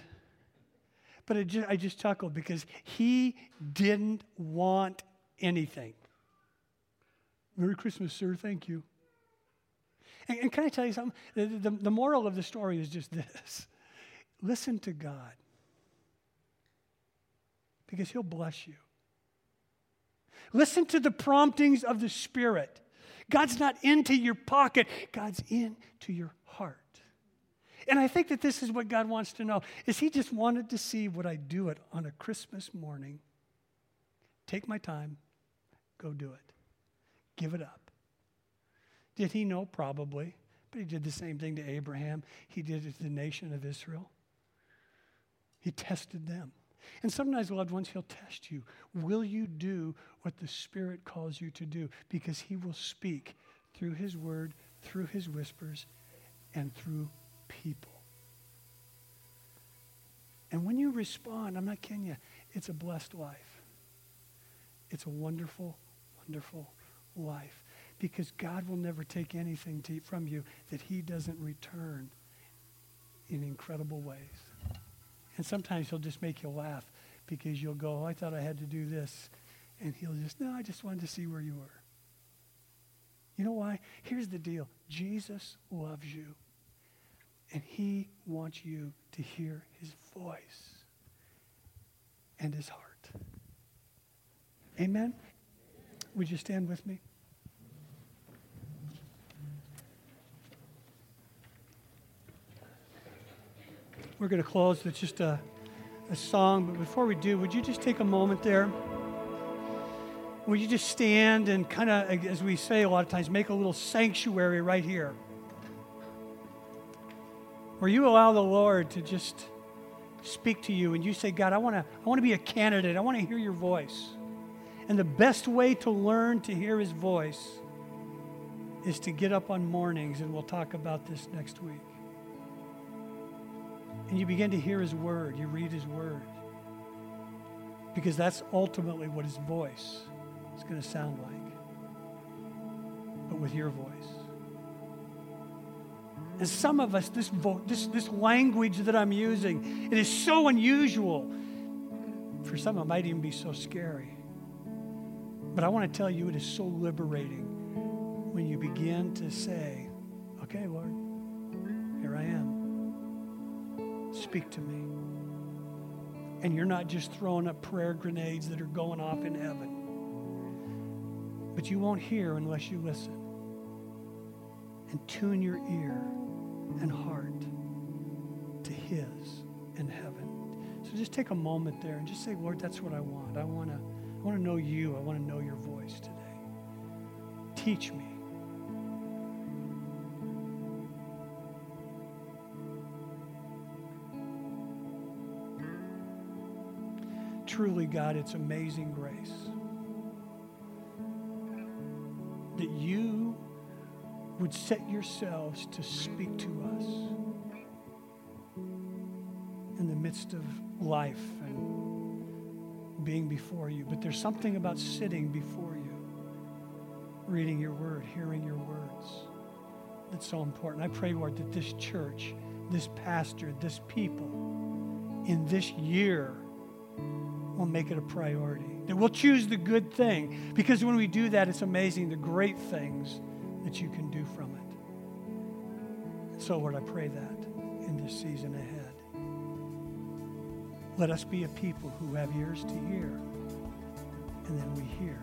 but 1.25 1.47
just, 1.47 1.67
I 1.67 1.75
just 1.75 1.99
chuckled 1.99 2.33
because 2.33 2.65
he 2.83 3.35
didn't 3.73 4.23
want 4.37 5.03
anything. 5.39 5.93
Merry 7.57 7.75
Christmas, 7.75 8.13
sir. 8.13 8.35
Thank 8.35 8.67
you. 8.67 8.83
And, 10.27 10.39
and 10.39 10.51
can 10.51 10.65
I 10.65 10.69
tell 10.69 10.85
you 10.85 10.93
something? 10.93 11.13
The, 11.33 11.45
the, 11.45 11.71
the 11.71 11.91
moral 11.91 12.27
of 12.27 12.35
the 12.35 12.43
story 12.43 12.79
is 12.79 12.89
just 12.89 13.11
this 13.15 13.67
listen 14.41 14.77
to 14.79 14.91
God 14.91 15.33
because 17.87 18.11
he'll 18.11 18.23
bless 18.23 18.67
you. 18.67 18.75
Listen 20.53 20.85
to 20.87 20.99
the 20.99 21.11
promptings 21.11 21.83
of 21.83 21.99
the 21.99 22.09
Spirit. 22.09 22.79
God's 23.29 23.59
not 23.59 23.75
into 23.81 24.15
your 24.15 24.35
pocket, 24.35 24.87
God's 25.11 25.41
into 25.49 26.13
your 26.13 26.33
heart. 26.43 26.84
And 27.87 27.99
I 27.99 28.07
think 28.07 28.29
that 28.29 28.41
this 28.41 28.63
is 28.63 28.71
what 28.71 28.87
God 28.87 29.07
wants 29.07 29.33
to 29.33 29.45
know 29.45 29.61
is 29.85 29.99
he 29.99 30.09
just 30.09 30.33
wanted 30.33 30.69
to 30.71 30.77
see 30.77 31.07
would 31.07 31.25
I 31.25 31.35
do 31.35 31.69
it 31.69 31.77
on 31.93 32.05
a 32.05 32.11
Christmas 32.11 32.73
morning? 32.73 33.19
Take 34.47 34.67
my 34.67 34.77
time, 34.77 35.17
go 35.97 36.11
do 36.11 36.31
it. 36.31 36.53
Give 37.35 37.53
it 37.53 37.61
up. 37.61 37.91
Did 39.15 39.31
he 39.31 39.45
know? 39.45 39.65
Probably. 39.65 40.35
But 40.71 40.79
he 40.79 40.85
did 40.85 41.03
the 41.03 41.11
same 41.11 41.37
thing 41.37 41.55
to 41.55 41.69
Abraham. 41.69 42.23
He 42.47 42.61
did 42.61 42.85
it 42.85 42.97
to 42.97 43.03
the 43.03 43.09
nation 43.09 43.53
of 43.53 43.65
Israel. 43.65 44.09
He 45.59 45.71
tested 45.71 46.27
them. 46.27 46.51
And 47.01 47.11
sometimes, 47.11 47.49
loved 47.49 47.71
ones, 47.71 47.89
he'll 47.89 48.03
test 48.03 48.51
you. 48.51 48.63
Will 48.93 49.23
you 49.23 49.47
do 49.47 49.95
what 50.21 50.37
the 50.37 50.47
Spirit 50.47 51.03
calls 51.03 51.41
you 51.41 51.49
to 51.51 51.65
do? 51.65 51.89
Because 52.09 52.39
he 52.39 52.55
will 52.55 52.73
speak 52.73 53.35
through 53.73 53.93
his 53.93 54.15
word, 54.15 54.53
through 54.81 55.07
his 55.07 55.27
whispers, 55.27 55.87
and 56.53 56.73
through 56.75 57.09
people. 57.47 57.91
And 60.51 60.63
when 60.65 60.77
you 60.77 60.91
respond, 60.91 61.57
I'm 61.57 61.65
not 61.65 61.81
kidding 61.81 62.05
you, 62.05 62.17
it's 62.53 62.69
a 62.69 62.73
blessed 62.73 63.13
life. 63.13 63.61
It's 64.89 65.05
a 65.05 65.09
wonderful, 65.09 65.77
wonderful 66.17 66.71
life. 67.15 67.63
Because 67.99 68.31
God 68.31 68.67
will 68.67 68.77
never 68.77 69.03
take 69.03 69.35
anything 69.35 69.81
to, 69.83 69.99
from 70.01 70.27
you 70.27 70.43
that 70.69 70.81
He 70.81 71.01
doesn't 71.01 71.39
return 71.39 72.09
in 73.29 73.43
incredible 73.43 74.01
ways. 74.01 74.19
And 75.37 75.45
sometimes 75.45 75.89
He'll 75.89 75.99
just 75.99 76.21
make 76.21 76.43
you 76.43 76.49
laugh 76.49 76.89
because 77.27 77.61
you'll 77.61 77.73
go, 77.73 78.01
oh, 78.01 78.05
I 78.05 78.13
thought 78.13 78.33
I 78.33 78.41
had 78.41 78.57
to 78.59 78.65
do 78.65 78.85
this. 78.85 79.29
And 79.81 79.95
He'll 79.95 80.13
just, 80.13 80.39
no, 80.39 80.51
I 80.51 80.61
just 80.61 80.83
wanted 80.83 81.01
to 81.01 81.07
see 81.07 81.27
where 81.27 81.41
you 81.41 81.55
were. 81.55 81.81
You 83.37 83.43
know 83.43 83.51
why? 83.51 83.79
Here's 84.03 84.27
the 84.27 84.39
deal 84.39 84.67
Jesus 84.89 85.57
loves 85.69 86.13
you. 86.13 86.35
And 87.55 87.63
he 87.63 88.09
wants 88.25 88.65
you 88.65 88.91
to 89.13 89.21
hear 89.21 89.63
his 89.79 89.95
voice 90.13 90.83
and 92.37 92.53
his 92.53 92.67
heart. 92.67 93.09
Amen? 94.77 95.13
Would 96.15 96.29
you 96.29 96.35
stand 96.35 96.67
with 96.67 96.85
me? 96.85 96.99
We're 104.19 104.27
going 104.27 104.43
to 104.43 104.47
close 104.47 104.83
with 104.83 104.95
just 104.95 105.21
a, 105.21 105.39
a 106.11 106.15
song, 106.17 106.65
but 106.65 106.77
before 106.77 107.05
we 107.05 107.15
do, 107.15 107.37
would 107.37 107.53
you 107.53 107.61
just 107.61 107.81
take 107.81 108.01
a 108.01 108.03
moment 108.03 108.43
there? 108.43 108.69
Would 110.45 110.59
you 110.59 110.67
just 110.67 110.89
stand 110.89 111.47
and 111.47 111.69
kind 111.69 111.89
of, 111.89 112.25
as 112.25 112.43
we 112.43 112.57
say 112.57 112.81
a 112.81 112.89
lot 112.89 113.05
of 113.05 113.09
times, 113.09 113.29
make 113.29 113.47
a 113.47 113.53
little 113.53 113.71
sanctuary 113.71 114.59
right 114.59 114.83
here? 114.83 115.13
Where 117.79 117.89
you 117.89 118.07
allow 118.07 118.31
the 118.31 118.43
Lord 118.43 118.89
to 118.91 119.01
just 119.01 119.45
speak 120.23 120.63
to 120.63 120.73
you 120.73 120.93
and 120.93 121.03
you 121.03 121.13
say, 121.13 121.31
God, 121.31 121.53
I 121.53 121.57
want 121.57 121.75
to 121.75 121.79
I 121.79 122.09
want 122.09 122.17
to 122.17 122.23
be 122.23 122.33
a 122.33 122.37
candidate. 122.37 122.97
I 122.97 123.01
want 123.01 123.17
to 123.19 123.25
hear 123.25 123.37
your 123.37 123.53
voice. 123.53 124.09
And 124.87 124.99
the 124.99 125.03
best 125.03 125.47
way 125.47 125.75
to 125.75 125.89
learn 125.89 126.41
to 126.41 126.53
hear 126.53 126.79
his 126.79 126.91
voice 126.91 127.59
is 128.85 128.99
to 128.99 129.11
get 129.11 129.33
up 129.33 129.49
on 129.49 129.65
mornings, 129.65 130.21
and 130.21 130.31
we'll 130.31 130.43
talk 130.43 130.75
about 130.75 131.07
this 131.07 131.27
next 131.33 131.61
week. 131.61 131.81
And 134.09 134.19
you 134.19 134.27
begin 134.27 134.51
to 134.51 134.59
hear 134.59 134.79
his 134.79 134.93
word, 134.93 135.39
you 135.39 135.47
read 135.47 135.71
his 135.71 135.87
word. 135.87 136.21
Because 137.95 138.15
that's 138.15 138.43
ultimately 138.53 139.07
what 139.07 139.25
his 139.25 139.37
voice 139.37 140.01
is 140.55 140.63
going 140.63 140.79
to 140.79 140.87
sound 140.87 141.17
like, 141.17 141.53
but 143.29 143.39
with 143.39 143.55
your 143.55 143.69
voice. 143.69 144.24
And 146.37 146.47
some 146.47 146.79
of 146.81 146.95
us, 146.95 147.09
this, 147.09 147.29
vo- 147.29 147.61
this, 147.65 147.87
this 147.87 148.09
language 148.09 148.77
that 148.79 148.95
I'm 148.95 149.11
using, 149.13 149.89
it 149.91 149.97
is 149.97 150.07
so 150.07 150.47
unusual. 150.49 151.31
For 152.43 152.57
some, 152.57 152.77
it 152.77 152.85
might 152.85 153.05
even 153.05 153.21
be 153.21 153.31
so 153.31 153.53
scary. 153.53 154.09
But 155.55 155.63
I 155.63 155.69
want 155.69 155.91
to 155.91 155.97
tell 155.97 156.09
you, 156.09 156.27
it 156.27 156.35
is 156.35 156.45
so 156.45 156.65
liberating 156.65 157.45
when 158.33 158.45
you 158.47 158.57
begin 158.57 159.13
to 159.15 159.31
say, 159.31 159.87
Okay, 160.43 160.67
Lord, 160.67 160.93
here 162.01 162.17
I 162.17 162.23
am. 162.23 164.13
Speak 164.13 164.49
to 164.51 164.61
me. 164.61 164.81
And 166.41 166.53
you're 166.53 166.65
not 166.65 166.87
just 166.87 167.13
throwing 167.13 167.47
up 167.47 167.61
prayer 167.61 167.93
grenades 167.93 168.49
that 168.49 168.59
are 168.61 168.65
going 168.65 168.99
off 168.99 169.23
in 169.23 169.33
heaven. 169.33 169.71
But 171.55 171.71
you 171.71 171.79
won't 171.79 172.01
hear 172.01 172.35
unless 172.35 172.69
you 172.69 172.79
listen 172.79 173.21
and 174.91 175.07
tune 175.07 175.41
your 175.41 175.57
ear 175.69 176.03
and 176.81 176.91
heart 176.91 177.41
to 178.63 178.73
His 178.73 179.43
in 179.77 179.87
heaven. 179.87 180.81
So 180.83 180.91
just 180.95 181.11
take 181.11 181.31
a 181.31 181.35
moment 181.35 181.81
there 181.81 181.97
and 181.97 182.07
just 182.07 182.23
say, 182.23 182.35
Lord, 182.35 182.59
that's 182.59 182.81
what 182.81 182.93
I 182.93 182.99
want. 182.99 183.37
I 183.37 183.43
want 183.43 183.69
to 183.69 183.75
I 183.77 184.27
want 184.27 184.37
to 184.37 184.43
know 184.43 184.55
you. 184.55 184.95
I 184.95 184.99
want 184.99 185.19
to 185.19 185.23
know 185.23 185.39
your 185.39 185.55
voice 185.55 185.99
today. 185.99 186.11
Teach 187.55 187.91
me. 187.91 188.05
Truly, 197.45 197.85
God, 197.85 198.15
it's 198.17 198.33
amazing 198.33 198.91
grace 198.91 199.31
that 202.57 202.69
you 202.69 203.24
would 204.39 204.53
set 204.53 204.87
yourselves 204.89 205.67
to 205.71 205.83
speak 205.83 206.37
to 206.37 206.47
us 206.77 206.85
in 209.79 209.87
the 209.87 209.95
midst 209.95 210.33
of 210.33 210.43
life 210.81 211.21
and 211.45 213.03
being 213.03 213.27
before 213.27 213.69
you. 213.69 213.85
But 213.85 214.01
there's 214.01 214.19
something 214.19 214.55
about 214.55 214.77
sitting 214.77 215.29
before 215.29 215.75
you, 215.75 215.95
reading 217.27 217.59
your 217.59 217.73
word, 217.73 218.03
hearing 218.13 218.43
your 218.43 218.57
words, 218.57 219.05
that's 220.11 220.27
so 220.27 220.43
important. 220.43 220.83
I 220.83 220.87
pray, 220.87 221.13
Lord, 221.13 221.35
that 221.37 221.51
this 221.51 221.73
church, 221.73 222.33
this 222.71 222.89
pastor, 222.95 223.53
this 223.59 223.79
people, 223.87 225.23
in 225.27 225.45
this 225.47 225.71
year, 225.71 226.33
we'll 226.97 227.65
make 227.65 227.91
it 227.91 227.97
a 227.97 228.01
priority. 228.01 228.65
That 228.85 228.95
we'll 228.95 229.09
choose 229.09 229.47
the 229.47 229.57
good 229.57 229.91
thing. 229.93 230.53
Because 230.53 230.85
when 230.85 230.95
we 230.95 231.07
do 231.07 231.29
that, 231.29 231.47
it's 231.47 231.63
amazing 231.63 232.09
the 232.09 232.15
great 232.15 232.57
things 232.57 233.19
that 233.65 233.81
you 233.81 233.89
can 233.89 234.09
do 234.09 234.23
from 234.23 234.55
it. 234.55 236.31
And 236.33 236.41
so, 236.41 236.57
Lord, 236.57 236.75
I 236.75 236.79
pray 236.79 237.09
that 237.09 237.47
in 237.87 237.97
this 238.01 238.17
season 238.17 238.55
ahead. 238.55 238.93
Let 240.97 241.11
us 241.11 241.25
be 241.25 241.43
a 241.43 241.49
people 241.49 241.89
who 241.99 242.13
have 242.13 242.33
ears 242.37 242.63
to 242.63 242.73
hear, 242.87 243.19
and 244.47 244.57
then 244.57 244.73
we 244.75 244.83
hear 244.83 245.19